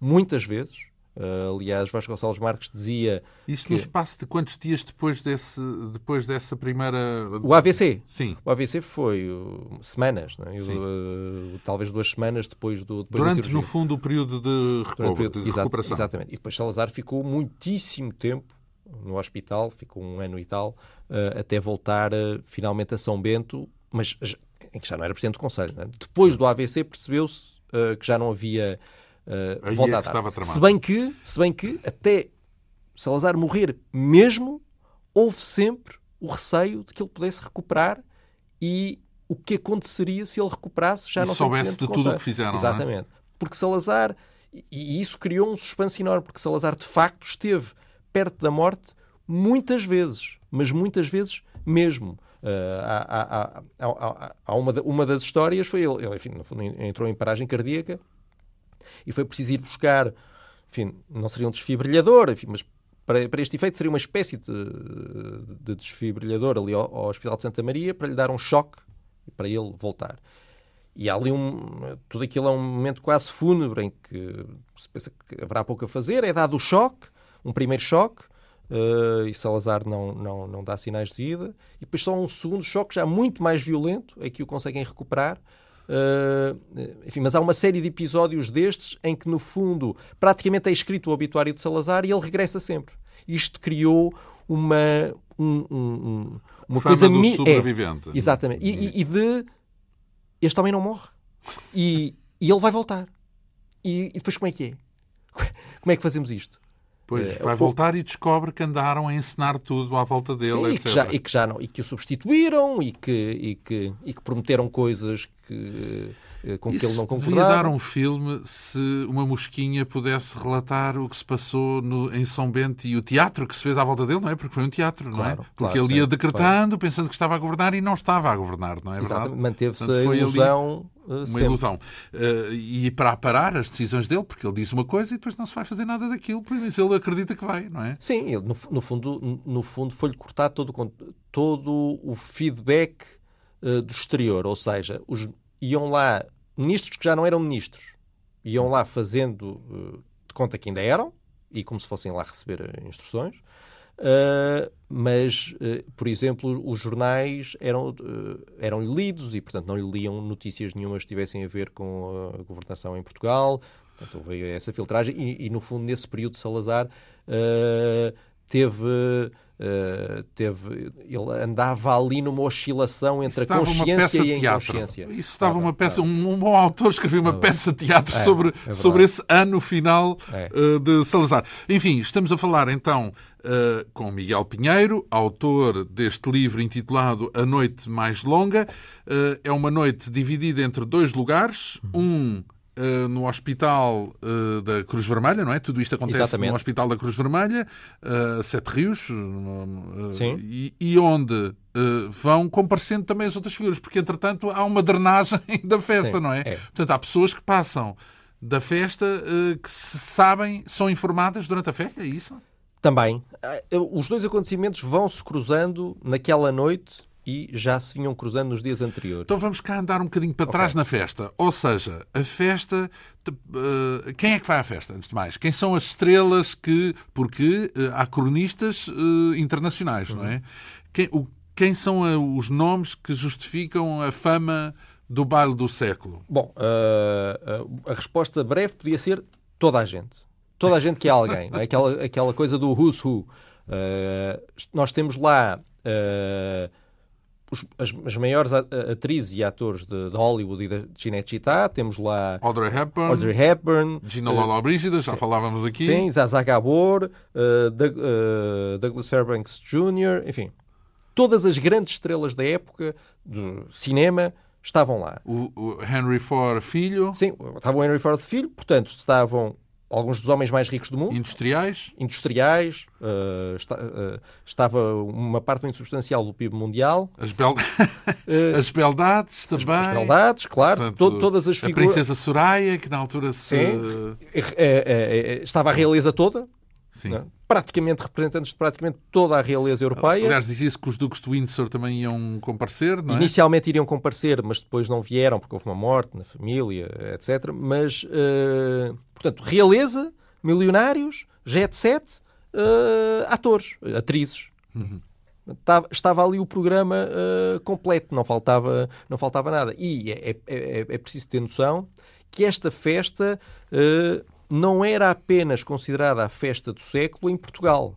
muitas 0.02 0.44
vezes. 0.44 0.90
Uh, 1.16 1.56
aliás, 1.56 1.92
Vasconcelos 1.92 2.40
Marques 2.40 2.70
dizia. 2.72 3.22
Isso 3.48 3.68
que... 3.68 3.74
no 3.74 3.78
espaço 3.78 4.20
de 4.20 4.26
quantos 4.26 4.58
dias 4.58 4.84
depois, 4.84 5.22
desse, 5.22 5.60
depois 5.92 6.26
dessa 6.26 6.56
primeira. 6.56 6.98
O 7.44 7.54
AVC? 7.54 8.02
Sim. 8.08 8.38
O 8.44 8.50
AVC 8.50 8.82
foi 8.82 9.30
uh, 9.30 9.80
semanas, 9.82 10.36
não 10.38 10.52
é? 10.52 10.60
uh, 10.60 11.60
talvez 11.64 11.92
duas 11.92 12.10
semanas 12.10 12.48
depois 12.48 12.84
do. 12.84 13.04
Depois 13.04 13.36
Durante, 13.36 13.54
no 13.54 13.62
fundo, 13.62 13.94
o 13.96 14.00
período 14.00 14.40
de, 14.40 14.90
recobro, 14.90 15.16
período, 15.16 15.44
de 15.44 15.52
recuperação. 15.52 15.94
Exatamente. 15.94 16.30
E 16.30 16.38
depois 16.38 16.56
Salazar 16.56 16.90
ficou 16.90 17.24
muitíssimo 17.24 18.14
tempo 18.14 18.56
no 19.04 19.18
hospital, 19.18 19.70
ficou 19.70 20.02
um 20.02 20.20
ano 20.20 20.40
e 20.40 20.46
tal, 20.46 20.76
até 21.38 21.60
voltar 21.60 22.12
finalmente 22.46 22.96
a 22.96 22.98
São 22.98 23.22
Bento, 23.22 23.70
mas 23.92 24.18
em 24.74 24.80
que 24.80 24.88
já 24.88 24.98
não 24.98 25.04
era 25.04 25.14
Presidente 25.14 25.34
do 25.34 25.40
Conselho. 25.40 25.74
É? 25.78 25.86
Depois 26.00 26.36
do 26.36 26.46
AVC 26.46 26.84
percebeu-se 26.84 27.42
uh, 27.74 27.98
que 27.98 28.06
já 28.06 28.18
não 28.18 28.32
havia 28.32 28.80
uh, 29.26 29.76
volta 29.76 29.94
é 29.94 29.98
a 29.98 30.02
dar. 30.02 30.44
Se 30.44 30.60
bem, 30.60 30.80
que, 30.80 31.16
se 31.24 31.40
bem 31.40 31.52
que 31.52 31.80
até 31.86 32.30
Salazar 32.96 33.38
morrer 33.38 33.78
mesmo, 33.92 34.62
houve 35.14 35.42
sempre 35.42 35.96
o 36.20 36.28
receio 36.28 36.84
de 36.84 36.94
que 36.94 37.02
ele 37.02 37.10
pudesse 37.10 37.42
recuperar 37.42 38.04
e 38.62 39.00
o 39.28 39.36
que 39.36 39.56
aconteceria 39.56 40.26
se 40.26 40.42
ele 40.42 40.50
recuperasse 40.50 41.12
já 41.12 41.24
e 41.24 41.28
não 41.28 41.36
soubesse 41.36 41.78
de 41.78 41.88
tudo 41.88 42.10
o 42.10 42.14
que 42.16 42.22
fizeram. 42.22 42.56
Exatamente. 42.56 43.08
É? 43.08 43.20
Porque 43.38 43.56
Salazar, 43.56 44.16
e 44.72 45.00
isso 45.00 45.18
criou 45.18 45.54
um 45.54 45.56
suspense 45.56 46.02
enorme, 46.02 46.24
porque 46.24 46.40
Salazar 46.40 46.76
de 46.76 46.86
facto 46.86 47.26
esteve 47.26 47.72
perto 48.12 48.42
da 48.42 48.52
morte 48.52 48.94
muitas 49.28 49.86
vezes, 49.86 50.38
mas 50.52 50.72
muitas 50.72 51.08
vezes 51.08 51.42
mesmo. 51.66 52.18
Há, 52.42 53.62
há 54.46 54.56
uma, 54.56 54.72
uma, 54.82 55.06
das 55.06 55.22
histórias 55.22 55.68
foi 55.68 55.82
ele, 55.82 56.06
ele 56.06 56.16
enfim, 56.16 56.30
no 56.30 56.44
fundo, 56.44 56.64
entrou 56.64 57.08
em 57.08 57.14
paragem 57.14 57.46
cardíaca 57.46 58.00
e 59.06 59.12
foi 59.12 59.26
preciso 59.26 59.54
ir 59.54 59.58
buscar, 59.58 60.14
enfim, 60.72 60.96
não 61.10 61.28
seria 61.28 61.48
um 61.48 61.52
desfibrilhador, 61.52 62.30
enfim, 62.30 62.48
mas 62.50 62.64
para, 63.06 63.28
para 63.28 63.42
este 63.42 63.56
efeito 63.56 63.76
seria 63.76 63.90
uma 63.90 63.98
espécie 63.98 64.38
de, 64.38 64.54
de 65.60 65.76
desfibrilhador 65.76 66.58
ali 66.58 66.74
ao, 66.74 66.96
ao, 66.96 67.10
Hospital 67.10 67.36
de 67.36 67.42
Santa 67.42 67.64
Maria 67.64 67.94
para 67.94 68.08
lhe 68.08 68.16
dar 68.16 68.30
um 68.30 68.38
choque 68.38 68.78
e 69.28 69.32
para 69.32 69.48
ele 69.48 69.74
voltar. 69.76 70.20
E 70.96 71.10
há 71.10 71.16
ali 71.16 71.32
um. 71.32 71.98
Tudo 72.08 72.24
aquilo 72.24 72.48
é 72.48 72.52
um 72.52 72.62
momento 72.62 73.02
quase 73.02 73.32
fúnebre 73.32 73.86
em 73.86 73.90
que 73.90 74.46
se 74.78 74.88
pensa 74.90 75.12
que 75.28 75.44
haverá 75.44 75.64
pouco 75.64 75.86
a 75.86 75.88
fazer, 75.88 76.24
é 76.24 76.32
dado 76.32 76.56
o 76.56 76.60
choque, 76.60 77.08
um 77.44 77.52
primeiro 77.52 77.82
choque, 77.82 78.24
Uh, 78.70 79.28
e 79.28 79.34
Salazar 79.34 79.88
não, 79.88 80.14
não, 80.14 80.48
não 80.48 80.64
dá 80.64 80.78
sinais 80.78 81.10
de 81.10 81.16
vida. 81.16 81.56
E 81.78 81.82
depois 81.82 82.04
só 82.04 82.14
um 82.16 82.28
segundo 82.28 82.64
choque 82.64 82.96
já 82.96 83.06
muito 83.06 83.42
mais 83.42 83.62
violento 83.64 84.16
é 84.22 84.30
que 84.30 84.44
o 84.44 84.46
conseguem 84.46 84.84
recuperar. 84.84 85.40
Uh, 85.88 86.60
enfim, 87.08 87.20
mas 87.20 87.34
há 87.34 87.40
uma 87.40 87.54
série 87.54 87.82
de 87.82 87.88
episódios 87.88 88.52
destes 88.52 88.96
em 89.04 89.16
que, 89.16 89.28
no 89.28 89.40
fundo, 89.40 89.96
praticamente 90.20 90.70
é 90.70 90.72
escrito 90.72 91.10
o 91.10 91.14
obituário 91.14 91.52
de 91.54 91.60
Salazar 91.60 92.06
e 92.06 92.12
ele 92.12 92.22
regressa 92.22 92.60
sempre. 92.60 92.94
Isto 93.28 93.60
criou 93.60 94.14
uma, 94.48 94.76
um, 95.38 95.66
um, 95.72 96.40
uma 96.68 96.80
Fama 96.80 96.96
coisa 96.96 97.10
mi- 97.10 97.34
é, 97.34 97.36
sobrevivente. 97.38 98.12
exatamente. 98.14 98.64
E, 98.64 98.70
e- 98.86 99.02
e 99.02 99.04
de 99.04 99.46
este 100.42 100.60
homem 100.60 100.72
não 100.72 100.80
morre. 100.82 101.08
E, 101.74 102.14
e 102.40 102.52
ele 102.52 102.60
vai 102.60 102.72
voltar. 102.72 103.08
E, 103.84 104.10
e 104.10 104.14
depois 104.14 104.38
como 104.38 104.48
é 104.48 104.52
que 104.52 104.64
é? 104.66 104.74
Como 105.82 105.92
é 105.92 105.96
que 105.98 106.04
fazemos 106.04 106.30
isto? 106.30 106.60
Pois, 107.10 107.28
Eh, 107.28 107.44
vai 107.44 107.56
voltar 107.56 107.96
e 107.96 108.04
descobre 108.04 108.52
que 108.52 108.62
andaram 108.64 109.08
a 109.08 109.14
encenar 109.14 109.58
tudo 109.58 109.98
à 109.98 110.04
volta 110.04 110.36
dele, 110.36 110.54
Sim, 110.54 110.66
e, 110.68 110.76
etc. 110.76 110.84
que 110.84 110.90
já, 110.94 111.08
e 111.14 111.20
que 111.20 111.32
já 111.32 111.48
não, 111.48 111.60
e 111.60 111.68
que 111.68 111.82
o 111.82 111.84
substituíram 111.84 112.82
e 112.84 112.92
que, 112.92 113.12
e 113.12 113.56
que, 113.56 113.94
e 114.06 114.14
que 114.14 114.22
prometeram 114.22 114.70
coisas 114.70 115.28
que, 115.48 116.12
eh, 116.44 116.58
com 116.60 116.70
que 116.70 116.76
Isso 116.78 116.86
ele 116.86 116.96
não 116.96 117.06
devia 117.06 117.18
concordava. 117.26 117.64
dar 117.64 117.66
um 117.68 117.80
filme 117.80 118.42
se 118.46 118.78
uma 119.10 119.26
mosquinha 119.26 119.84
pudesse 119.86 120.38
relatar 120.38 120.98
o 120.98 121.10
que 121.10 121.18
se 121.18 121.26
passou 121.26 121.82
no- 121.82 122.14
em 122.16 122.24
São 122.26 122.52
Bento 122.52 122.86
e 122.86 122.96
o 122.96 123.02
teatro 123.02 123.48
que 123.48 123.56
se 123.56 123.64
fez 123.64 123.76
à 123.78 123.84
volta 123.84 124.06
dele, 124.06 124.20
não 124.20 124.30
é? 124.30 124.36
Porque 124.36 124.54
foi 124.54 124.64
um 124.64 124.70
teatro, 124.70 125.10
não 125.10 125.18
é? 125.20 125.34
Claro, 125.36 125.38
Porque 125.38 125.56
claro, 125.58 125.86
ele 125.86 125.96
ia 125.96 126.04
sim, 126.04 126.08
decretando, 126.10 126.78
pensando 126.78 127.08
que 127.10 127.16
estava 127.16 127.34
a 127.34 127.38
governar 127.40 127.74
e 127.74 127.82
não 127.82 127.96
estava 127.96 128.32
a 128.32 128.36
governar, 128.36 128.78
não 128.84 128.94
é 128.94 129.00
Exatamente, 129.00 129.30
verdade? 129.30 129.42
Manteve-se 129.42 129.92
a 129.92 130.16
ilusão 130.16 130.86
Uma 131.10 131.26
sempre. 131.26 131.44
ilusão. 131.46 131.80
Eh, 132.14 132.50
e 132.52 132.92
para 132.92 133.12
aparar 133.12 133.58
as 133.58 133.70
decisões 133.70 134.08
dele, 134.08 134.24
porque 134.24 134.46
ele 134.46 134.54
diz 134.54 134.72
uma 134.72 134.86
coisa 134.86 135.14
e 135.14 135.18
depois 135.18 135.36
não 135.36 135.46
se 135.46 135.56
vai 135.56 135.66
fazer 135.66 135.86
nada 135.86 136.08
daquilo, 136.08 136.42
por 136.44 136.56
isso 136.58 136.82
ele 136.82 136.96
acredita 136.96 137.36
que 137.36 137.44
vai, 137.44 137.68
não 137.68 137.84
é? 137.84 137.98
Sim, 138.00 138.26
ele, 138.28 138.42
no, 138.42 138.56
no 138.70 138.82
fundo, 138.82 139.42
no 139.46 139.64
fundo 139.64 139.94
foi-lhe 139.94 140.16
cortado 140.16 140.54
todo, 140.54 140.94
todo 141.32 142.00
o 142.04 142.16
feedback 142.16 143.06
eh, 143.62 143.82
do 143.82 143.92
exterior, 143.92 144.46
ou 144.46 144.56
seja, 144.56 145.02
os, 145.08 145.28
iam 145.62 145.90
lá 145.90 146.24
ministros 146.56 146.96
que 146.98 147.04
já 147.04 147.16
não 147.16 147.26
eram 147.26 147.40
ministros, 147.40 147.96
iam 148.44 148.70
lá 148.70 148.86
fazendo 148.86 149.62
eh, 149.70 150.00
de 150.28 150.34
conta 150.34 150.58
que 150.58 150.70
ainda 150.70 150.82
eram, 150.82 151.12
e 151.52 151.64
como 151.64 151.80
se 151.80 151.88
fossem 151.88 152.12
lá 152.12 152.24
receber 152.24 152.62
eh, 152.62 152.88
instruções, 152.88 153.36
eh, 154.02 154.72
mas, 154.88 155.54
eh, 155.60 155.84
por 155.96 156.08
exemplo, 156.08 156.62
os 156.68 156.80
jornais 156.80 157.56
eram, 157.60 157.94
eh, 158.00 158.66
eram 158.66 158.82
lidos 158.82 159.36
e, 159.36 159.42
portanto, 159.42 159.68
não 159.68 159.76
lhe 159.76 159.92
liam 159.92 160.22
notícias 160.22 160.74
nenhumas 160.74 161.04
que 161.04 161.10
tivessem 161.10 161.44
a 161.44 161.48
ver 161.48 161.70
com 161.70 162.32
a 162.34 162.42
governação 162.44 162.98
em 162.98 163.04
Portugal. 163.04 163.62
Portanto, 163.98 164.24
houve 164.24 164.42
essa 164.50 164.72
filtragem 164.72 165.16
e, 165.16 165.46
e, 165.46 165.50
no 165.50 165.60
fundo, 165.60 165.84
nesse 165.84 166.08
período, 166.08 166.38
Salazar 166.38 166.90
teve, 168.48 169.32
eh, 169.60 170.24
teve... 170.34 170.92
Ele 171.06 171.44
andava 171.44 171.98
ali 171.98 172.22
numa 172.22 172.42
oscilação 172.44 173.22
entre 173.24 173.44
Isso 173.44 173.54
a 173.54 173.58
consciência 173.58 174.24
e 174.24 174.34
a 174.34 174.38
inconsciência. 174.38 175.08
Isso 175.10 175.32
Estava, 175.32 175.60
uma 175.60 175.74
peça. 175.74 176.02
estava. 176.02 176.08
Um, 176.08 176.34
um 176.34 176.40
bom 176.40 176.56
autor 176.56 176.90
escreveu 176.92 177.22
uma 177.22 177.34
peça 177.34 177.72
de 177.72 177.86
teatro 177.88 178.16
É, 178.16 178.24
sobre, 178.24 178.54
é 178.68 178.74
sobre 178.74 179.04
esse 179.04 179.22
ano 179.28 179.60
final 179.60 180.18
É. 180.32 180.50
eh, 180.54 180.80
de 180.80 181.04
Salazar. 181.06 181.44
Enfim, 181.68 182.00
estamos 182.00 182.32
a 182.32 182.38
falar 182.38 182.70
então 182.70 183.12
eh, 183.44 183.86
com 183.94 184.10
Miguel 184.12 184.46
Pinheiro, 184.46 185.06
autor 185.12 185.84
deste 185.86 186.32
livro 186.32 186.62
intitulado 186.62 187.30
A 187.34 187.46
Noite 187.46 187.90
Mais 187.90 188.24
Longa. 188.24 188.68
É 189.44 189.52
uma 189.52 189.72
noite 189.72 190.10
dividida 190.10 190.62
entre 190.62 190.86
dois 190.86 191.14
lugares. 191.14 191.80
Um 191.94 192.44
eh, 192.80 193.10
no 193.10 193.28
Hospital 193.28 194.16
eh, 194.22 194.62
da 194.62 194.84
Cruz 194.86 195.06
Vermelha, 195.06 195.44
não 195.44 195.52
é? 195.52 195.60
Tudo 195.60 195.82
isto 195.82 195.96
acontece 195.96 196.22
Exatamente. 196.22 196.52
no 196.52 196.56
Hospital 196.56 196.88
da 196.88 196.96
Cruz 196.96 197.14
Vermelha, 197.14 197.68
eh, 198.02 198.42
Sete 198.42 198.68
Rios, 198.70 199.08
Sim. 200.14 200.38
e, 200.40 200.74
e 200.80 200.98
onde 200.98 201.54
eh, 201.76 202.08
vão 202.10 202.48
comparecendo 202.48 203.04
também 203.04 203.28
as 203.28 203.36
outras 203.36 203.54
figuras, 203.54 203.80
porque 203.80 204.00
entretanto 204.00 204.50
há 204.50 204.64
uma 204.64 204.82
drenagem 204.82 205.42
da 205.66 205.82
festa, 205.82 206.14
Sim, 206.14 206.20
não 206.24 206.32
é? 206.32 206.40
é. 206.40 206.56
Portanto, 206.56 206.92
há 206.92 207.00
pessoas 207.00 207.34
que 207.34 207.42
passam 207.42 207.98
da 208.42 208.62
festa 208.62 209.06
eh, 209.06 209.60
que 209.62 209.70
se 209.70 210.00
sabem, 210.00 210.64
são 210.66 210.90
informadas 210.90 211.50
durante 211.50 211.70
a 211.70 211.74
festa, 211.74 212.02
é 212.02 212.06
isso? 212.06 212.42
Também. 212.82 213.22
Os 213.92 214.08
dois 214.08 214.24
acontecimentos 214.24 214.82
vão 214.84 215.10
se 215.10 215.22
cruzando 215.22 215.98
naquela 216.02 216.50
noite 216.50 217.09
e 217.26 217.50
já 217.54 217.80
se 217.80 217.94
vinham 217.94 218.16
cruzando 218.16 218.50
nos 218.50 218.64
dias 218.64 218.82
anteriores. 218.82 219.24
Então 219.24 219.38
vamos 219.38 219.62
cá 219.62 219.80
andar 219.80 220.02
um 220.02 220.06
bocadinho 220.06 220.34
para 220.34 220.48
trás 220.48 220.74
na 220.74 220.84
festa. 220.86 221.32
Ou 221.38 221.52
seja, 221.52 222.06
a 222.14 222.24
festa. 222.24 222.90
eh, 223.28 224.14
quem 224.14 224.34
é 224.34 224.40
que 224.40 224.48
vai 224.48 224.58
à 224.60 224.64
festa, 224.64 224.94
antes 224.94 225.10
de 225.10 225.16
mais? 225.16 225.38
Quem 225.38 225.52
são 225.52 225.76
as 225.76 225.84
estrelas 225.84 226.56
que. 226.56 226.96
Porque 227.14 227.72
eh, 227.76 227.92
há 227.94 228.08
cronistas 228.08 228.88
eh, 228.90 229.38
internacionais, 229.40 230.10
não 230.10 230.26
é? 230.26 230.42
Quem, 230.94 231.08
o- 231.12 231.28
quem 231.56 231.74
são 231.74 232.38
os 232.38 232.50
nomes 232.50 232.96
que 232.96 233.14
justificam 233.14 234.02
a 234.02 234.12
fama 234.12 234.74
do 235.10 235.24
baile 235.26 235.54
do 235.54 235.68
século? 235.68 236.24
Bom, 236.30 236.54
a 237.86 237.94
resposta 237.94 238.44
breve 238.44 238.74
podia 238.76 238.98
ser 238.98 239.24
toda 239.60 239.78
a 239.80 239.86
gente. 239.86 240.16
Toda 240.58 240.76
a 240.76 240.80
gente 240.80 241.00
que 241.00 241.08
é 241.08 241.12
alguém. 241.12 241.50
é? 241.54 241.64
aquela, 241.64 242.04
aquela 242.04 242.34
coisa 242.34 242.58
do 242.58 242.72
who's 242.72 243.04
who. 243.04 243.28
Nós 244.74 244.92
temos 244.92 245.16
lá 245.16 245.60
ah, 245.86 246.70
os- 247.52 247.66
as, 247.78 247.94
as 248.06 248.18
maiores 248.18 248.52
atrizes 248.54 249.34
e 249.34 249.44
atores 249.44 249.86
de, 249.86 250.10
de 250.10 250.16
Hollywood 250.16 250.64
e 250.64 250.68
de 250.68 250.88
Cinecittà. 251.02 251.68
Temos 251.70 251.98
lá 251.98 252.38
Audrey 252.42 252.70
Hepburn, 252.76 253.10
Audrey 253.12 253.36
Hepburn, 253.42 254.00
Gina 254.08 254.32
Lola 254.32 254.62
Brígida, 254.62 255.02
já 255.02 255.16
falávamos 255.16 255.66
aqui. 255.66 255.86
Sim, 255.88 256.10
Zaza 256.12 256.42
Gabor, 256.44 257.10
uh, 257.36 257.70
Doug- 257.72 257.98
uh, 257.98 258.78
Douglas 258.80 259.10
Fairbanks 259.10 259.60
Jr., 259.60 260.28
enfim. 260.28 260.52
Todas 261.16 261.46
as 261.46 261.58
grandes 261.58 261.94
estrelas 261.94 262.34
da 262.34 262.46
época 262.46 262.96
do 263.26 263.66
cinema 263.72 264.34
estavam 264.64 265.00
lá. 265.00 265.20
O, 265.26 265.52
o 265.56 265.78
Henry 265.84 266.20
Ford 266.20 266.62
Filho, 266.62 267.12
Sim, 267.14 267.34
estavam 267.58 267.84
Henry 267.84 268.00
Ford 268.00 268.20
Filho, 268.20 268.50
portanto, 268.50 268.88
estavam 268.88 269.56
alguns 269.90 270.20
dos 270.22 270.30
homens 270.30 270.52
mais 270.52 270.70
ricos 270.70 270.92
do 270.92 270.98
mundo, 270.98 271.16
industriais, 271.16 271.92
industriais, 271.98 272.86
uh, 273.02 273.56
esta- 273.56 273.76
uh, 273.76 274.20
estava 274.46 274.94
uma 275.04 275.42
parte 275.42 275.64
muito 275.64 275.78
substancial 275.78 276.24
do 276.24 276.34
PIB 276.34 276.56
mundial, 276.56 277.10
as, 277.18 277.32
bel... 277.32 277.52
uh, 277.54 277.56
as 278.58 278.70
beldades 278.70 279.48
também. 279.48 279.76
as 279.76 279.98
beldades, 279.98 280.46
claro, 280.46 280.78
Portanto, 280.78 280.98
to- 281.12 281.20
todas 281.20 281.48
as 281.48 281.58
A 281.58 281.68
figuras. 281.68 281.86
princesa 281.88 282.14
Soraya, 282.14 282.78
que 282.78 282.88
na 282.88 282.98
altura 282.98 283.34
se... 283.34 283.58
Sim. 283.58 284.16
Estava 285.42 285.70
a 285.70 285.74
realeza 285.74 286.14
toda, 286.14 286.48
Sim. 286.92 287.10
não 287.10 287.18
é? 287.20 287.24
praticamente 287.48 288.04
representantes 288.04 288.52
de 288.52 288.56
praticamente 288.56 289.00
toda 289.12 289.36
a 289.38 289.42
realeza 289.42 289.84
europeia. 289.84 290.24
Aliás, 290.24 290.46
dizia-se 290.46 290.78
que 290.78 290.88
os 290.88 291.00
duques 291.00 291.20
de 291.20 291.30
Windsor 291.32 291.68
também 291.68 292.02
iam 292.02 292.38
comparecer, 292.40 293.02
não 293.04 293.16
é? 293.16 293.18
Inicialmente 293.18 293.68
iriam 293.70 293.86
comparecer, 293.88 294.44
mas 294.44 294.60
depois 294.62 294.88
não 294.88 295.02
vieram 295.02 295.40
porque 295.40 295.56
houve 295.56 295.66
uma 295.66 295.74
morte 295.74 296.16
na 296.16 296.24
família, 296.24 296.88
etc. 297.16 297.52
Mas, 297.52 298.06
eh, 298.12 298.94
portanto, 299.16 299.42
realeza, 299.42 300.14
milionários, 300.44 301.26
jet 301.44 301.76
set, 301.76 302.04
eh, 302.54 303.26
atores, 303.28 303.78
atrizes. 303.98 304.50
Estava, 305.48 305.88
estava 305.92 306.24
ali 306.24 306.40
o 306.40 306.46
programa 306.46 306.98
eh, 307.10 307.60
completo, 307.64 308.14
não 308.14 308.24
faltava, 308.24 308.88
não 309.10 309.18
faltava 309.18 309.50
nada. 309.50 309.74
E 309.76 310.12
é, 310.12 310.30
é- 310.30 310.38
é- 310.46 310.86
é 310.88 310.98
preciso 311.00 311.28
ter 311.28 311.40
noção 311.40 311.88
que 312.30 312.46
esta 312.46 312.70
festa 312.70 313.40
não 314.52 314.84
era 314.84 315.12
apenas 315.12 315.64
considerada 315.64 316.26
a 316.26 316.30
festa 316.30 316.74
do 316.74 316.80
século 316.80 317.30
em 317.30 317.38
Portugal. 317.38 317.96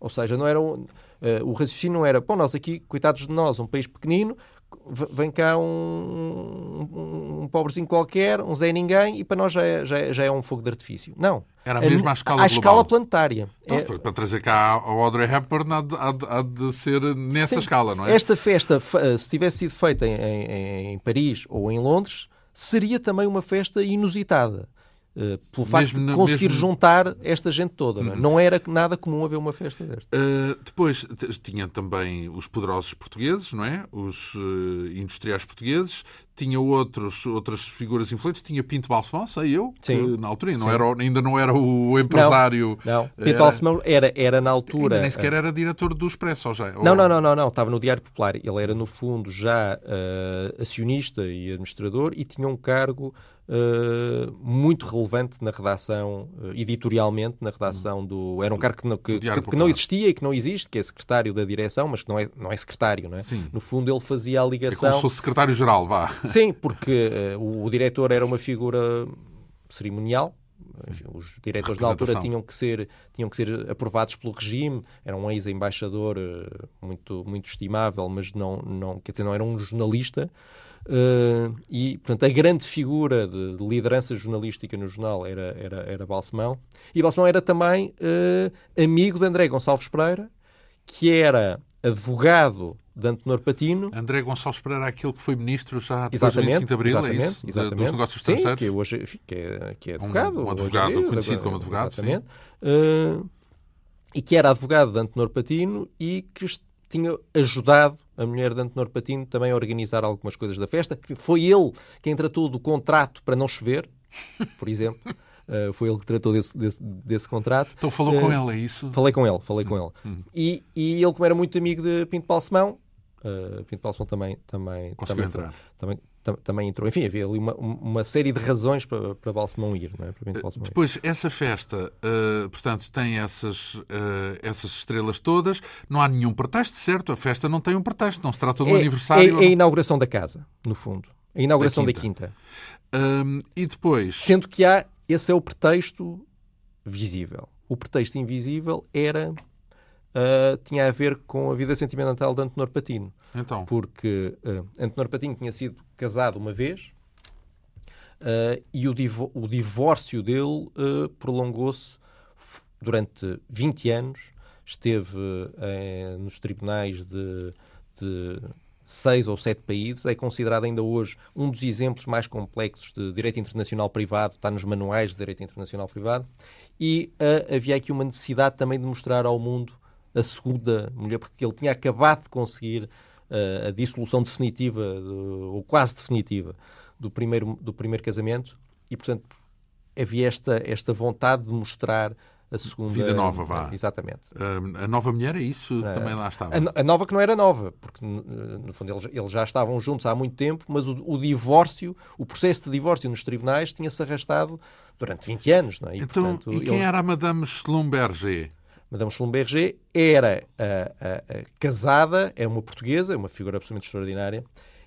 Ou 0.00 0.08
seja, 0.08 0.36
não 0.36 0.46
era 0.46 0.60
um- 0.60 0.86
eh, 1.20 1.40
o 1.42 1.52
raciocínio 1.52 1.98
não 1.98 2.06
era, 2.06 2.20
bom, 2.20 2.36
nós 2.36 2.54
aqui, 2.54 2.78
coitados 2.80 3.22
de 3.26 3.32
nós, 3.32 3.58
um 3.58 3.66
país 3.66 3.86
pequenino, 3.86 4.36
vem 5.12 5.30
cá 5.30 5.56
um, 5.58 5.62
um, 6.92 7.42
um 7.42 7.48
pobrezinho 7.48 7.86
qualquer, 7.86 8.40
um 8.40 8.54
Zé 8.54 8.70
Ninguém, 8.70 9.18
e 9.18 9.24
para 9.24 9.36
nós 9.36 9.52
já 9.52 9.62
é, 9.62 9.84
já 9.84 9.98
é, 9.98 10.12
já 10.12 10.24
é 10.24 10.30
um 10.30 10.42
fogo 10.42 10.62
de 10.62 10.70
artifício. 10.70 11.14
Não. 11.16 11.42
Era 11.64 11.80
mesmo 11.80 12.08
à 12.08 12.12
escala 12.12 12.42
à 12.42 12.46
escala 12.46 12.84
planetária. 12.84 13.48
Então, 13.64 13.76
É- 13.78 13.98
Para 13.98 14.12
trazer 14.12 14.40
cá 14.42 14.54
a 14.74 14.90
Audrey 14.90 15.26
Hepburn 15.30 15.72
há 15.72 15.80
de, 15.80 15.96
há 15.96 16.12
de- 16.12 16.26
há 16.28 16.42
de 16.42 16.72
ser 16.72 17.00
nessa 17.16 17.54
Sim. 17.54 17.60
escala, 17.60 17.94
não 17.94 18.06
é? 18.06 18.14
Esta 18.14 18.36
festa, 18.36 18.78
fe- 18.78 19.18
se 19.18 19.28
tivesse 19.28 19.58
sido 19.58 19.70
feita 19.70 20.06
em, 20.06 20.14
em- 20.14 20.92
em 20.92 20.98
Paris 20.98 21.44
ou 21.48 21.72
em 21.72 21.78
Londres, 21.78 22.28
seria 22.54 23.00
também 23.00 23.26
uma 23.26 23.42
festa 23.42 23.82
inusitada. 23.82 24.68
Eh, 25.16 25.38
pelo 25.50 25.66
facto 25.66 25.94
Mesmo 25.94 26.06
de 26.10 26.14
conseguir 26.16 26.48
mesmo- 26.48 26.60
juntar 26.60 27.16
esta 27.22 27.50
gente 27.50 27.70
toda. 27.74 28.02
Não, 28.02 28.12
é? 28.12 28.16
Não 28.16 28.40
era 28.40 28.62
nada 28.68 28.96
comum 28.96 29.24
haver 29.24 29.36
uma 29.36 29.52
festa 29.52 29.84
desta. 29.84 30.08
Uh, 30.16 30.56
depois 30.64 31.04
tinha 31.42 31.66
também 31.66 32.28
os 32.28 32.46
poderosos 32.46 32.94
portugueses, 32.94 33.52
não 33.52 33.64
é? 33.64 33.84
Os 33.90 34.34
uh, 34.34 34.86
industriais 34.94 35.44
portugueses. 35.44 36.04
Tinha 36.36 36.60
outros, 36.60 37.26
outras 37.26 37.62
figuras 37.66 38.12
influentes. 38.12 38.42
Tinha 38.42 38.62
Pinto 38.62 38.88
Balsemão, 38.88 39.26
sei 39.26 39.56
eu, 39.56 39.74
Sim. 39.82 40.14
que 40.14 40.20
na 40.20 40.28
altura 40.28 40.52
não 40.52 40.68
Sim. 40.68 40.72
era, 40.72 41.02
ainda 41.02 41.20
não 41.20 41.36
era 41.36 41.52
o 41.52 41.98
empresário. 41.98 42.78
Não, 42.84 43.00
Era- 43.02 43.12
Pedro 43.16 43.38
Balsemão 43.40 43.80
era, 43.84 44.12
era 44.14 44.40
na 44.40 44.50
altura. 44.50 44.94
Ainda 44.94 45.00
nem 45.00 45.10
sequer 45.10 45.32
era 45.32 45.52
diretor 45.52 45.92
do 45.94 46.06
Expresso, 46.06 46.46
ou 46.46 46.54
já? 46.54 46.70
Não, 46.74 46.94
não, 46.94 47.08
não, 47.08 47.20
não, 47.20 47.34
não, 47.34 47.48
estava 47.48 47.68
no 47.70 47.80
Diário 47.80 48.00
Popular. 48.02 48.36
Ele 48.36 48.62
era, 48.62 48.72
no 48.72 48.86
fundo, 48.86 49.32
já 49.32 49.80
acionista 50.60 51.26
e 51.26 51.50
administrador 51.50 52.12
e 52.16 52.24
tinha 52.24 52.46
um 52.46 52.56
cargo 52.56 53.12
eh, 53.48 54.30
muito 54.40 54.84
relevante 54.86 55.42
na 55.42 55.50
redação, 55.50 56.28
eh, 56.42 56.60
editorialmente, 56.60 57.38
na 57.40 57.50
redação 57.50 58.04
do. 58.04 58.42
Era 58.42 58.54
um 58.54 58.58
cargo 58.58 58.76
que 58.78 58.86
não, 58.86 58.96
que, 58.96 59.18
que- 59.18 59.40
que 59.42 59.56
não 59.56 59.68
existia 59.68 60.08
e 60.08 60.14
que 60.14 60.22
não 60.22 60.34
existe, 60.34 60.68
que 60.68 60.78
é 60.78 60.82
secretário 60.82 61.32
da 61.32 61.44
direção, 61.44 61.88
mas 61.88 62.02
que 62.02 62.08
não 62.08 62.18
é, 62.18 62.28
não 62.36 62.52
é 62.52 62.56
secretário, 62.56 63.08
não 63.08 63.16
é? 63.18 63.22
Sim. 63.22 63.46
No 63.52 63.60
fundo, 63.60 63.90
ele 63.90 64.00
fazia 64.00 64.40
a 64.40 64.42
É 64.42 64.44
como 64.44 64.50
ligação. 64.52 64.92
se 64.94 65.00
fosse 65.00 65.16
secretário-geral, 65.16 65.86
vá. 65.86 66.08
Sim, 66.24 66.52
porque 66.52 67.10
eh, 67.12 67.36
o, 67.38 67.64
o 67.64 67.70
diretor 67.70 68.10
era 68.12 68.24
uma 68.26 68.36
figura 68.38 68.78
cerimonial, 69.68 70.34
enfim, 70.90 71.04
os 71.12 71.26
diretores 71.42 71.80
da 71.80 71.86
altura 71.88 72.20
tinham 72.20 72.40
que, 72.42 72.52
ser, 72.54 72.88
tinham 73.12 73.28
que 73.28 73.36
ser 73.36 73.70
aprovados 73.70 74.14
pelo 74.16 74.32
regime, 74.32 74.82
era 75.04 75.16
um 75.16 75.30
ex-embaixador 75.30 76.16
muito, 76.80 77.24
muito 77.26 77.46
estimável, 77.48 78.08
mas 78.08 78.32
não, 78.32 78.58
não, 78.62 79.00
quer 79.00 79.12
dizer, 79.12 79.24
não 79.24 79.34
era 79.34 79.42
um 79.42 79.58
jornalista. 79.58 80.30
Uh, 80.88 81.54
e, 81.68 81.98
portanto, 81.98 82.24
a 82.24 82.28
grande 82.30 82.66
figura 82.66 83.28
de, 83.28 83.56
de, 83.56 83.68
liderança 83.68 84.14
jornalística 84.16 84.74
no 84.74 84.88
jornal 84.88 85.26
era, 85.26 85.54
era, 85.58 85.76
era 85.82 86.06
Balsemão. 86.06 86.58
E 86.94 87.02
Balsemão 87.02 87.26
era 87.26 87.42
também 87.42 87.94
uh, 88.00 88.82
amigo 88.82 89.18
de 89.18 89.26
André 89.26 89.48
Gonçalves 89.48 89.86
Pereira, 89.86 90.30
que 90.86 91.12
era 91.12 91.60
advogado 91.82 92.74
de 92.96 93.06
Antenor 93.06 93.40
Patino. 93.40 93.90
André 93.92 94.22
Gonçalves 94.22 94.62
Pereira, 94.62 94.86
aquele 94.86 95.12
que 95.12 95.20
foi 95.20 95.36
ministro 95.36 95.78
já 95.78 96.08
depois 96.08 96.32
do 96.32 96.40
25 96.40 96.66
de 96.66 96.74
Abril, 96.74 97.06
é 97.06 97.14
isso? 97.14 97.46
Exatamente. 97.46 97.76
Dos 97.76 97.92
negócios 97.92 98.16
estrangeiros? 98.16 98.50
Sim, 98.50 98.56
que, 98.56 98.70
hoje, 98.70 99.20
que, 99.26 99.34
é, 99.34 99.76
que 99.78 99.90
é 99.90 99.94
advogado. 99.96 100.40
Um, 100.40 100.44
um 100.46 100.50
advogado, 100.50 100.94
dia, 100.94 101.06
conhecido 101.06 101.42
como 101.42 101.56
advogado, 101.56 101.92
exatamente. 101.92 102.24
sim. 102.24 103.20
Uh, 103.20 103.30
e 104.14 104.22
que 104.22 104.36
era 104.36 104.50
advogado 104.50 104.90
de 104.90 104.98
Antenor 104.98 105.28
Patino 105.28 105.86
e 106.00 106.22
que 106.34 106.46
tinha 106.88 107.16
ajudado 107.34 107.98
a 108.16 108.26
mulher 108.26 108.54
de 108.54 108.60
Antenor 108.60 108.88
Patino 108.88 109.26
também 109.26 109.52
a 109.52 109.54
organizar 109.54 110.04
algumas 110.04 110.36
coisas 110.36 110.58
da 110.58 110.66
festa. 110.66 110.98
Foi 111.16 111.44
ele 111.44 111.72
quem 112.02 112.16
tratou 112.16 112.48
do 112.48 112.58
contrato 112.58 113.22
para 113.22 113.36
não 113.36 113.46
chover, 113.46 113.88
por 114.58 114.68
exemplo. 114.68 115.00
Uh, 115.48 115.72
foi 115.74 115.88
ele 115.88 115.98
que 115.98 116.06
tratou 116.06 116.32
desse, 116.32 116.56
desse, 116.56 116.78
desse 116.82 117.28
contrato. 117.28 117.74
Então 117.76 117.90
falou 117.90 118.16
uh, 118.16 118.20
com 118.20 118.32
ela, 118.32 118.54
é 118.54 118.58
isso? 118.58 118.90
Falei 118.92 119.12
com 119.12 119.26
ele, 119.26 119.38
falei 119.40 119.64
hum, 119.64 119.68
com 119.68 119.76
ele. 119.76 119.90
Hum. 120.04 120.22
E, 120.34 120.64
e 120.74 121.02
ele, 121.02 121.12
como 121.12 121.24
era 121.24 121.34
muito 121.34 121.56
amigo 121.58 121.82
de 121.82 122.06
Pinto 122.06 122.26
Balsemão, 122.26 122.78
uh, 123.22 123.64
Pinto 123.64 123.82
Balsemão 123.82 124.06
também, 124.06 124.38
também, 124.46 124.94
Conseguiu 124.94 125.30
também, 125.30 125.46
entrar. 125.46 125.54
também, 125.76 125.98
também 126.36 126.68
entrou. 126.68 126.88
Enfim, 126.88 127.04
havia 127.04 127.24
ali 127.24 127.38
uma, 127.38 127.54
uma 127.54 128.04
série 128.04 128.32
de 128.32 128.40
razões 128.40 128.84
para, 128.84 129.14
para 129.14 129.32
Balsemão 129.32 129.74
ir. 129.74 129.92
Não 129.98 130.08
é? 130.08 130.12
para 130.12 130.40
Balsemão 130.40 130.64
Depois, 130.64 130.96
ir. 130.96 131.00
essa 131.02 131.30
festa, 131.30 131.92
uh, 132.04 132.48
portanto, 132.50 132.90
tem 132.90 133.18
essas, 133.18 133.74
uh, 133.74 133.84
essas 134.42 134.72
estrelas 134.72 135.20
todas. 135.20 135.60
Não 135.88 136.00
há 136.00 136.08
nenhum 136.08 136.32
pretexto, 136.32 136.76
certo? 136.76 137.12
A 137.12 137.16
festa 137.16 137.48
não 137.48 137.60
tem 137.60 137.74
um 137.74 137.82
pretexto. 137.82 138.22
Não 138.22 138.32
se 138.32 138.38
trata 138.38 138.62
um 138.62 138.76
é, 138.76 138.80
aniversário. 138.80 139.40
É, 139.40 139.44
é, 139.44 139.48
a 139.48 139.50
inauguração 139.50 139.98
da 139.98 140.06
casa, 140.06 140.46
no 140.66 140.74
fundo. 140.74 141.08
A 141.34 141.40
inauguração 141.40 141.84
da 141.84 141.92
quinta. 141.92 142.32
Da 142.92 142.98
quinta. 142.98 143.24
Um, 143.24 143.40
e 143.56 143.66
depois... 143.66 144.16
Sendo 144.16 144.48
que 144.48 144.64
há... 144.64 144.86
Esse 145.08 145.32
é 145.32 145.34
o 145.34 145.40
pretexto 145.40 146.20
visível. 146.84 147.48
O 147.68 147.76
pretexto 147.76 148.18
invisível 148.18 148.86
era 148.92 149.34
uh, 150.14 150.56
tinha 150.64 150.86
a 150.86 150.90
ver 150.90 151.16
com 151.26 151.50
a 151.50 151.54
vida 151.54 151.74
sentimental 151.74 152.34
de 152.34 152.42
Antenor 152.42 152.68
Patino. 152.70 153.12
Então. 153.34 153.64
Porque 153.64 154.36
uh, 154.44 154.66
Antenor 154.78 155.08
Patino 155.08 155.34
tinha 155.34 155.52
sido 155.52 155.76
casado 155.96 156.36
uma 156.36 156.52
vez 156.52 156.92
uh, 158.20 158.62
e 158.72 158.88
o, 158.88 158.94
divo 158.94 159.30
o, 159.34 159.46
divórcio 159.46 160.22
dele 160.22 160.70
prolongou-se 161.18 161.98
durante 162.80 163.40
20 163.48 163.90
anos. 163.90 164.20
Esteve 164.64 165.16
nos 166.18 166.38
tribunais 166.38 167.02
de, 167.02 167.54
de 167.98 168.38
seis 168.88 169.28
ou 169.28 169.36
sete 169.36 169.60
países, 169.60 170.06
é 170.06 170.14
considerado 170.14 170.64
ainda 170.64 170.82
hoje 170.82 171.14
um 171.36 171.50
dos 171.50 171.62
exemplos 171.62 172.06
mais 172.06 172.26
complexos 172.26 172.90
de 172.90 173.12
direito 173.12 173.38
internacional 173.38 173.90
privado, 173.90 174.34
está 174.34 174.50
nos 174.50 174.64
manuais 174.64 175.10
de 175.10 175.16
direito 175.16 175.42
internacional 175.42 175.86
privado, 175.86 176.26
e 176.80 177.12
uh, 177.20 177.54
havia 177.54 177.76
aqui 177.76 177.92
uma 177.92 178.02
necessidade 178.02 178.56
também 178.56 178.78
de 178.78 178.86
mostrar 178.86 179.26
ao 179.26 179.38
mundo 179.38 179.74
a 180.18 180.22
segunda 180.22 180.92
mulher, 180.94 181.18
porque 181.18 181.44
ele 181.44 181.52
tinha 181.52 181.72
acabado 181.72 182.22
de 182.22 182.28
conseguir 182.28 182.84
uh, 182.84 183.68
a 183.68 183.70
dissolução 183.70 184.22
definitiva, 184.22 184.82
ou 184.82 185.62
quase 185.62 185.94
definitiva, 185.94 186.54
do 186.98 187.10
primeiro, 187.10 187.58
do 187.60 187.72
primeiro 187.72 188.02
casamento, 188.02 188.58
e 188.90 188.96
portanto 188.96 189.24
havia 190.00 190.28
esta, 190.28 190.62
esta 190.64 190.92
vontade 190.92 191.44
de 191.44 191.52
mostrar 191.52 192.14
a 192.50 192.56
segunda. 192.56 192.92
Vida 192.92 193.12
nova, 193.12 193.44
vá. 193.44 193.70
Exatamente. 193.72 194.22
Uh, 194.32 194.84
a 194.84 194.88
nova 194.88 195.12
mulher 195.12 195.36
é 195.36 195.42
isso? 195.42 195.80
Uh, 195.80 195.82
também 195.82 196.14
lá 196.14 196.28
estava. 196.28 196.54
A, 196.54 196.80
a, 196.80 196.82
nova 196.82 197.06
que 197.06 197.12
não 197.12 197.20
era 197.20 197.36
nova, 197.36 197.72
porque 197.80 198.04
no 198.04 198.72
fundo 198.72 198.92
eles, 198.92 199.06
eles 199.12 199.30
já 199.30 199.44
estavam 199.44 199.78
juntos 199.80 200.06
há 200.06 200.14
muito 200.14 200.34
tempo, 200.34 200.64
mas 200.68 200.86
o, 200.86 201.02
o 201.06 201.18
divórcio, 201.18 201.96
o 202.16 202.24
processo 202.24 202.64
de 202.64 202.70
divórcio 202.70 203.10
nos 203.10 203.22
tribunais 203.22 203.72
tinha-se 203.72 204.02
arrastado 204.02 204.58
durante 204.98 205.26
20 205.26 205.50
anos. 205.52 205.80
Não 205.80 205.90
é? 205.90 205.96
e, 205.96 206.00
então, 206.00 206.36
portanto, 206.36 206.54
e 206.54 206.60
quem 206.60 206.76
eles... 206.76 206.86
era 206.86 206.98
a 206.98 207.02
Madame 207.02 207.46
Schlumberger? 207.46 208.50
Madame 208.90 209.10
Schlumberger 209.10 209.76
era 209.92 210.42
uh, 210.58 211.40
uh, 211.40 211.46
casada, 211.58 212.32
é 212.34 212.46
uma 212.46 212.62
portuguesa, 212.62 213.12
é 213.12 213.16
uma 213.16 213.28
figura 213.28 213.58
absolutamente 213.58 213.86
extraordinária. 213.86 214.44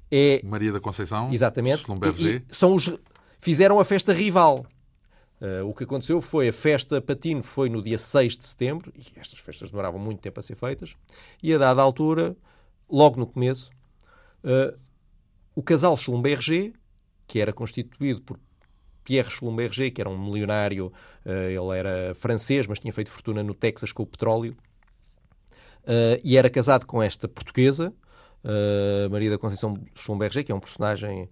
É, 0.09 0.41
Maria 0.43 0.71
da 0.71 0.79
Conceição 0.79 1.31
exatamente, 1.31 1.83
Schlumberger. 1.83 2.43
E, 2.47 2.51
e 2.51 2.55
são 2.55 2.73
os, 2.73 2.91
fizeram 3.39 3.79
a 3.79 3.85
festa 3.85 4.11
rival. 4.11 4.65
Uh, 5.39 5.67
o 5.67 5.73
que 5.73 5.83
aconteceu 5.83 6.21
foi 6.21 6.49
a 6.49 6.53
festa 6.53 7.01
Patino 7.01 7.41
foi 7.41 7.69
no 7.69 7.81
dia 7.81 7.97
6 7.97 8.37
de 8.37 8.45
setembro, 8.45 8.91
e 8.95 9.19
estas 9.19 9.39
festas 9.39 9.71
demoravam 9.71 9.99
muito 9.99 10.19
tempo 10.19 10.39
a 10.39 10.43
ser 10.43 10.55
feitas, 10.55 10.95
e 11.41 11.53
a 11.53 11.57
dada 11.57 11.81
altura, 11.81 12.35
logo 12.89 13.19
no 13.19 13.25
começo, 13.25 13.69
o 15.55 15.63
casal 15.63 15.95
Schlumberger, 15.95 16.73
que 17.27 17.39
era 17.39 17.53
constituído 17.53 18.21
por 18.21 18.39
Pierre 19.03 19.29
Schlumberger, 19.29 19.91
que 19.93 20.01
era 20.01 20.09
um 20.09 20.17
milionário, 20.17 20.91
eh, 21.25 21.51
ele 21.51 21.77
era 21.77 22.13
francês, 22.15 22.67
mas 22.67 22.79
tinha 22.79 22.93
feito 22.93 23.09
fortuna 23.09 23.43
no 23.43 23.53
Texas 23.53 23.91
com 23.91 24.03
o 24.03 24.05
petróleo, 24.05 24.55
eh, 25.85 26.19
e 26.23 26.37
era 26.37 26.49
casado 26.49 26.85
com 26.85 27.01
esta 27.01 27.27
portuguesa, 27.27 27.93
eh, 28.43 29.07
Maria 29.09 29.31
da 29.31 29.37
Conceição 29.37 29.75
Schlumberger, 29.95 30.45
que 30.45 30.51
é 30.51 30.55
um 30.55 30.59
personagem 30.59 31.29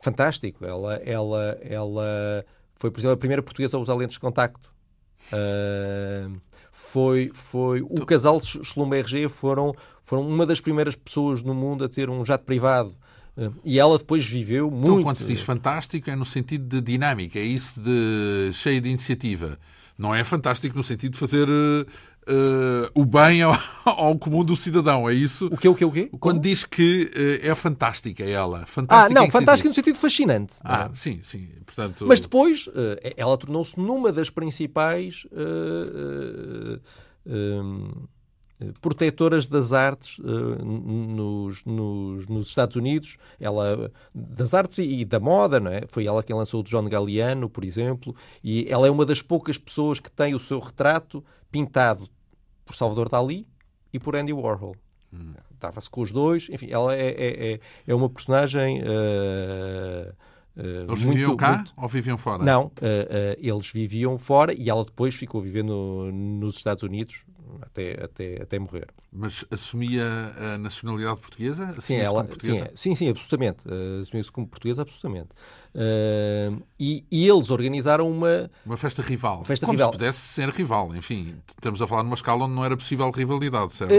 fantástico. 0.00 0.64
Ela, 0.64 0.96
ela, 0.96 1.58
ela 1.62 2.44
foi, 2.76 2.90
por 2.90 3.00
exemplo, 3.00 3.14
a 3.14 3.18
primeira 3.18 3.42
portuguesa 3.42 3.76
a 3.76 3.80
usar 3.80 3.94
lentes 3.94 4.14
de 4.14 4.20
contacto. 4.20 4.72
foi, 6.72 7.30
foi 7.34 7.82
o 7.82 8.06
casal 8.06 8.40
Schlumberger 8.40 9.28
foram, 9.28 9.74
foram 10.04 10.26
uma 10.26 10.46
das 10.46 10.60
primeiras 10.60 10.94
pessoas 10.94 11.42
no 11.42 11.54
mundo 11.54 11.84
a 11.84 11.88
ter 11.88 12.08
um 12.08 12.24
jato 12.24 12.44
privado. 12.44 12.96
E 13.64 13.78
ela 13.78 13.96
depois 13.98 14.26
viveu 14.26 14.66
então, 14.66 14.78
muito. 14.78 14.92
Então, 14.92 15.02
quando 15.02 15.18
se 15.18 15.26
diz 15.26 15.40
fantástico, 15.40 16.10
é 16.10 16.16
no 16.16 16.24
sentido 16.24 16.66
de 16.66 16.80
dinâmica, 16.80 17.38
é 17.38 17.42
isso 17.42 17.80
de 17.80 18.50
cheio 18.52 18.80
de 18.80 18.88
iniciativa. 18.88 19.58
Não 19.96 20.14
é 20.14 20.24
fantástico 20.24 20.76
no 20.76 20.82
sentido 20.84 21.12
de 21.12 21.18
fazer 21.18 21.48
uh, 21.48 21.86
o 22.94 23.04
bem 23.04 23.42
ao, 23.42 23.56
ao, 23.84 24.18
comum 24.18 24.44
do 24.44 24.56
cidadão, 24.56 25.08
é 25.08 25.14
isso? 25.14 25.46
O 25.46 25.56
que 25.56 25.68
o 25.68 25.74
que 25.74 25.84
o 25.84 25.90
quê? 25.90 26.08
Quando 26.20 26.40
diz 26.40 26.64
que 26.64 27.10
uh, 27.14 27.46
é 27.46 27.54
fantástica 27.54 28.24
ela. 28.24 28.66
Fantástica 28.66 29.18
ah, 29.18 29.22
não, 29.22 29.30
fantástica 29.30 29.68
no 29.68 29.74
sentido 29.74 29.98
fascinante. 29.98 30.54
Ah, 30.62 30.88
é? 30.90 30.94
sim, 30.94 31.20
sim. 31.22 31.48
Portanto... 31.64 32.06
Mas 32.06 32.20
depois 32.20 32.68
ela 33.16 33.36
tornou-se 33.36 33.78
numa 33.78 34.12
das 34.12 34.30
principais. 34.30 35.26
Um, 37.26 38.08
protetoras 38.80 39.46
das 39.46 39.72
artes 39.72 40.18
uh, 40.18 40.64
nos, 40.64 41.64
nos, 41.64 42.26
nos, 42.26 42.48
Estados 42.48 42.76
Unidos, 42.76 43.16
ela 43.38 43.90
das 44.14 44.52
artes 44.52 44.78
e, 44.78 45.00
e, 45.00 45.04
da 45.04 45.20
moda, 45.20 45.60
não 45.60 45.70
é? 45.70 45.82
Foi 45.88 46.06
ela 46.06 46.22
quem 46.22 46.34
lançou 46.34 46.60
o 46.60 46.64
John 46.64 46.88
Galliano, 46.88 47.48
por 47.48 47.64
exemplo, 47.64 48.14
e 48.42 48.66
ela 48.68 48.86
é 48.86 48.90
uma 48.90 49.06
das 49.06 49.22
poucas 49.22 49.56
pessoas 49.56 50.00
que 50.00 50.10
tem 50.10 50.34
o 50.34 50.40
seu 50.40 50.58
retrato 50.58 51.24
pintado 51.50 52.08
por 52.64 52.74
Salvador 52.74 53.08
Dali 53.08 53.46
e 53.92 53.98
por 53.98 54.16
Andy 54.16 54.32
Warhol. 54.32 54.74
Hum. 55.12 55.34
Estava-se 55.54 55.88
com 55.88 56.02
os 56.02 56.12
dois, 56.12 56.48
enfim, 56.50 56.68
ela 56.70 56.94
é, 56.94 57.08
é, 57.08 57.52
é, 57.52 57.60
é 57.86 57.94
uma 57.94 58.08
personagem. 58.08 58.80
Uh, 58.82 60.12
Uh, 60.58 60.90
eles 60.90 61.04
muito, 61.04 61.18
viviam 61.18 61.36
cá 61.36 61.56
muito... 61.58 61.72
ou 61.76 61.88
viviam 61.88 62.18
fora? 62.18 62.42
Não, 62.42 62.64
uh, 62.64 62.66
uh, 62.66 62.72
eles 63.38 63.70
viviam 63.70 64.18
fora 64.18 64.52
e 64.52 64.68
ela 64.68 64.84
depois 64.84 65.14
ficou 65.14 65.40
vivendo 65.40 65.68
no, 65.68 66.10
nos 66.10 66.56
Estados 66.56 66.82
Unidos 66.82 67.24
até, 67.62 68.04
até, 68.04 68.42
até 68.42 68.58
morrer. 68.58 68.88
Mas 69.12 69.44
assumia 69.50 70.04
a 70.36 70.58
nacionalidade 70.58 71.20
portuguesa? 71.20 71.74
Sim, 71.80 71.96
ela, 71.96 72.24
portuguesa? 72.24 72.66
Sim, 72.74 72.76
sim, 72.76 72.94
sim, 72.94 73.08
absolutamente. 73.10 73.64
Assumia-se 74.02 74.32
como 74.32 74.46
portuguesa, 74.46 74.82
absolutamente. 74.82 75.28
E, 76.78 77.04
e, 77.10 77.28
eles 77.28 77.50
organizaram 77.50 78.10
uma... 78.10 78.50
Uma 78.64 78.76
festa 78.76 79.02
rival. 79.02 79.44
Festa 79.44 79.66
como 79.66 79.76
rival. 79.76 79.92
se 79.92 79.98
pudesse 79.98 80.20
ser 80.20 80.48
rival. 80.50 80.94
Enfim, 80.94 81.36
estamos 81.48 81.80
a 81.80 81.86
falar 81.86 82.02
numa 82.02 82.14
escala 82.14 82.44
onde 82.44 82.54
não 82.54 82.64
era 82.64 82.76
possível 82.76 83.10
rivalidade, 83.10 83.72
certo? 83.72 83.94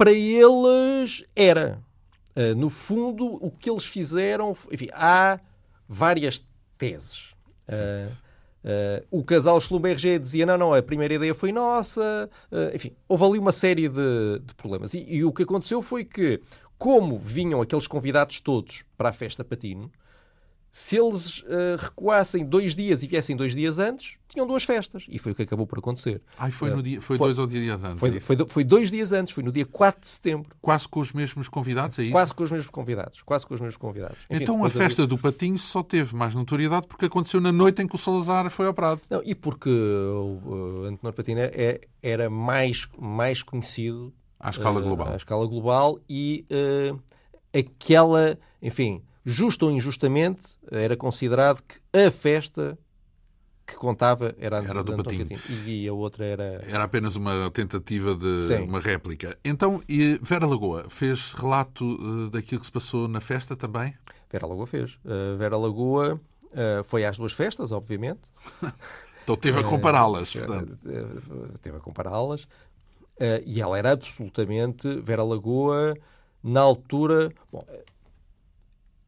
para 0.00 0.12
eles 0.12 1.22
era. 1.36 1.78
Uh, 2.34 2.54
no 2.56 2.70
fundo, 2.70 3.26
o 3.26 3.50
que 3.50 3.68
eles 3.68 3.84
fizeram. 3.84 4.56
Enfim, 4.72 4.88
há 4.94 5.38
várias 5.86 6.42
teses. 6.78 7.34
Uh, 7.68 8.10
uh, 8.64 9.06
o 9.10 9.24
casal 9.24 9.60
Schlumberger 9.60 10.18
dizia: 10.18 10.46
não, 10.46 10.58
não, 10.58 10.74
a 10.74 10.82
primeira 10.82 11.14
ideia 11.14 11.34
foi 11.34 11.52
nossa. 11.52 12.28
enfim, 12.74 12.92
houve 13.08 13.24
ali 13.24 13.38
uma 13.38 13.52
série 13.52 13.88
de, 13.88 14.40
de 14.44 14.54
problemas. 14.54 14.94
E, 14.94 15.04
e, 15.08 15.24
o 15.24 15.32
que 15.32 15.42
aconteceu 15.42 15.82
foi 15.82 16.04
que, 16.04 16.40
como 16.78 17.18
vinham 17.18 17.60
aqueles 17.60 17.86
convidados 17.86 18.40
todos 18.40 18.84
para 18.96 19.08
a 19.08 19.12
festa 19.12 19.44
Patino, 19.44 19.90
se 20.70 20.96
eles 20.96 21.44
recuassem 21.78 22.44
dois 22.44 22.76
dias 22.76 23.02
e 23.02 23.06
viessem 23.06 23.36
dois 23.36 23.54
dias 23.54 23.78
antes, 23.78 24.19
tinham 24.30 24.46
duas 24.46 24.64
festas. 24.64 25.04
E 25.08 25.18
foi 25.18 25.32
o 25.32 25.34
que 25.34 25.42
acabou 25.42 25.66
por 25.66 25.78
acontecer. 25.78 26.22
Ai, 26.38 26.50
foi, 26.50 26.70
no 26.70 26.82
dia, 26.82 27.00
foi, 27.00 27.18
foi 27.18 27.26
dois 27.26 27.38
ou 27.38 27.46
dias 27.46 27.82
antes? 27.82 27.98
Foi, 27.98 28.20
foi, 28.20 28.36
foi, 28.48 28.64
dois 28.64 28.90
dias 28.90 29.12
antes, 29.12 29.34
foi 29.34 29.42
no 29.42 29.52
dia 29.52 29.66
4 29.66 30.00
de 30.00 30.08
setembro. 30.08 30.56
Quase 30.60 30.88
com 30.88 31.00
os 31.00 31.12
mesmos 31.12 31.48
convidados, 31.48 31.98
é 31.98 32.04
isso? 32.04 32.12
Quase 32.12 32.34
com 32.34 32.44
os 32.44 32.50
mesmos 32.50 32.70
convidados. 32.70 33.22
Quase 33.22 33.46
com 33.46 33.54
os 33.54 33.60
mesmos 33.60 33.76
convidados. 33.76 34.18
Enfim, 34.30 34.42
então 34.42 34.64
a 34.64 34.70
festa 34.70 35.06
do 35.06 35.18
Patinho 35.18 35.58
só 35.58 35.82
teve 35.82 36.14
mais 36.14 36.34
notoriedade 36.34 36.86
porque 36.86 37.06
aconteceu 37.06 37.40
na 37.40 37.52
noite 37.52 37.82
em 37.82 37.86
que 37.86 37.94
o 37.94 37.98
Salazar 37.98 38.48
foi 38.50 38.66
ao 38.66 38.74
Prado. 38.74 39.00
Não, 39.10 39.20
e 39.24 39.34
porque 39.34 39.68
o, 39.68 40.40
o 40.44 40.84
Antenor 40.84 41.12
Patinho 41.12 41.40
é, 41.40 41.80
era 42.02 42.30
mais, 42.30 42.88
mais 42.98 43.42
conhecido 43.42 44.12
à 44.38 44.50
escala 44.50 44.80
global. 44.80 45.08
Uh, 45.08 45.12
à 45.12 45.16
escala 45.16 45.46
global 45.46 45.98
e 46.08 46.46
uh, 46.50 46.98
aquela, 47.52 48.38
enfim, 48.62 49.02
justo 49.24 49.66
ou 49.66 49.72
injustamente, 49.72 50.40
era 50.70 50.96
considerado 50.96 51.62
que 51.62 51.76
a 51.98 52.10
festa 52.10 52.78
que 53.70 53.76
contava 53.76 54.34
era, 54.38 54.58
era 54.58 54.82
do 54.82 54.96
Patinho. 54.96 55.38
E 55.64 55.86
a 55.86 55.92
outra 55.92 56.24
era... 56.24 56.60
Era 56.66 56.84
apenas 56.84 57.14
uma 57.14 57.50
tentativa 57.50 58.14
de 58.14 58.42
Sim. 58.42 58.62
uma 58.64 58.80
réplica. 58.80 59.38
Então, 59.44 59.80
e 59.88 60.18
Vera 60.22 60.46
Lagoa 60.46 60.86
fez 60.88 61.32
relato 61.32 61.84
uh, 61.84 62.30
daquilo 62.30 62.60
que 62.60 62.66
se 62.66 62.72
passou 62.72 63.06
na 63.06 63.20
festa 63.20 63.54
também? 63.54 63.94
Vera 64.30 64.46
Lagoa 64.46 64.66
fez. 64.66 64.94
Uh, 65.04 65.36
Vera 65.38 65.56
Lagoa 65.56 66.20
uh, 66.46 66.84
foi 66.84 67.04
às 67.04 67.16
duas 67.16 67.32
festas, 67.32 67.70
obviamente. 67.70 68.20
então 69.22 69.36
teve 69.36 69.60
a 69.60 69.62
compará-las, 69.62 70.32
portanto. 70.32 70.78
Teve 71.62 71.76
a 71.76 71.80
compará-las. 71.80 72.48
e 73.46 73.60
ela 73.60 73.78
era 73.78 73.92
absolutamente... 73.92 75.00
Vera 75.00 75.22
Lagoa, 75.22 75.96
na 76.42 76.60
altura... 76.60 77.32
Bom, 77.52 77.64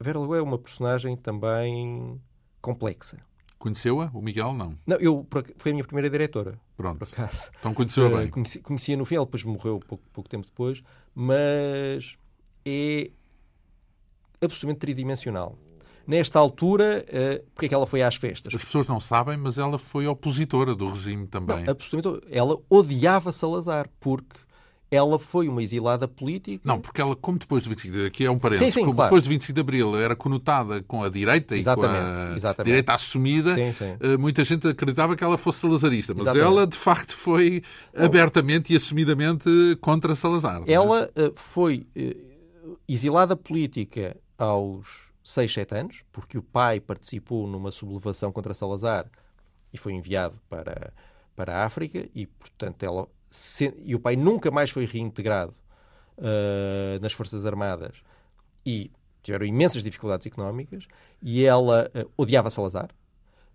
Vera 0.00 0.18
Lagoa 0.18 0.38
é 0.38 0.42
uma 0.42 0.58
personagem 0.58 1.16
também 1.16 2.20
complexa. 2.60 3.18
Conheceu-a? 3.62 4.10
O 4.12 4.20
Miguel 4.20 4.54
não? 4.54 4.76
Não, 4.84 4.96
eu, 4.96 5.24
foi 5.56 5.70
a 5.70 5.74
minha 5.74 5.84
primeira 5.84 6.10
diretora. 6.10 6.58
Pronto. 6.76 6.98
Por 6.98 7.06
acaso. 7.06 7.48
Então 7.60 7.72
conheceu-a 7.72 8.08
bem. 8.08 8.26
Uh, 8.26 8.30
conheci, 8.32 8.58
conhecia 8.58 8.96
no 8.96 9.04
fim, 9.04 9.14
ele 9.14 9.24
depois 9.24 9.44
morreu 9.44 9.78
pouco, 9.78 10.02
pouco 10.12 10.28
tempo 10.28 10.44
depois, 10.44 10.82
mas 11.14 12.18
é 12.66 13.08
absolutamente 14.42 14.80
tridimensional. 14.80 15.56
Nesta 16.04 16.40
altura, 16.40 17.06
uh, 17.06 17.50
porque 17.54 17.66
é 17.66 17.68
que 17.68 17.74
ela 17.76 17.86
foi 17.86 18.02
às 18.02 18.16
festas? 18.16 18.52
As 18.52 18.64
pessoas 18.64 18.88
não 18.88 18.98
sabem, 18.98 19.36
mas 19.36 19.58
ela 19.58 19.78
foi 19.78 20.08
opositora 20.08 20.74
do 20.74 20.88
regime 20.88 21.28
também. 21.28 21.62
Não, 21.62 21.70
absolutamente. 21.70 22.26
Ela 22.32 22.58
odiava 22.68 23.30
Salazar, 23.30 23.88
porque 24.00 24.36
ela 24.92 25.18
foi 25.18 25.48
uma 25.48 25.62
exilada 25.62 26.06
política. 26.06 26.62
Não, 26.66 26.78
porque 26.78 27.00
ela, 27.00 27.16
como 27.16 27.38
depois 27.38 27.62
de 27.62 27.70
25 27.70 27.90
de 27.90 27.98
Abril, 27.98 28.08
aqui 28.08 28.26
é 28.26 28.30
um 28.30 28.38
parênteses, 28.38 28.74
sim, 28.74 28.80
sim, 28.80 28.84
como 28.84 28.94
claro. 28.94 29.08
depois 29.08 29.22
de 29.22 29.28
25 29.30 29.54
de 29.54 29.60
Abril 29.60 29.98
era 29.98 30.14
conotada 30.14 30.82
com 30.82 31.02
a 31.02 31.08
direita 31.08 31.56
exatamente, 31.56 31.94
e 31.94 32.26
com 32.26 32.32
a 32.32 32.36
exatamente. 32.36 32.66
direita 32.66 32.92
assumida, 32.92 33.54
sim, 33.54 33.96
eh, 33.98 34.16
muita 34.18 34.44
gente 34.44 34.68
acreditava 34.68 35.16
que 35.16 35.24
ela 35.24 35.38
fosse 35.38 35.60
salazarista, 35.60 36.12
mas 36.12 36.26
exatamente. 36.26 36.46
ela 36.46 36.66
de 36.66 36.76
facto 36.76 37.16
foi 37.16 37.62
abertamente 37.96 38.74
e 38.74 38.76
assumidamente 38.76 39.48
contra 39.80 40.14
Salazar. 40.14 40.62
É? 40.66 40.72
Ela 40.72 41.10
é? 41.16 41.32
foi 41.34 41.86
uh, 41.96 42.76
exilada 42.86 43.34
política 43.34 44.14
aos 44.36 45.10
6, 45.24 45.54
7 45.54 45.74
anos, 45.74 46.04
porque 46.12 46.36
o 46.36 46.42
pai 46.42 46.80
participou 46.80 47.46
numa 47.46 47.70
sublevação 47.70 48.30
contra 48.30 48.52
Salazar 48.52 49.06
e 49.72 49.78
foi 49.78 49.94
enviado 49.94 50.38
para, 50.50 50.92
para 51.34 51.56
a 51.56 51.64
África 51.64 52.06
e, 52.14 52.26
portanto, 52.26 52.82
ela 52.82 53.08
se, 53.32 53.74
e 53.82 53.94
o 53.94 53.98
pai 53.98 54.14
nunca 54.14 54.50
mais 54.50 54.70
foi 54.70 54.84
reintegrado 54.84 55.54
uh, 56.18 57.00
nas 57.00 57.14
Forças 57.14 57.46
Armadas 57.46 58.02
e 58.64 58.90
tiveram 59.22 59.46
imensas 59.46 59.82
dificuldades 59.82 60.26
económicas 60.26 60.86
e 61.22 61.42
ela 61.42 61.90
uh, 61.94 62.10
odiava 62.16 62.50
Salazar. 62.50 62.90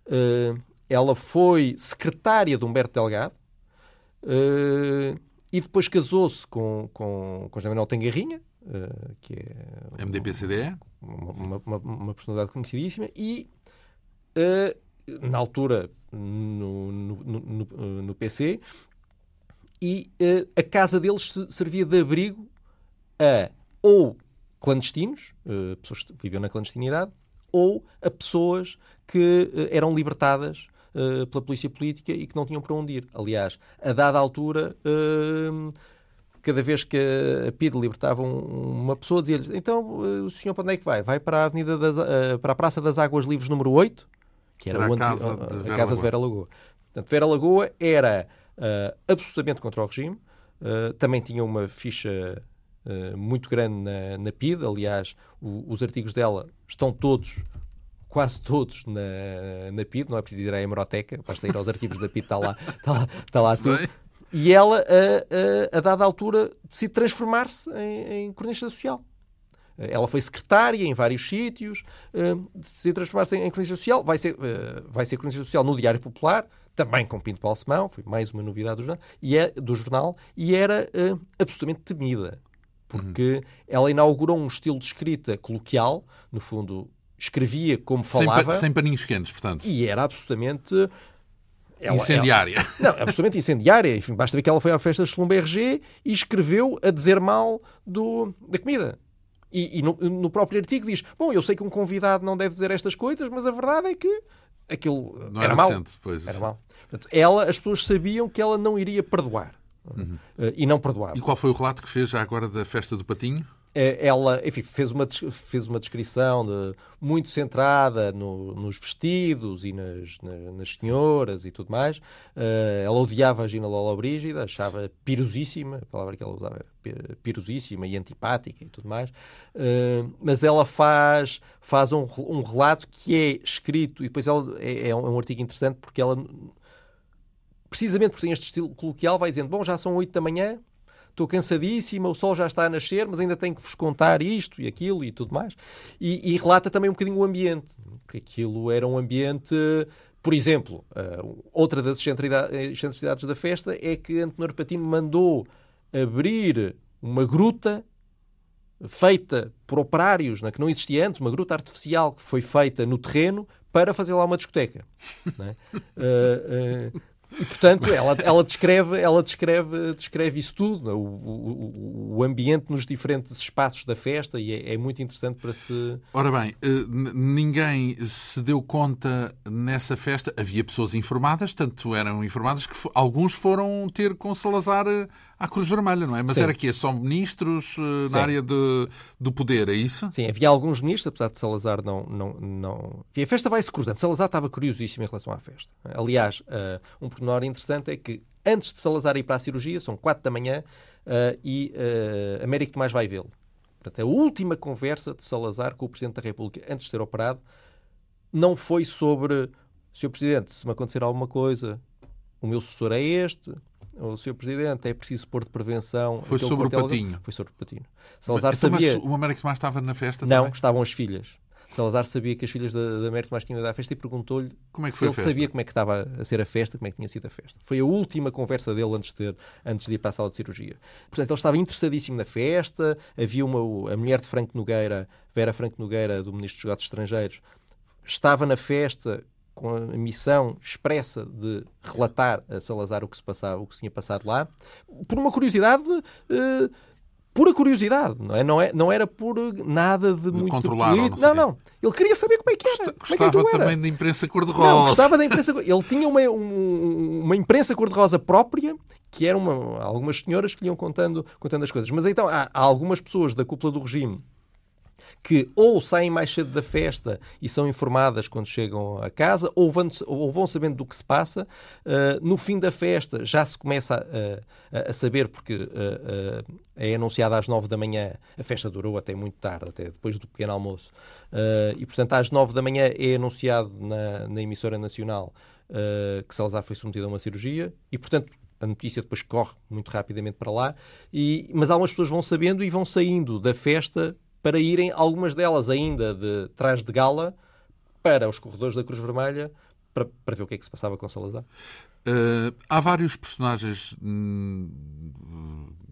Uh, 0.08 0.60
ela 0.90 1.14
foi 1.14 1.76
secretária 1.78 2.58
de 2.58 2.66
Humberto 2.66 2.94
Delgado 2.94 3.36
e 5.52 5.62
depois 5.62 5.88
casou-se 5.88 6.46
com, 6.48 6.90
com, 6.92 7.48
com 7.52 7.60
José 7.60 7.70
Manuel 7.70 7.86
Tengarrinha, 7.86 8.42
que 9.22 9.34
é 9.34 10.06
MDP-CDE, 10.06 10.76
uma, 11.02 11.62
uma, 11.66 11.78
uma, 11.78 12.14
personalidade 12.14 12.52
conhecidíssima, 12.52 13.10
e 13.16 13.50
na 15.22 15.38
altura 15.38 15.90
no, 16.12 16.92
no, 16.92 17.16
no, 17.24 18.02
no 18.04 18.16
PC 18.16 18.60
e 19.82 20.12
uh, 20.22 20.50
a 20.56 20.64
casa 20.64 21.00
deles 21.00 21.34
servia 21.50 21.86
de 21.86 22.00
abrigo 22.00 22.48
a 23.20 23.52
ou 23.82 24.18
clandestinos, 24.60 25.34
uh, 25.46 25.76
pessoas 25.78 26.04
que 26.04 26.16
viviam 26.22 26.42
na 26.42 26.50
clandestinidade, 26.50 27.12
ou 27.52 27.86
a 28.02 28.10
pessoas 28.10 28.78
que 29.06 29.52
uh, 29.54 29.68
eram 29.72 29.94
libertadas 29.94 30.68
pela 31.30 31.44
polícia 31.44 31.70
política 31.70 32.12
e 32.12 32.26
que 32.26 32.36
não 32.36 32.44
tinham 32.44 32.60
para 32.60 32.74
onde 32.74 32.94
ir. 32.94 33.08
Aliás, 33.14 33.60
a 33.80 33.94
dada 33.94 34.18
altura, 34.18 34.76
cada 36.42 36.64
vez 36.64 36.84
que 36.84 36.98
a 37.48 37.52
PID 37.52 37.76
libertava 37.80 38.24
uma 38.24 38.96
pessoa, 38.96 39.22
dizia-lhes: 39.22 39.48
então 39.54 40.26
o 40.26 40.32
senhor 40.32 40.56
para 40.56 40.64
onde 40.64 40.74
é 40.74 40.78
que 40.78 40.84
vai? 40.84 41.04
Vai 41.04 41.20
para 41.20 41.44
a, 41.44 41.46
Avenida 41.46 41.78
das, 41.78 41.98
para 42.42 42.54
a 42.54 42.56
Praça 42.56 42.82
das 42.82 42.98
Águas 42.98 43.26
Livres 43.26 43.48
número 43.48 43.70
8, 43.70 44.10
que 44.58 44.72
era, 44.72 44.86
era 44.86 44.92
a, 44.92 44.98
casa, 44.98 45.36
de, 45.36 45.72
a 45.72 45.76
casa 45.76 45.96
de 45.96 46.02
Vera 46.02 46.18
Lagoa. 46.18 46.48
Portanto, 46.86 47.10
Vera 47.12 47.26
Lagoa 47.28 47.72
era 47.80 48.28
uh, 48.58 48.98
absolutamente 49.08 49.62
contra 49.62 49.82
o 49.82 49.86
regime. 49.86 50.20
Uh, 50.60 50.94
também 50.94 51.22
tinha 51.22 51.44
uma 51.44 51.68
ficha 51.68 52.42
uh, 52.86 53.18
muito 53.18 53.50
grande 53.50 53.76
na, 53.76 54.18
na 54.18 54.32
PID. 54.32 54.66
Aliás, 54.66 55.16
o, 55.42 55.72
os 55.72 55.84
artigos 55.84 56.14
dela 56.14 56.50
estão 56.68 56.92
todos, 56.92 57.38
quase 58.10 58.42
todos, 58.42 58.86
na, 58.86 59.72
na 59.72 59.86
PID. 59.86 60.10
Não 60.10 60.18
é 60.18 60.22
preciso 60.22 60.48
ir 60.48 60.54
à 60.54 60.62
hemeroteca, 60.62 61.20
basta 61.26 61.48
ir 61.48 61.56
aos 61.56 61.68
arquivos 61.68 62.00
da 62.00 62.10
PID, 62.10 62.26
está 62.26 62.38
lá, 62.38 62.58
está 62.68 62.92
lá, 62.92 63.08
está 63.26 63.42
lá 63.42 63.56
tudo. 63.56 63.90
E 64.34 64.52
ela, 64.52 64.80
a, 64.80 65.76
a, 65.76 65.78
a 65.78 65.82
dada 65.82 66.04
altura, 66.04 66.52
decide 66.68 66.94
transformar-se 66.94 67.70
em, 67.72 68.26
em 68.26 68.34
cronista 68.34 68.70
social. 68.70 69.02
Ela 69.78 70.08
foi 70.08 70.20
secretária 70.20 70.84
em 70.84 70.94
vários 70.94 71.30
sítios, 71.30 71.84
decide 72.56 72.96
transformar-se 72.96 73.38
em 73.38 73.52
cronista 73.52 73.76
social, 73.76 74.04
vai 74.04 74.18
ser, 74.18 74.36
vai 74.88 75.06
ser 75.06 75.18
cronista 75.18 75.44
social 75.44 75.64
no 75.64 75.78
Diário 75.78 76.00
Popular, 76.00 76.48
também 76.78 77.06
com 77.06 77.20
Pinto 77.20 77.42
Balsemão, 77.42 77.90
foi 77.90 78.04
mais 78.06 78.32
uma 78.32 78.44
novidade 78.44 78.78
do 78.78 78.84
jornal, 78.84 79.04
e, 79.20 79.36
é, 79.36 79.50
do 79.50 79.76
jornal, 79.76 80.16
e 80.38 80.56
era 80.56 80.88
uh, 80.94 81.20
absolutamente 81.40 81.82
temida, 81.82 82.40
porque 82.88 83.34
uhum. 83.34 83.42
ela 83.68 83.92
inaugurou 83.92 84.38
um 84.38 84.48
estilo 84.48 84.78
de 84.78 84.86
escrita 84.86 85.36
coloquial, 85.38 86.06
no 86.32 86.40
fundo, 86.40 86.88
escrevia 87.18 87.80
como 87.80 88.04
falava. 88.04 88.54
Sem, 88.54 88.62
sem 88.62 88.72
paninhos 88.72 89.04
quentes, 89.06 89.32
portanto. 89.32 89.66
E 89.66 89.88
era 89.88 90.04
absolutamente. 90.04 90.76
Ela, 91.80 91.96
incendiária. 91.96 92.58
Ela, 92.58 92.68
não, 92.80 92.90
absolutamente 93.02 93.40
incendiária. 93.40 93.98
Enfim, 93.98 94.14
basta 94.14 94.38
ver 94.38 94.44
que 94.44 94.50
ela 94.50 94.62
foi 94.62 94.72
à 94.72 94.80
festa 94.80 95.04
de 95.04 95.10
Schlumberger 95.10 95.82
e 96.06 96.12
escreveu 96.12 96.78
a 96.84 96.92
dizer 96.92 97.20
mal 97.20 97.60
do, 97.86 98.34
da 98.48 98.60
comida. 98.60 99.00
E, 99.52 99.80
e 99.80 99.82
no, 99.82 99.94
no, 99.94 100.30
próprio 100.30 100.60
artigo 100.60 100.86
diz: 100.86 101.04
Bom, 101.18 101.34
eu 101.34 101.42
sei 101.42 101.56
que 101.56 101.64
um 101.64 101.70
convidado 101.70 102.24
não 102.26 102.38
deve 102.38 102.50
dizer 102.50 102.70
estas 102.70 102.94
coisas, 102.94 103.30
mas 103.30 103.48
a 103.48 103.52
verdade 103.52 103.88
é 103.88 103.96
que 103.96 104.22
aquilo 104.70 105.30
não 105.32 105.42
era, 105.42 105.54
era 105.54 105.84
pois. 106.02 106.26
Era 106.28 106.40
mau. 106.40 106.60
Portanto, 106.90 107.08
ela, 107.12 107.44
as 107.44 107.58
pessoas 107.58 107.86
sabiam 107.86 108.30
que 108.30 108.42
ela 108.42 108.58
não 108.58 108.78
iria 108.78 109.04
perdoar. 109.04 109.56
Uhum. 109.96 110.18
Uh, 110.38 110.54
e 110.56 110.66
não 110.66 110.80
perdoava. 110.80 111.18
E 111.18 111.22
qual 111.22 111.36
foi 111.36 111.50
o 111.50 111.54
relato 111.54 111.82
que 111.82 111.90
fez 111.90 112.10
já 112.10 112.22
agora 112.22 112.50
da 112.50 112.66
festa 112.66 112.98
do 112.98 113.06
Patinho? 113.06 113.46
Eh, 113.80 114.08
ela, 114.08 114.42
enfim, 114.44 114.64
fez 114.64 114.90
uma, 114.90 115.06
fez 115.06 115.68
uma 115.68 115.80
descrição 115.80 116.44
de, 116.44 116.76
muito 117.00 117.30
centrada 117.30 118.12
no, 118.12 118.56
nos 118.56 118.80
vestidos 118.80 119.64
e 119.64 119.72
nas, 119.72 120.18
nas, 120.24 120.56
nas, 120.56 120.76
senhoras 120.78 121.46
e 121.46 121.52
tudo 121.52 121.72
mais. 121.72 121.98
Uh, 121.98 122.84
ela 122.84 122.98
odiava 122.98 123.44
a 123.44 123.48
Gina 123.48 123.68
Lola 123.68 123.96
Brígida, 123.96 124.46
achava 124.46 124.92
pirosíssima, 125.06 125.78
a 125.78 125.86
palavra 125.86 126.18
que 126.18 126.24
ela 126.24 126.34
usava 126.34 126.66
era 126.84 127.16
pirosíssima 127.22 127.86
e 127.86 127.96
antipática 127.96 128.64
e 128.64 128.68
tudo 128.68 128.90
mais. 128.90 129.12
Uh, 129.54 130.12
mas 130.20 130.44
ela 130.44 130.66
faz, 130.66 131.40
faz 131.62 131.92
um, 131.92 132.08
um 132.18 132.42
relato 132.42 132.88
que 132.90 133.14
é 133.14 133.44
escrito, 133.44 134.04
e 134.04 134.08
depois 134.08 134.26
ela, 134.26 134.56
é, 134.60 134.90
é 134.90 134.96
um, 134.96 135.14
é 135.14 135.18
artigo 135.20 135.40
interessante 135.40 135.78
porque 135.80 136.02
ela 136.02 136.18
precisamente 137.70 138.10
porque 138.10 138.26
tem 138.26 138.32
este 138.32 138.46
estilo 138.46 138.70
coloquial, 138.70 139.20
vai 139.20 139.30
dizendo: 139.30 139.50
Bom, 139.50 139.64
já 139.64 139.78
são 139.78 139.96
8 139.96 140.12
da 140.12 140.22
manhã, 140.22 140.60
estou 141.18 141.28
cansadíssima, 141.28 142.08
o 142.08 142.14
sol 142.14 142.36
já 142.36 142.46
está 142.46 142.66
a 142.66 142.70
nascer, 142.70 143.08
mas 143.08 143.20
ainda 143.20 143.36
tenho 143.36 143.56
que 143.56 143.62
vos 143.62 143.74
contar 143.74 144.22
isto 144.22 144.62
e 144.62 144.68
aquilo 144.68 145.04
e 145.04 145.12
tudo 145.12 145.34
mais. 145.34 145.56
E, 146.00 146.34
e 146.34 146.38
relata 146.38 146.70
também 146.70 146.90
um 146.90 146.94
bocadinho 146.94 147.18
o 147.18 147.24
ambiente, 147.24 147.76
porque 148.06 148.18
aquilo 148.18 148.70
era 148.70 148.88
um 148.88 148.98
ambiente. 148.98 149.56
Por 150.22 150.34
exemplo, 150.34 150.86
uh, 150.92 151.44
outra 151.52 151.82
das 151.82 151.98
excentricidades 151.98 153.24
da 153.24 153.36
festa 153.36 153.76
é 153.82 153.96
que 153.96 154.20
Antenor 154.20 154.54
Patino 154.54 154.86
mandou 154.86 155.48
abrir 155.92 156.76
uma 157.02 157.26
gruta 157.26 157.84
feita 158.88 159.52
por 159.66 159.80
operários, 159.80 160.44
né, 160.44 160.52
que 160.52 160.60
não 160.60 160.70
existia 160.70 161.08
antes, 161.08 161.20
uma 161.20 161.32
gruta 161.32 161.56
artificial 161.56 162.12
que 162.12 162.22
foi 162.22 162.42
feita 162.42 162.86
no 162.86 163.00
terreno 163.00 163.48
para 163.72 163.92
fazer 163.92 164.14
lá 164.14 164.24
uma 164.24 164.38
discoteca. 164.38 164.86
uh, 165.40 166.94
uh, 166.96 167.02
E, 167.32 167.46
portanto, 167.46 167.92
ela, 167.92 168.16
ela, 168.24 168.44
descreve, 168.44 169.00
ela 169.00 169.22
descreve, 169.22 169.94
descreve 169.94 170.40
isso 170.40 170.54
tudo, 170.56 170.92
o, 170.92 171.04
o, 171.04 172.18
o 172.18 172.24
ambiente 172.24 172.66
nos 172.70 172.86
diferentes 172.86 173.32
espaços 173.38 173.84
da 173.86 173.96
festa, 173.96 174.40
e 174.40 174.52
é, 174.52 174.74
é 174.74 174.78
muito 174.78 175.02
interessante 175.02 175.38
para 175.40 175.54
se. 175.54 176.00
Ora 176.14 176.32
bem, 176.32 176.56
eh, 176.62 176.86
ninguém 177.14 177.96
se 178.06 178.42
deu 178.42 178.62
conta 178.62 179.36
nessa 179.50 179.96
festa. 179.98 180.34
Havia 180.38 180.64
pessoas 180.64 180.94
informadas, 180.94 181.54
tanto 181.54 181.94
eram 181.94 182.24
informadas 182.24 182.66
que 182.66 182.76
alguns 182.94 183.34
foram 183.34 183.88
ter 183.94 184.16
com 184.16 184.34
Salazar 184.34 184.88
eh, 184.88 185.08
à 185.40 185.48
Cruz 185.48 185.68
Vermelha, 185.68 186.08
não 186.08 186.16
é? 186.16 186.24
Mas 186.24 186.36
Sim. 186.36 186.44
era 186.44 186.54
que 186.54 186.72
são 186.74 186.94
ministros 186.94 187.78
uh, 187.78 188.10
na 188.12 188.22
área 188.22 188.42
de, 188.42 188.88
do 189.20 189.32
poder, 189.32 189.70
é 189.70 189.74
isso? 189.74 190.10
Sim, 190.12 190.28
havia 190.28 190.50
alguns 190.50 190.82
ministros, 190.82 191.08
apesar 191.08 191.30
de 191.30 191.40
Salazar 191.40 191.84
não. 191.84 192.04
não, 192.06 192.34
não... 192.34 193.06
Enfim, 193.12 193.24
a 193.24 193.28
festa 193.28 193.50
vai-se 193.50 193.72
cruzando. 193.72 193.98
Salazar 193.98 194.26
estava 194.26 194.50
curiosíssimo 194.50 195.04
em 195.04 195.08
relação 195.08 195.32
à 195.32 195.38
festa. 195.38 195.72
Aliás, 195.84 196.42
uh, 196.42 196.82
um 197.02 197.10
pormenor 197.10 197.44
interessante 197.44 197.92
é 197.92 197.98
que 197.98 198.24
antes 198.46 198.74
de 198.74 198.80
Salazar 198.80 199.18
ir 199.18 199.24
para 199.24 199.36
a 199.36 199.40
cirurgia, 199.40 199.80
são 199.80 199.98
quatro 199.98 200.24
da 200.24 200.32
manhã, 200.32 200.64
uh, 201.06 201.40
e 201.44 201.74
uh, 201.76 202.44
Américo 202.44 202.74
Tomás 202.74 202.92
vai 202.92 203.08
vê-lo. 203.08 203.30
Portanto, 203.80 204.02
a 204.02 204.06
última 204.06 204.56
conversa 204.56 205.14
de 205.14 205.24
Salazar 205.24 205.76
com 205.76 205.86
o 205.86 205.90
Presidente 205.90 206.16
da 206.16 206.22
República 206.22 206.66
antes 206.72 206.86
de 206.86 206.92
ser 206.92 207.02
operado 207.02 207.40
não 208.32 208.56
foi 208.56 208.84
sobre 208.84 209.50
Sr. 209.94 210.10
Presidente, 210.10 210.54
se 210.54 210.66
me 210.66 210.72
acontecer 210.72 211.02
alguma 211.02 211.28
coisa, 211.28 211.80
o 212.42 212.48
meu 212.48 212.62
sucessor 212.62 212.92
é 212.92 213.02
este, 213.02 213.54
o 214.00 214.16
Sr. 214.18 214.34
Presidente, 214.34 214.88
é 214.88 214.94
preciso 214.94 215.28
pôr 215.28 215.44
de 215.44 215.50
prevenção. 215.50 216.22
Foi 216.22 216.40
sobre 216.40 216.68
o 216.68 216.70
Patinho. 216.70 217.20
Foi 217.22 217.34
sobre 217.34 217.52
o 217.52 217.56
Patinho. 217.56 217.86
Salazar 218.20 218.52
mas, 218.52 218.60
sabia... 218.60 219.00
Mas 219.00 219.12
o 219.12 219.14
Américo 219.14 219.42
Tomás 219.42 219.58
estava 219.58 219.82
na 219.82 219.94
festa 219.94 220.26
Não, 220.26 220.38
também? 220.38 220.52
estavam 220.54 220.82
as 220.82 220.92
filhas. 220.92 221.28
Salazar 221.70 222.06
sabia 222.06 222.34
que 222.34 222.46
as 222.46 222.52
filhas 222.52 222.72
da, 222.72 223.00
da 223.02 223.08
Américo 223.10 223.30
Tomás 223.30 223.44
tinham 223.44 223.60
ido 223.60 223.68
à 223.68 223.74
festa 223.74 223.92
e 223.92 223.96
perguntou-lhe 223.96 224.52
é 224.86 224.92
se 224.92 225.06
ele 225.06 225.14
sabia 225.14 225.50
como 225.50 225.60
é 225.60 225.64
que 225.66 225.72
estava 225.72 226.08
a 226.18 226.24
ser 226.24 226.40
a 226.40 226.46
festa, 226.46 226.78
como 226.78 226.88
é 226.88 226.92
que 226.92 226.96
tinha 226.96 227.08
sido 227.10 227.26
a 227.26 227.30
festa. 227.30 227.60
Foi 227.64 227.80
a 227.80 227.86
última 227.86 228.32
conversa 228.32 228.74
dele 228.74 228.96
antes 228.96 229.10
de, 229.10 229.16
ter, 229.16 229.36
antes 229.66 229.86
de 229.86 229.94
ir 229.94 229.98
para 229.98 230.10
a 230.10 230.12
sala 230.14 230.30
de 230.30 230.36
cirurgia. 230.36 230.78
Portanto, 231.10 231.30
ele 231.30 231.38
estava 231.38 231.58
interessadíssimo 231.58 232.16
na 232.16 232.24
festa. 232.24 232.98
Havia 233.18 233.46
uma, 233.46 233.92
a 233.92 233.98
mulher 233.98 234.22
de 234.22 234.28
Franco 234.28 234.58
Nogueira, 234.58 235.10
Vera 235.36 235.52
Franco 235.52 235.76
Nogueira, 235.78 236.24
do 236.24 236.32
Ministro 236.32 236.58
dos 236.58 236.66
Negócios 236.66 236.86
Estrangeiros, 236.86 237.42
estava 238.06 238.46
na 238.46 238.56
festa 238.56 239.24
com 239.58 239.76
a 239.76 239.80
missão 239.98 240.56
expressa 240.62 241.26
de 241.26 241.66
relatar 241.82 242.44
a 242.48 242.62
Salazar 242.62 243.04
o 243.04 243.08
que 243.08 243.18
se 243.18 243.24
passava, 243.24 243.60
o 243.60 243.66
que 243.66 243.74
se 243.74 243.80
tinha 243.80 243.92
passado 243.92 244.28
lá, 244.28 244.48
por 245.08 245.18
uma 245.18 245.32
curiosidade 245.32 245.84
uh, 245.90 246.72
pura 247.34 247.54
curiosidade, 247.54 248.16
não 248.20 248.36
é? 248.36 248.44
Não, 248.44 248.62
é, 248.62 248.72
não 248.74 248.92
era 248.92 249.08
por 249.08 249.36
nada 249.66 250.14
de, 250.14 250.22
de 250.22 250.32
muito 250.32 250.50
controlado. 250.50 250.96
Não, 250.96 251.10
não, 251.10 251.36
não, 251.36 251.58
Ele 251.82 251.92
queria 251.92 252.16
saber 252.16 252.38
como 252.38 252.52
é 252.52 252.56
que 252.56 252.68
era. 252.68 252.94
Gostava 253.00 253.32
como 253.32 253.48
é 253.48 253.52
que 253.52 253.58
também 253.58 253.80
da 253.80 253.88
imprensa 253.88 254.28
cor-de-rosa. 254.28 254.90
Gostava 254.90 255.18
da 255.18 255.26
imprensa. 255.26 255.52
Ele 255.52 255.84
tinha 255.84 256.08
uma, 256.08 256.22
um, 256.22 257.22
uma 257.24 257.36
imprensa 257.36 257.76
cor-de-rosa 257.76 258.18
própria, 258.18 258.76
que 259.12 259.26
eram 259.26 259.76
algumas 259.80 260.20
senhoras 260.20 260.56
que 260.56 260.64
lhe 260.64 260.68
iam 260.68 260.76
contando, 260.76 261.26
contando 261.40 261.64
as 261.64 261.72
coisas. 261.72 261.90
Mas 261.92 262.06
então 262.06 262.28
há, 262.28 262.50
há 262.52 262.60
algumas 262.60 263.00
pessoas 263.00 263.36
da 263.36 263.46
cúpula 263.46 263.72
do 263.72 263.82
regime 263.82 264.24
que 265.24 265.50
ou 265.56 265.82
saem 265.82 266.10
mais 266.10 266.34
cedo 266.34 266.52
da 266.52 266.62
festa 266.62 267.20
e 267.42 267.50
são 267.50 267.68
informadas 267.68 268.28
quando 268.28 268.46
chegam 268.46 269.02
a 269.02 269.10
casa, 269.10 269.52
ou 269.56 269.72
vão, 269.72 269.90
ou 270.06 270.32
vão 270.32 270.48
sabendo 270.48 270.78
do 270.78 270.86
que 270.86 270.96
se 270.96 271.04
passa. 271.04 271.48
Uh, 271.86 272.26
no 272.26 272.38
fim 272.38 272.58
da 272.60 272.72
festa 272.72 273.26
já 273.26 273.46
se 273.46 273.58
começa 273.58 273.96
a, 274.72 274.78
a, 274.78 274.90
a 274.90 274.94
saber, 274.94 275.28
porque 275.28 275.56
uh, 275.56 275.60
uh, 275.64 276.60
é 276.76 276.96
anunciada 276.96 277.38
às 277.38 277.48
nove 277.48 277.68
da 277.68 277.76
manhã, 277.76 278.14
a 278.38 278.44
festa 278.44 278.70
durou 278.70 278.98
até 278.98 279.14
muito 279.14 279.36
tarde, 279.36 279.70
até 279.70 279.86
depois 279.86 280.18
do 280.18 280.28
pequeno 280.28 280.54
almoço, 280.54 280.92
e 281.78 281.86
portanto 281.86 282.14
às 282.14 282.32
nove 282.32 282.54
da 282.54 282.62
manhã 282.62 282.90
é 282.98 283.16
anunciado 283.16 283.72
na, 283.80 284.28
na 284.28 284.42
emissora 284.42 284.78
nacional 284.78 285.34
que 286.28 286.34
Salazar 286.34 286.64
foi 286.64 286.76
submetido 286.76 287.06
a 287.06 287.10
uma 287.10 287.20
cirurgia 287.20 287.74
e 287.92 287.98
portanto 287.98 288.32
a 288.60 288.68
notícia 288.68 289.02
depois 289.02 289.22
corre 289.22 289.54
muito 289.70 289.90
rapidamente 289.90 290.38
para 290.38 290.52
lá, 290.52 290.76
e, 291.12 291.50
mas 291.54 291.70
algumas 291.70 291.92
pessoas 291.92 292.10
vão 292.10 292.22
sabendo 292.22 292.64
e 292.64 292.70
vão 292.70 292.86
saindo 292.86 293.40
da 293.40 293.54
festa 293.54 294.16
para 294.48 294.62
irem, 294.62 294.92
algumas 294.92 295.36
delas 295.36 295.70
ainda 295.70 296.14
de 296.14 296.48
trás 296.56 296.82
de 296.82 296.90
gala, 296.90 297.36
para 298.02 298.30
os 298.30 298.40
corredores 298.40 298.78
da 298.78 298.82
Cruz 298.82 298.98
Vermelha, 298.98 299.52
para, 299.94 300.06
para 300.24 300.38
ver 300.38 300.44
o 300.44 300.48
que 300.48 300.54
é 300.54 300.58
que 300.58 300.64
se 300.64 300.72
passava 300.72 300.96
com 300.96 301.10
Salazar. 301.10 301.44
Uh, 302.08 302.56
há 302.70 302.80
vários 302.80 303.18
personagens, 303.18 303.94
hum, 304.02 304.70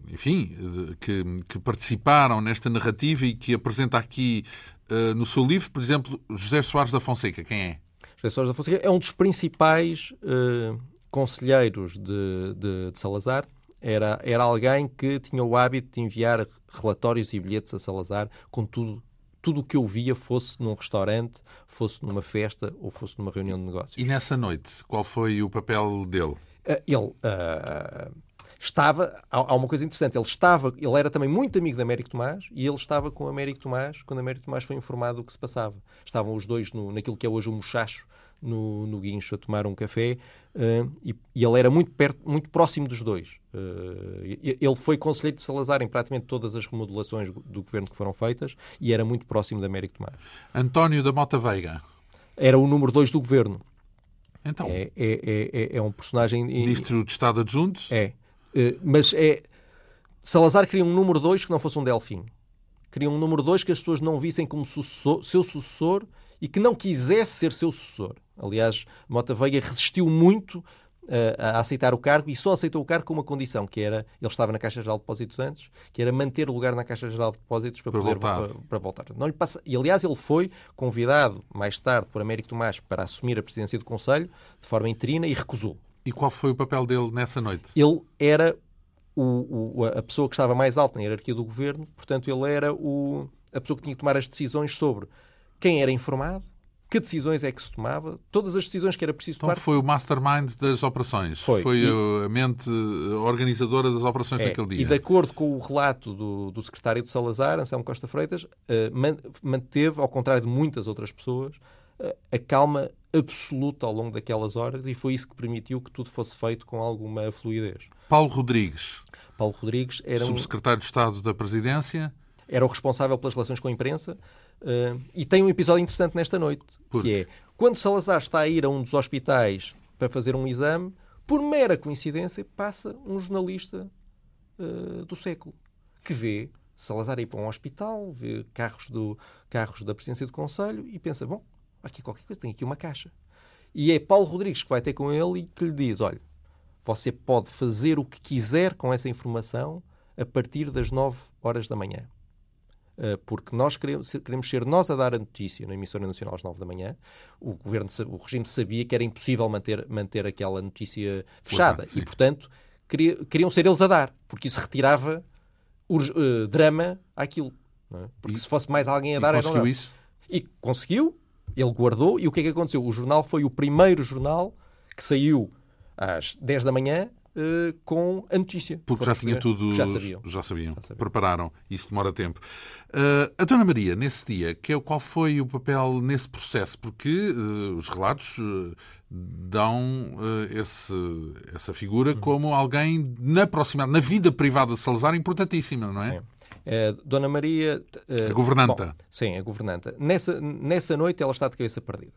enfim, 0.08 0.96
que, 0.98 1.22
que, 1.46 1.58
participaram 1.58 2.40
nesta 2.40 2.70
narrativa 2.70 3.26
e 3.26 3.34
que 3.34 3.52
apresenta 3.52 3.98
aqui 3.98 4.42
uh, 4.90 5.14
no 5.14 5.26
seu 5.26 5.44
livro, 5.44 5.70
por 5.70 5.82
exemplo, 5.82 6.18
José 6.30 6.62
Soares 6.62 6.92
da 6.92 6.98
Fonseca. 6.98 7.44
Quem 7.44 7.60
é? 7.60 7.78
José 8.16 8.30
Soares 8.30 8.48
da 8.48 8.54
Fonseca 8.54 8.78
é 8.82 8.88
um 8.88 8.98
dos 8.98 9.12
principais 9.12 10.14
uh, 10.22 10.80
conselheiros 11.10 11.98
de, 11.98 12.54
de, 12.56 12.90
de 12.90 12.98
Salazar 12.98 13.46
era, 13.80 14.20
era 14.22 14.42
alguém 14.42 14.88
que 14.88 15.20
tinha 15.20 15.42
o 15.44 15.56
hábito 15.56 15.88
de 15.92 16.00
enviar 16.00 16.46
relatórios 16.68 17.32
e 17.32 17.40
bilhetes 17.40 17.72
a 17.74 17.78
Salazar 17.78 18.30
com 18.50 18.64
tudo 18.64 19.02
tudo 19.42 19.60
o 19.60 19.62
que 19.62 19.76
eu 19.76 19.86
via 19.86 20.12
fosse 20.12 20.60
num 20.60 20.74
restaurante, 20.74 21.40
fosse 21.68 22.04
numa 22.04 22.20
festa 22.20 22.74
ou 22.80 22.90
fosse 22.90 23.16
numa 23.16 23.30
reunião 23.30 23.56
de 23.56 23.64
negócios. 23.64 23.96
E 23.96 24.04
nessa 24.04 24.36
noite, 24.36 24.82
qual 24.88 25.04
foi 25.04 25.40
o 25.40 25.48
papel 25.48 26.04
dele? 26.04 26.34
Uh, 26.66 26.82
ele 26.84 26.96
uh, 26.96 27.14
estava. 28.58 29.20
Há, 29.30 29.38
há, 29.38 29.54
uma 29.54 29.68
coisa 29.68 29.84
interessante. 29.84 30.16
Ele 30.16 30.24
estava. 30.24 30.74
Ele 30.76 30.98
era 30.98 31.10
também 31.10 31.28
muito 31.28 31.58
amigo 31.58 31.76
de 31.76 31.82
Américo 31.82 32.10
Tomás 32.10 32.44
e 32.52 32.66
ele 32.66 32.76
estava 32.76 33.10
com 33.10 33.28
Américo 33.28 33.60
Tomás 33.60 34.02
quando 34.02 34.20
Américo 34.20 34.44
Tomás 34.44 34.64
foi 34.64 34.76
informado 34.76 35.18
do 35.18 35.24
que 35.24 35.32
se 35.32 35.38
passava. 35.38 35.76
Estavam 36.04 36.34
os 36.34 36.46
dois 36.46 36.72
no, 36.72 36.92
naquilo 36.92 37.16
que 37.16 37.26
é 37.26 37.28
hoje 37.28 37.48
o 37.48 37.52
Mochacho, 37.52 38.06
no, 38.40 38.86
no 38.86 39.00
guincho 39.00 39.34
a 39.34 39.38
tomar 39.38 39.66
um 39.66 39.74
café 39.74 40.18
uh, 40.54 40.92
e, 41.02 41.14
e, 41.34 41.44
ele 41.44 41.58
era 41.58 41.70
muito, 41.70 41.90
perto, 41.90 42.28
muito 42.28 42.48
próximo 42.50 42.86
dos 42.86 43.00
dois. 43.02 43.36
Uh, 43.52 44.38
ele 44.44 44.74
foi 44.76 44.96
conselheiro 44.96 45.36
de 45.36 45.42
Salazar 45.42 45.82
em 45.82 45.88
praticamente 45.88 46.26
todas 46.26 46.54
as 46.54 46.66
remodelações 46.66 47.30
do 47.30 47.62
governo 47.62 47.88
que 47.88 47.96
foram 47.96 48.12
feitas 48.12 48.56
e 48.80 48.92
era 48.92 49.04
muito 49.04 49.24
próximo 49.26 49.60
de 49.60 49.66
Américo 49.66 49.94
Tomás. 49.94 50.14
António 50.54 51.02
da 51.02 51.12
Mota 51.12 51.38
Veiga. 51.38 51.80
Era 52.36 52.58
o 52.58 52.66
número 52.66 52.92
dois 52.92 53.10
do 53.10 53.18
governo. 53.18 53.60
Então. 54.44 54.68
É, 54.68 54.90
é, 54.96 55.50
é, 55.52 55.76
é 55.76 55.82
um 55.82 55.90
personagem. 55.90 56.44
Ministro 56.44 57.04
de 57.04 57.10
Estado 57.10 57.40
adjunto? 57.40 57.80
É. 57.90 58.12
Uh, 58.56 58.80
mas 58.82 59.12
é. 59.12 59.42
Salazar 60.22 60.66
queria 60.66 60.84
um 60.84 60.92
número 60.92 61.20
dois 61.20 61.44
que 61.44 61.50
não 61.50 61.58
fosse 61.58 61.78
um 61.78 61.84
Delfim. 61.84 62.24
Queria 62.90 63.10
um 63.10 63.18
número 63.18 63.42
dois 63.42 63.62
que 63.62 63.70
as 63.70 63.78
pessoas 63.78 64.00
não 64.00 64.18
vissem 64.18 64.46
como 64.46 64.64
sucessor, 64.64 65.22
seu 65.22 65.44
sucessor 65.44 66.04
e 66.40 66.48
que 66.48 66.58
não 66.58 66.74
quisesse 66.74 67.32
ser 67.32 67.52
seu 67.52 67.70
sucessor. 67.70 68.16
Aliás, 68.36 68.86
Mota 69.08 69.34
Veiga 69.34 69.60
resistiu 69.60 70.08
muito 70.08 70.58
uh, 70.58 70.64
a 71.38 71.60
aceitar 71.60 71.94
o 71.94 71.98
cargo 71.98 72.28
e 72.28 72.34
só 72.34 72.52
aceitou 72.52 72.82
o 72.82 72.84
cargo 72.84 73.04
com 73.04 73.12
uma 73.12 73.22
condição, 73.22 73.66
que 73.66 73.80
era, 73.80 74.06
ele 74.20 74.30
estava 74.30 74.50
na 74.50 74.58
Caixa 74.58 74.82
Geral 74.82 74.96
de 74.96 75.02
Depósitos 75.02 75.38
antes, 75.38 75.70
que 75.92 76.02
era 76.02 76.10
manter 76.10 76.50
o 76.50 76.52
lugar 76.52 76.74
na 76.74 76.84
Caixa 76.84 77.08
Geral 77.10 77.32
de 77.32 77.38
Depósitos 77.38 77.80
para, 77.82 77.92
para 77.92 78.00
poder 78.00 78.14
voltar. 78.14 78.48
Para, 78.48 78.60
para 78.68 78.78
voltar. 78.78 79.04
Não 79.16 79.26
lhe 79.26 79.32
passa... 79.32 79.60
E, 79.64 79.76
aliás, 79.76 80.02
ele 80.02 80.16
foi 80.16 80.50
convidado 80.74 81.44
mais 81.54 81.78
tarde 81.78 82.08
por 82.10 82.20
Américo 82.20 82.48
Tomás 82.48 82.80
para 82.80 83.04
assumir 83.04 83.38
a 83.38 83.42
presidência 83.42 83.78
do 83.78 83.84
Conselho, 83.84 84.28
de 84.58 84.66
forma 84.66 84.88
interina, 84.88 85.26
e 85.26 85.32
recusou. 85.32 85.76
E 86.06 86.12
qual 86.12 86.30
foi 86.30 86.52
o 86.52 86.54
papel 86.54 86.86
dele 86.86 87.10
nessa 87.10 87.40
noite? 87.40 87.70
Ele 87.74 88.00
era 88.18 88.56
o, 89.16 89.80
o, 89.80 89.84
a 89.84 90.02
pessoa 90.02 90.28
que 90.28 90.34
estava 90.34 90.54
mais 90.54 90.78
alta 90.78 90.96
na 90.96 91.02
hierarquia 91.02 91.34
do 91.34 91.42
governo, 91.42 91.86
portanto, 91.96 92.30
ele 92.30 92.48
era 92.48 92.72
o, 92.72 93.28
a 93.52 93.60
pessoa 93.60 93.76
que 93.76 93.82
tinha 93.82 93.94
que 93.94 94.00
tomar 94.00 94.16
as 94.16 94.28
decisões 94.28 94.76
sobre 94.76 95.08
quem 95.58 95.82
era 95.82 95.90
informado, 95.90 96.44
que 96.88 97.00
decisões 97.00 97.42
é 97.42 97.50
que 97.50 97.60
se 97.60 97.72
tomava, 97.72 98.20
todas 98.30 98.54
as 98.54 98.64
decisões 98.64 98.94
que 98.94 99.04
era 99.04 99.12
preciso 99.12 99.38
então 99.38 99.48
tomar. 99.48 99.60
foi 99.60 99.76
o 99.76 99.82
mastermind 99.82 100.54
das 100.60 100.82
operações. 100.84 101.40
Foi, 101.40 101.60
foi 101.60 101.78
e... 101.78 102.24
a 102.24 102.28
mente 102.28 102.70
organizadora 102.70 103.90
das 103.90 104.04
operações 104.04 104.40
é, 104.42 104.46
naquele 104.46 104.68
dia. 104.68 104.82
E 104.82 104.84
de 104.84 104.94
acordo 104.94 105.32
com 105.32 105.56
o 105.56 105.58
relato 105.58 106.14
do, 106.14 106.52
do 106.52 106.62
secretário 106.62 107.02
de 107.02 107.08
Salazar, 107.08 107.58
Anselmo 107.58 107.84
Costa 107.84 108.06
Freitas, 108.06 108.44
uh, 108.44 108.48
manteve, 109.42 110.00
ao 110.00 110.08
contrário 110.08 110.42
de 110.42 110.48
muitas 110.48 110.86
outras 110.86 111.10
pessoas, 111.10 111.56
uh, 111.98 112.14
a 112.30 112.38
calma 112.38 112.90
absoluta 113.16 113.86
ao 113.86 113.92
longo 113.92 114.12
daquelas 114.12 114.56
horas 114.56 114.86
e 114.86 114.94
foi 114.94 115.14
isso 115.14 115.28
que 115.28 115.36
permitiu 115.36 115.80
que 115.80 115.90
tudo 115.90 116.08
fosse 116.08 116.34
feito 116.34 116.66
com 116.66 116.78
alguma 116.78 117.30
fluidez. 117.32 117.88
Paulo 118.08 118.28
Rodrigues. 118.28 119.02
Paulo 119.36 119.54
Rodrigues 119.58 120.02
era 120.04 120.24
subsecretário 120.24 120.76
um... 120.76 120.80
de 120.80 120.84
Estado 120.84 121.22
da 121.22 121.34
Presidência. 121.34 122.12
Era 122.48 122.64
o 122.64 122.68
responsável 122.68 123.18
pelas 123.18 123.34
relações 123.34 123.58
com 123.58 123.68
a 123.68 123.70
imprensa 123.72 124.16
Uh, 124.60 125.00
e 125.14 125.24
tem 125.24 125.42
um 125.42 125.48
episódio 125.48 125.82
interessante 125.82 126.14
nesta 126.14 126.38
noite, 126.38 126.64
que 127.02 127.14
é 127.14 127.26
quando 127.56 127.76
Salazar 127.76 128.18
está 128.18 128.40
a 128.40 128.48
ir 128.48 128.64
a 128.64 128.68
um 128.68 128.82
dos 128.82 128.94
hospitais 128.94 129.74
para 129.98 130.08
fazer 130.08 130.34
um 130.34 130.46
exame, 130.46 130.94
por 131.26 131.42
mera 131.42 131.76
coincidência, 131.76 132.44
passa 132.56 132.96
um 133.04 133.18
jornalista 133.18 133.90
uh, 134.58 135.04
do 135.04 135.14
século 135.14 135.54
que 136.02 136.14
vê 136.14 136.50
Salazar 136.74 137.18
ir 137.18 137.26
para 137.26 137.40
um 137.40 137.48
hospital, 137.48 138.12
vê 138.12 138.44
carros, 138.52 138.88
do, 138.88 139.18
carros 139.48 139.82
da 139.82 139.94
presidência 139.94 140.26
do 140.26 140.32
Conselho 140.32 140.86
e 140.88 140.98
pensa: 140.98 141.26
bom, 141.26 141.44
aqui 141.86 142.02
qualquer 142.02 142.24
coisa, 142.24 142.40
tem 142.40 142.50
aqui 142.50 142.64
uma 142.64 142.76
caixa. 142.76 143.10
E 143.74 143.92
é 143.92 143.98
Paulo 143.98 144.24
Rodrigues 144.24 144.62
que 144.62 144.68
vai 144.68 144.80
ter 144.80 144.92
com 144.92 145.12
ele 145.12 145.40
e 145.40 145.46
que 145.46 145.64
lhe 145.64 145.72
diz: 145.72 146.00
olha, 146.00 146.20
você 146.84 147.10
pode 147.10 147.48
fazer 147.48 147.98
o 147.98 148.04
que 148.04 148.20
quiser 148.20 148.74
com 148.74 148.92
essa 148.92 149.08
informação 149.08 149.82
a 150.16 150.24
partir 150.24 150.70
das 150.70 150.90
9 150.90 151.16
horas 151.42 151.68
da 151.68 151.76
manhã 151.76 152.08
uh, 152.96 153.18
porque 153.24 153.54
nós 153.54 153.76
queremos, 153.76 154.10
queremos 154.24 154.48
ser 154.48 154.64
nós 154.64 154.90
a 154.90 154.96
dar 154.96 155.14
a 155.14 155.18
notícia 155.18 155.66
na 155.66 155.74
emissora 155.74 156.06
nacional 156.06 156.34
às 156.34 156.42
9 156.42 156.58
da 156.58 156.66
manhã. 156.66 156.96
O 157.40 157.54
governo, 157.54 157.88
o 158.08 158.16
regime 158.16 158.44
sabia 158.46 158.84
que 158.84 158.94
era 158.94 159.04
impossível 159.04 159.48
manter, 159.48 159.86
manter 159.88 160.26
aquela 160.26 160.60
notícia 160.60 161.24
fechada 161.42 161.86
e, 161.94 162.02
portanto, 162.02 162.50
queria, 162.88 163.16
queriam 163.26 163.50
ser 163.50 163.66
eles 163.66 163.80
a 163.80 163.86
dar, 163.86 164.14
porque 164.28 164.48
isso 164.48 164.60
retirava 164.60 165.24
uh, 165.88 166.46
drama 166.48 166.98
àquilo. 167.14 167.52
É? 167.92 168.08
Porque 168.20 168.36
e, 168.36 168.40
se 168.40 168.48
fosse 168.48 168.70
mais 168.70 168.88
alguém 168.88 169.16
a 169.16 169.20
dar, 169.20 169.34
era 169.34 169.42
conseguiu 169.42 169.66
isso? 169.66 169.92
E 170.28 170.40
conseguiu, 170.60 171.16
ele 171.56 171.72
guardou, 171.72 172.18
e 172.18 172.26
o 172.26 172.32
que 172.32 172.40
é 172.40 172.42
que 172.42 172.48
aconteceu? 172.48 172.84
O 172.84 172.92
jornal 172.92 173.22
foi 173.22 173.44
o 173.44 173.50
primeiro 173.50 174.02
jornal 174.02 174.54
que 174.96 175.02
saiu 175.02 175.50
às 175.96 176.36
10 176.36 176.64
da 176.64 176.72
manhã 176.72 177.08
uh, 177.36 177.78
com 177.84 178.24
a 178.30 178.38
notícia. 178.38 178.80
Porque 178.86 179.04
já 179.04 179.14
tinha 179.14 179.38
tudo. 179.38 179.74
Já 179.74 179.86
sabiam. 179.86 180.20
Já 180.24 180.42
sabiam. 180.42 180.74
Já 180.74 180.82
sabiam. 180.82 180.98
Prepararam. 180.98 181.52
Isso 181.70 181.90
demora 181.90 182.12
tempo. 182.12 182.40
Uh, 182.88 183.32
a 183.38 183.44
Dona 183.44 183.64
Maria, 183.64 183.94
nesse 183.94 184.24
dia, 184.26 184.54
que 184.54 184.72
é, 184.72 184.80
qual 184.80 184.98
foi 184.98 185.40
o 185.40 185.46
papel 185.46 186.00
nesse 186.00 186.28
processo? 186.28 186.78
Porque 186.78 187.30
uh, 187.30 187.76
os 187.76 187.88
relatos 187.88 188.36
dão 189.08 190.18
esse, 190.50 190.92
essa 191.54 191.72
figura 191.72 192.10
uhum. 192.10 192.20
como 192.20 192.54
alguém 192.54 193.14
na 193.20 193.46
proximidade, 193.46 193.92
na 193.92 194.00
vida 194.00 194.32
privada 194.32 194.74
de 194.74 194.80
Salazar, 194.80 195.14
importantíssima, 195.14 195.92
não 195.92 196.02
é? 196.02 196.20
Uh, 196.64 197.02
Dona 197.04 197.28
Maria. 197.28 197.82
Uh, 198.08 198.30
a 198.30 198.32
governanta. 198.32 198.86
Bom, 198.86 198.92
sim, 199.10 199.36
a 199.36 199.42
governanta. 199.42 199.94
Nessa, 199.98 200.40
nessa 200.40 200.96
noite 200.96 201.22
ela 201.22 201.32
está 201.32 201.48
de 201.48 201.56
cabeça 201.56 201.80
perdida. 201.80 202.14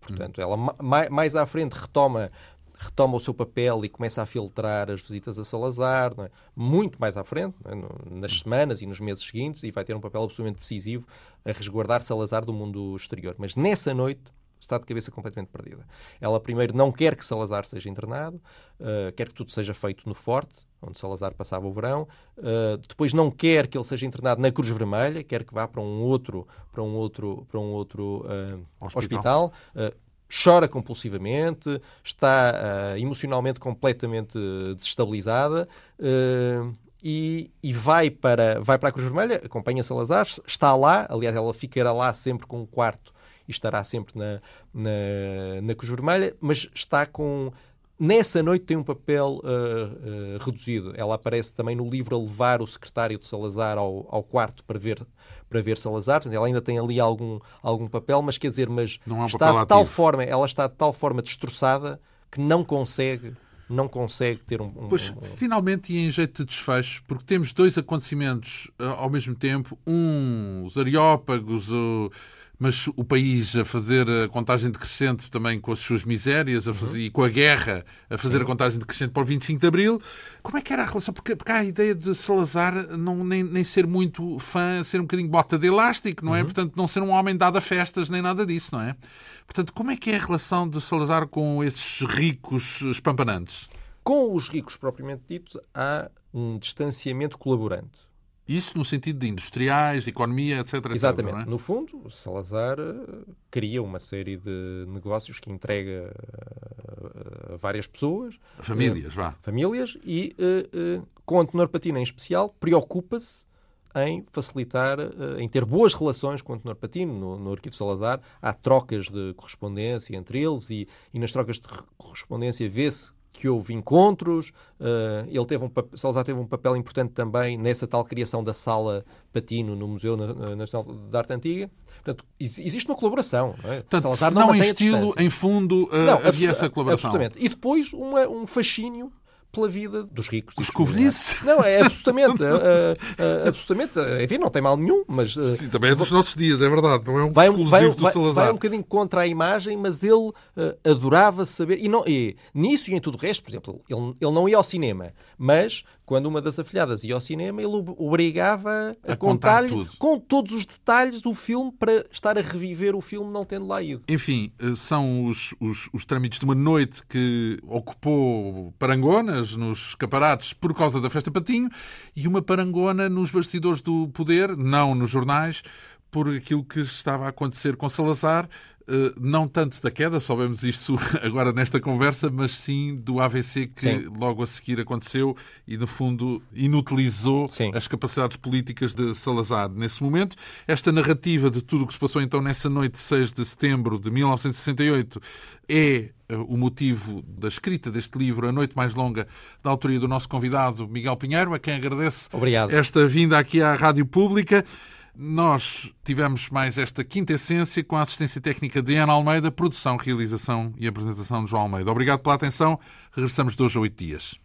Portanto, 0.00 0.38
hum. 0.38 0.42
ela 0.42 0.56
mais, 0.82 1.08
mais 1.10 1.36
à 1.36 1.44
frente 1.44 1.72
retoma 1.72 2.30
retoma 2.78 3.16
o 3.16 3.20
seu 3.20 3.34
papel 3.34 3.84
e 3.84 3.88
começa 3.88 4.22
a 4.22 4.26
filtrar 4.26 4.88
as 4.88 5.00
visitas 5.00 5.38
a 5.38 5.44
Salazar, 5.44 6.12
é? 6.20 6.30
muito 6.54 7.00
mais 7.00 7.16
à 7.16 7.24
frente, 7.24 7.56
é? 7.64 7.74
nas 8.08 8.38
semanas 8.38 8.80
e 8.80 8.86
nos 8.86 9.00
meses 9.00 9.24
seguintes, 9.24 9.64
e 9.64 9.70
vai 9.72 9.84
ter 9.84 9.96
um 9.96 10.00
papel 10.00 10.22
absolutamente 10.22 10.60
decisivo 10.60 11.06
a 11.44 11.50
resguardar 11.50 12.02
Salazar 12.02 12.44
do 12.44 12.52
mundo 12.52 12.94
exterior. 12.94 13.34
Mas 13.36 13.56
nessa 13.56 13.92
noite 13.92 14.32
está 14.60 14.78
de 14.78 14.86
cabeça 14.86 15.10
completamente 15.10 15.48
perdida. 15.48 15.84
Ela 16.20 16.38
primeiro 16.38 16.76
não 16.76 16.92
quer 16.92 17.16
que 17.16 17.24
Salazar 17.24 17.64
seja 17.64 17.88
internado, 17.88 18.40
uh, 18.80 19.12
quer 19.16 19.28
que 19.28 19.34
tudo 19.34 19.50
seja 19.50 19.74
feito 19.74 20.08
no 20.08 20.14
Forte, 20.14 20.54
onde 20.80 20.98
Salazar 20.98 21.34
passava 21.34 21.66
o 21.66 21.72
verão. 21.72 22.06
Uh, 22.36 22.76
depois 22.88 23.12
não 23.12 23.30
quer 23.30 23.66
que 23.66 23.76
ele 23.76 23.84
seja 23.84 24.06
internado 24.06 24.40
na 24.40 24.50
Cruz 24.50 24.68
Vermelha, 24.68 25.22
quer 25.22 25.44
que 25.44 25.54
vá 25.54 25.66
para 25.66 25.80
um 25.80 26.02
outro, 26.02 26.46
para 26.72 26.82
um 26.82 26.94
outro, 26.94 27.46
para 27.50 27.60
um 27.60 27.72
outro 27.72 28.24
uh, 28.26 28.86
hospital. 28.86 29.52
hospital 29.52 29.52
chora 30.28 30.68
compulsivamente, 30.68 31.80
está 32.04 32.52
uh, 32.52 32.98
emocionalmente 32.98 33.58
completamente 33.58 34.38
desestabilizada 34.76 35.66
uh, 35.98 36.72
e, 37.02 37.50
e, 37.62 37.72
vai, 37.72 38.10
para, 38.10 38.60
vai 38.60 38.78
para 38.78 38.90
a 38.90 38.92
Cruz 38.92 39.06
Vermelha, 39.06 39.36
acompanha 39.36 39.82
Salazar, 39.82 40.26
está 40.46 40.74
lá, 40.74 41.06
aliás, 41.08 41.34
ela 41.34 41.54
ficará 41.54 41.92
lá 41.92 42.12
sempre 42.12 42.46
com 42.46 42.60
um 42.60 42.66
quarto 42.66 43.12
e 43.46 43.50
estará 43.50 43.82
sempre 43.82 44.18
na, 44.18 44.40
na, 44.74 45.62
na 45.62 45.74
Cruz 45.74 45.90
Vermelha, 45.90 46.36
mas 46.40 46.68
está 46.74 47.06
com 47.06 47.50
Nessa 47.98 48.42
noite 48.42 48.64
tem 48.64 48.76
um 48.76 48.82
papel 48.84 49.40
uh, 49.42 50.36
uh, 50.36 50.38
reduzido. 50.44 50.92
Ela 50.96 51.16
aparece 51.16 51.52
também 51.52 51.74
no 51.74 51.88
livro 51.88 52.14
a 52.14 52.18
levar 52.18 52.62
o 52.62 52.66
secretário 52.66 53.18
de 53.18 53.26
Salazar 53.26 53.76
ao, 53.76 54.06
ao 54.08 54.22
quarto 54.22 54.62
para 54.64 54.78
ver, 54.78 55.04
para 55.48 55.60
ver 55.60 55.76
Salazar. 55.76 56.22
Ela 56.30 56.46
ainda 56.46 56.60
tem 56.60 56.78
ali 56.78 57.00
algum, 57.00 57.40
algum 57.60 57.88
papel, 57.88 58.22
mas 58.22 58.38
quer 58.38 58.50
dizer, 58.50 58.68
mas 58.68 59.00
é 59.04 59.12
um 59.12 59.26
está 59.26 59.52
de 59.52 59.66
tal 59.66 59.84
forma, 59.84 60.22
ela 60.22 60.46
está 60.46 60.68
de 60.68 60.74
tal 60.74 60.92
forma 60.92 61.20
destroçada 61.20 62.00
que 62.30 62.40
não 62.40 62.62
consegue 62.64 63.34
não 63.68 63.86
consegue 63.86 64.40
ter 64.44 64.62
um. 64.62 64.66
um 64.66 64.88
pois, 64.88 65.10
um... 65.10 65.20
finalmente, 65.20 65.92
e 65.92 65.98
em 65.98 66.10
jeito 66.10 66.42
de 66.42 66.48
desfecho, 66.48 67.02
porque 67.06 67.24
temos 67.24 67.52
dois 67.52 67.76
acontecimentos 67.76 68.70
uh, 68.80 68.94
ao 68.96 69.10
mesmo 69.10 69.34
tempo: 69.34 69.78
um, 69.86 70.64
os 70.64 70.78
areópagos, 70.78 71.70
o 71.70 72.10
mas 72.58 72.88
o 72.96 73.04
país 73.04 73.54
a 73.54 73.64
fazer 73.64 74.08
a 74.08 74.28
contagem 74.28 74.70
decrescente 74.70 75.30
também 75.30 75.60
com 75.60 75.70
as 75.70 75.78
suas 75.78 76.04
misérias 76.04 76.66
a 76.66 76.74
fazer, 76.74 76.98
uhum. 76.98 77.04
e 77.04 77.10
com 77.10 77.22
a 77.22 77.28
guerra 77.28 77.84
a 78.10 78.18
fazer 78.18 78.38
Sim. 78.38 78.42
a 78.42 78.46
contagem 78.46 78.78
decrescente 78.80 79.12
para 79.12 79.22
o 79.22 79.24
25 79.24 79.60
de 79.60 79.66
Abril. 79.66 80.02
Como 80.42 80.58
é 80.58 80.60
que 80.60 80.72
era 80.72 80.82
a 80.82 80.86
relação? 80.86 81.14
Porque, 81.14 81.36
porque 81.36 81.52
há 81.52 81.58
a 81.58 81.64
ideia 81.64 81.94
de 81.94 82.12
Salazar 82.14 82.74
não, 82.96 83.24
nem, 83.24 83.44
nem 83.44 83.62
ser 83.62 83.86
muito 83.86 84.38
fã, 84.40 84.82
ser 84.82 84.98
um 84.98 85.04
bocadinho 85.04 85.28
bota 85.28 85.56
de 85.56 85.68
elástico, 85.68 86.24
não 86.24 86.34
é? 86.34 86.40
Uhum. 86.40 86.46
Portanto, 86.46 86.74
não 86.76 86.88
ser 86.88 87.00
um 87.00 87.10
homem 87.10 87.36
dado 87.36 87.56
a 87.56 87.60
festas 87.60 88.10
nem 88.10 88.20
nada 88.20 88.44
disso, 88.44 88.74
não 88.74 88.82
é? 88.82 88.96
Portanto, 89.46 89.72
como 89.72 89.92
é 89.92 89.96
que 89.96 90.10
é 90.10 90.16
a 90.16 90.20
relação 90.20 90.68
de 90.68 90.80
Salazar 90.80 91.28
com 91.28 91.62
esses 91.62 92.00
ricos 92.00 92.80
espampanantes? 92.82 93.68
Com 94.02 94.34
os 94.34 94.48
ricos 94.48 94.76
propriamente 94.76 95.22
ditos, 95.28 95.56
há 95.72 96.10
um 96.34 96.58
distanciamento 96.58 97.38
colaborante. 97.38 98.07
Isso 98.48 98.78
no 98.78 98.84
sentido 98.84 99.18
de 99.18 99.28
industriais, 99.28 100.06
economia, 100.06 100.60
etc. 100.60 100.74
Exatamente. 100.90 101.34
Etc, 101.34 101.46
é? 101.46 101.50
No 101.50 101.58
fundo, 101.58 102.10
Salazar 102.10 102.78
eh, 102.80 103.24
cria 103.50 103.82
uma 103.82 103.98
série 103.98 104.38
de 104.38 104.86
negócios 104.88 105.38
que 105.38 105.50
entrega 105.50 106.10
a 107.52 107.56
várias 107.58 107.86
pessoas. 107.86 108.38
Famílias, 108.60 109.14
vá. 109.14 109.34
Famílias 109.42 109.98
e, 110.02 110.34
uh, 110.38 111.00
uh, 111.00 111.08
com 111.26 111.40
Antenor 111.40 111.68
Patina 111.68 111.98
em 111.98 112.02
especial, 112.02 112.48
preocupa-se 112.58 113.46
em 113.96 114.24
facilitar, 114.30 114.98
em 115.38 115.48
ter 115.48 115.64
boas 115.64 115.92
relações 115.94 116.40
com 116.40 116.54
Antenor 116.54 116.76
Patino. 116.76 117.12
No, 117.12 117.38
no 117.38 117.52
Arquivo 117.52 117.74
Salazar 117.74 118.20
há 118.40 118.52
trocas 118.52 119.08
de 119.08 119.34
correspondência 119.34 120.16
entre 120.16 120.42
eles 120.42 120.70
e, 120.70 120.86
e 121.12 121.18
nas 121.18 121.32
trocas 121.32 121.58
de 121.58 121.66
correspondência 121.96 122.68
vê-se 122.68 123.10
que 123.32 123.48
houve 123.48 123.72
encontros, 123.72 124.52
uh, 124.80 125.28
ele 125.28 125.46
teve 125.46 125.64
um, 125.64 125.70
Salazar 125.96 126.24
teve 126.24 126.38
um 126.38 126.46
papel 126.46 126.76
importante 126.76 127.12
também 127.12 127.56
nessa 127.56 127.86
tal 127.86 128.04
criação 128.04 128.42
da 128.42 128.52
sala 128.52 129.04
Patino 129.32 129.76
no 129.76 129.86
Museu 129.86 130.16
Nacional 130.56 130.92
de 130.92 131.16
Arte 131.16 131.32
Antiga. 131.32 131.70
Portanto, 131.96 132.24
existe 132.38 132.86
uma 132.86 132.96
colaboração. 132.96 133.54
Não 133.62 133.72
é? 133.72 133.76
Portanto, 133.76 134.02
Salazar 134.02 134.32
não, 134.32 134.48
não 134.48 134.54
em 134.54 134.60
estilo, 134.60 135.14
em 135.16 135.30
fundo, 135.30 135.84
uh, 135.92 135.98
não, 135.98 136.26
havia 136.26 136.50
essa 136.50 136.68
colaboração. 136.68 137.10
Absolutamente. 137.10 137.44
E 137.44 137.48
depois 137.48 137.92
uma, 137.92 138.26
um 138.28 138.46
fascínio 138.46 139.12
pela 139.52 139.68
vida 139.68 140.04
dos 140.04 140.28
ricos. 140.28 140.54
Os 140.58 140.70
covilhices? 140.70 141.44
Não, 141.44 141.62
é 141.62 141.80
absolutamente. 141.82 142.42
é, 142.42 142.94
é, 143.18 143.48
absolutamente. 143.48 143.98
Enfim, 144.22 144.38
não 144.38 144.50
tem 144.50 144.62
mal 144.62 144.76
nenhum, 144.76 145.04
mas. 145.06 145.34
Sim, 145.34 145.68
também 145.68 145.90
é 145.90 145.94
dos 145.94 146.10
nossos 146.10 146.34
dias, 146.34 146.60
é 146.60 146.68
verdade. 146.68 147.04
Não 147.06 147.18
é 147.18 147.24
um 147.24 147.30
vai, 147.30 147.48
exclusivo 147.48 147.70
vai, 147.70 147.90
do 147.90 148.02
vai, 148.02 148.12
Salazar. 148.12 148.44
Vai 148.44 148.50
um 148.50 148.54
bocadinho 148.54 148.84
contra 148.84 149.22
a 149.22 149.26
imagem, 149.26 149.76
mas 149.76 150.02
ele 150.02 150.14
uh, 150.14 150.34
adorava 150.84 151.44
saber. 151.44 151.78
E, 151.78 151.88
não, 151.88 152.04
e 152.06 152.36
nisso 152.54 152.90
e 152.90 152.94
em 152.94 153.00
tudo 153.00 153.16
o 153.16 153.20
resto, 153.20 153.42
por 153.42 153.50
exemplo, 153.50 153.80
ele, 153.88 154.14
ele 154.20 154.32
não 154.32 154.48
ia 154.48 154.56
ao 154.56 154.64
cinema, 154.64 155.12
mas 155.36 155.84
quando 156.08 156.24
uma 156.24 156.40
das 156.40 156.58
afilhadas 156.58 157.04
ia 157.04 157.12
ao 157.12 157.20
cinema, 157.20 157.60
ele 157.60 157.84
obrigava 157.98 158.96
a, 159.06 159.12
a 159.12 159.16
contar-lhe 159.16 159.86
com 159.98 160.18
todos 160.18 160.52
os 160.52 160.64
detalhes 160.64 161.20
do 161.20 161.34
filme 161.34 161.70
para 161.70 162.02
estar 162.10 162.38
a 162.38 162.40
reviver 162.40 162.96
o 162.96 163.02
filme 163.02 163.30
não 163.30 163.44
tendo 163.44 163.66
lá 163.66 163.82
ido. 163.82 164.02
Enfim, 164.08 164.50
eh, 164.58 164.74
são 164.74 165.26
os, 165.26 165.54
os, 165.60 165.90
os 165.92 166.06
trâmites 166.06 166.38
de 166.38 166.46
uma 166.46 166.54
noite 166.54 167.02
que 167.06 167.58
ocupou 167.62 168.72
parangonas 168.78 169.54
nos 169.54 169.90
escaparates 169.90 170.54
por 170.54 170.72
causa 170.72 170.98
da 170.98 171.10
festa 171.10 171.30
Patinho 171.30 171.68
e 172.16 172.26
uma 172.26 172.40
parangona 172.40 173.06
nos 173.10 173.30
bastidores 173.30 173.82
do 173.82 174.08
poder, 174.08 174.56
não 174.56 174.94
nos 174.94 175.10
jornais, 175.10 175.62
por 176.10 176.28
aquilo 176.28 176.64
que 176.64 176.80
estava 176.80 177.26
a 177.26 177.28
acontecer 177.28 177.76
com 177.76 177.88
Salazar, 177.88 178.48
eh, 178.90 179.12
não 179.20 179.46
tanto 179.46 179.82
da 179.82 179.90
queda, 179.90 180.18
soubemos 180.18 180.62
isso 180.62 180.96
agora 181.22 181.52
nesta 181.52 181.78
conversa, 181.78 182.30
mas 182.30 182.52
sim 182.52 182.96
do 182.96 183.20
AVC 183.20 183.66
que 183.66 183.82
sim. 183.82 184.06
logo 184.18 184.42
a 184.42 184.46
seguir 184.46 184.80
aconteceu 184.80 185.36
e, 185.66 185.76
no 185.76 185.86
fundo, 185.86 186.42
inutilizou 186.54 187.50
sim. 187.50 187.70
as 187.74 187.86
capacidades 187.86 188.38
políticas 188.38 188.94
de 188.94 189.14
Salazar 189.14 189.68
nesse 189.68 190.02
momento. 190.02 190.36
Esta 190.66 190.90
narrativa 190.90 191.50
de 191.50 191.62
tudo 191.62 191.84
o 191.84 191.86
que 191.86 191.92
se 191.92 191.98
passou 191.98 192.22
então 192.22 192.40
nessa 192.40 192.70
noite 192.70 192.92
de 192.92 193.00
6 193.00 193.34
de 193.34 193.44
setembro 193.44 194.00
de 194.00 194.10
1968 194.10 195.20
é 195.68 196.08
eh, 196.30 196.36
o 196.36 196.56
motivo 196.56 197.22
da 197.28 197.48
escrita 197.48 197.90
deste 197.90 198.16
livro, 198.16 198.48
A 198.48 198.52
Noite 198.52 198.74
Mais 198.74 198.94
Longa, 198.94 199.26
da 199.62 199.68
autoria 199.68 200.00
do 200.00 200.08
nosso 200.08 200.30
convidado 200.30 200.88
Miguel 200.88 201.16
Pinheiro, 201.18 201.52
a 201.52 201.58
quem 201.58 201.74
agradeço 201.74 202.30
Obrigado. 202.32 202.70
esta 202.70 203.06
vinda 203.06 203.38
aqui 203.38 203.60
à 203.60 203.74
Rádio 203.74 204.06
Pública. 204.06 204.64
Nós 205.20 205.92
tivemos 206.04 206.48
mais 206.48 206.78
esta 206.78 207.02
quinta 207.02 207.32
essência 207.32 207.82
com 207.82 207.96
a 207.96 208.02
assistência 208.02 208.40
técnica 208.40 208.80
de 208.80 208.94
Ana 208.94 209.14
Almeida, 209.14 209.50
produção, 209.50 209.96
realização 209.96 210.72
e 210.78 210.86
apresentação 210.86 211.42
de 211.42 211.50
João 211.50 211.64
Almeida. 211.64 211.90
Obrigado 211.90 212.20
pela 212.20 212.36
atenção. 212.36 212.78
Regressamos 213.10 213.56
de 213.56 213.62
hoje 213.64 213.78
a 213.78 213.80
oito 213.80 213.98
dias. 213.98 214.38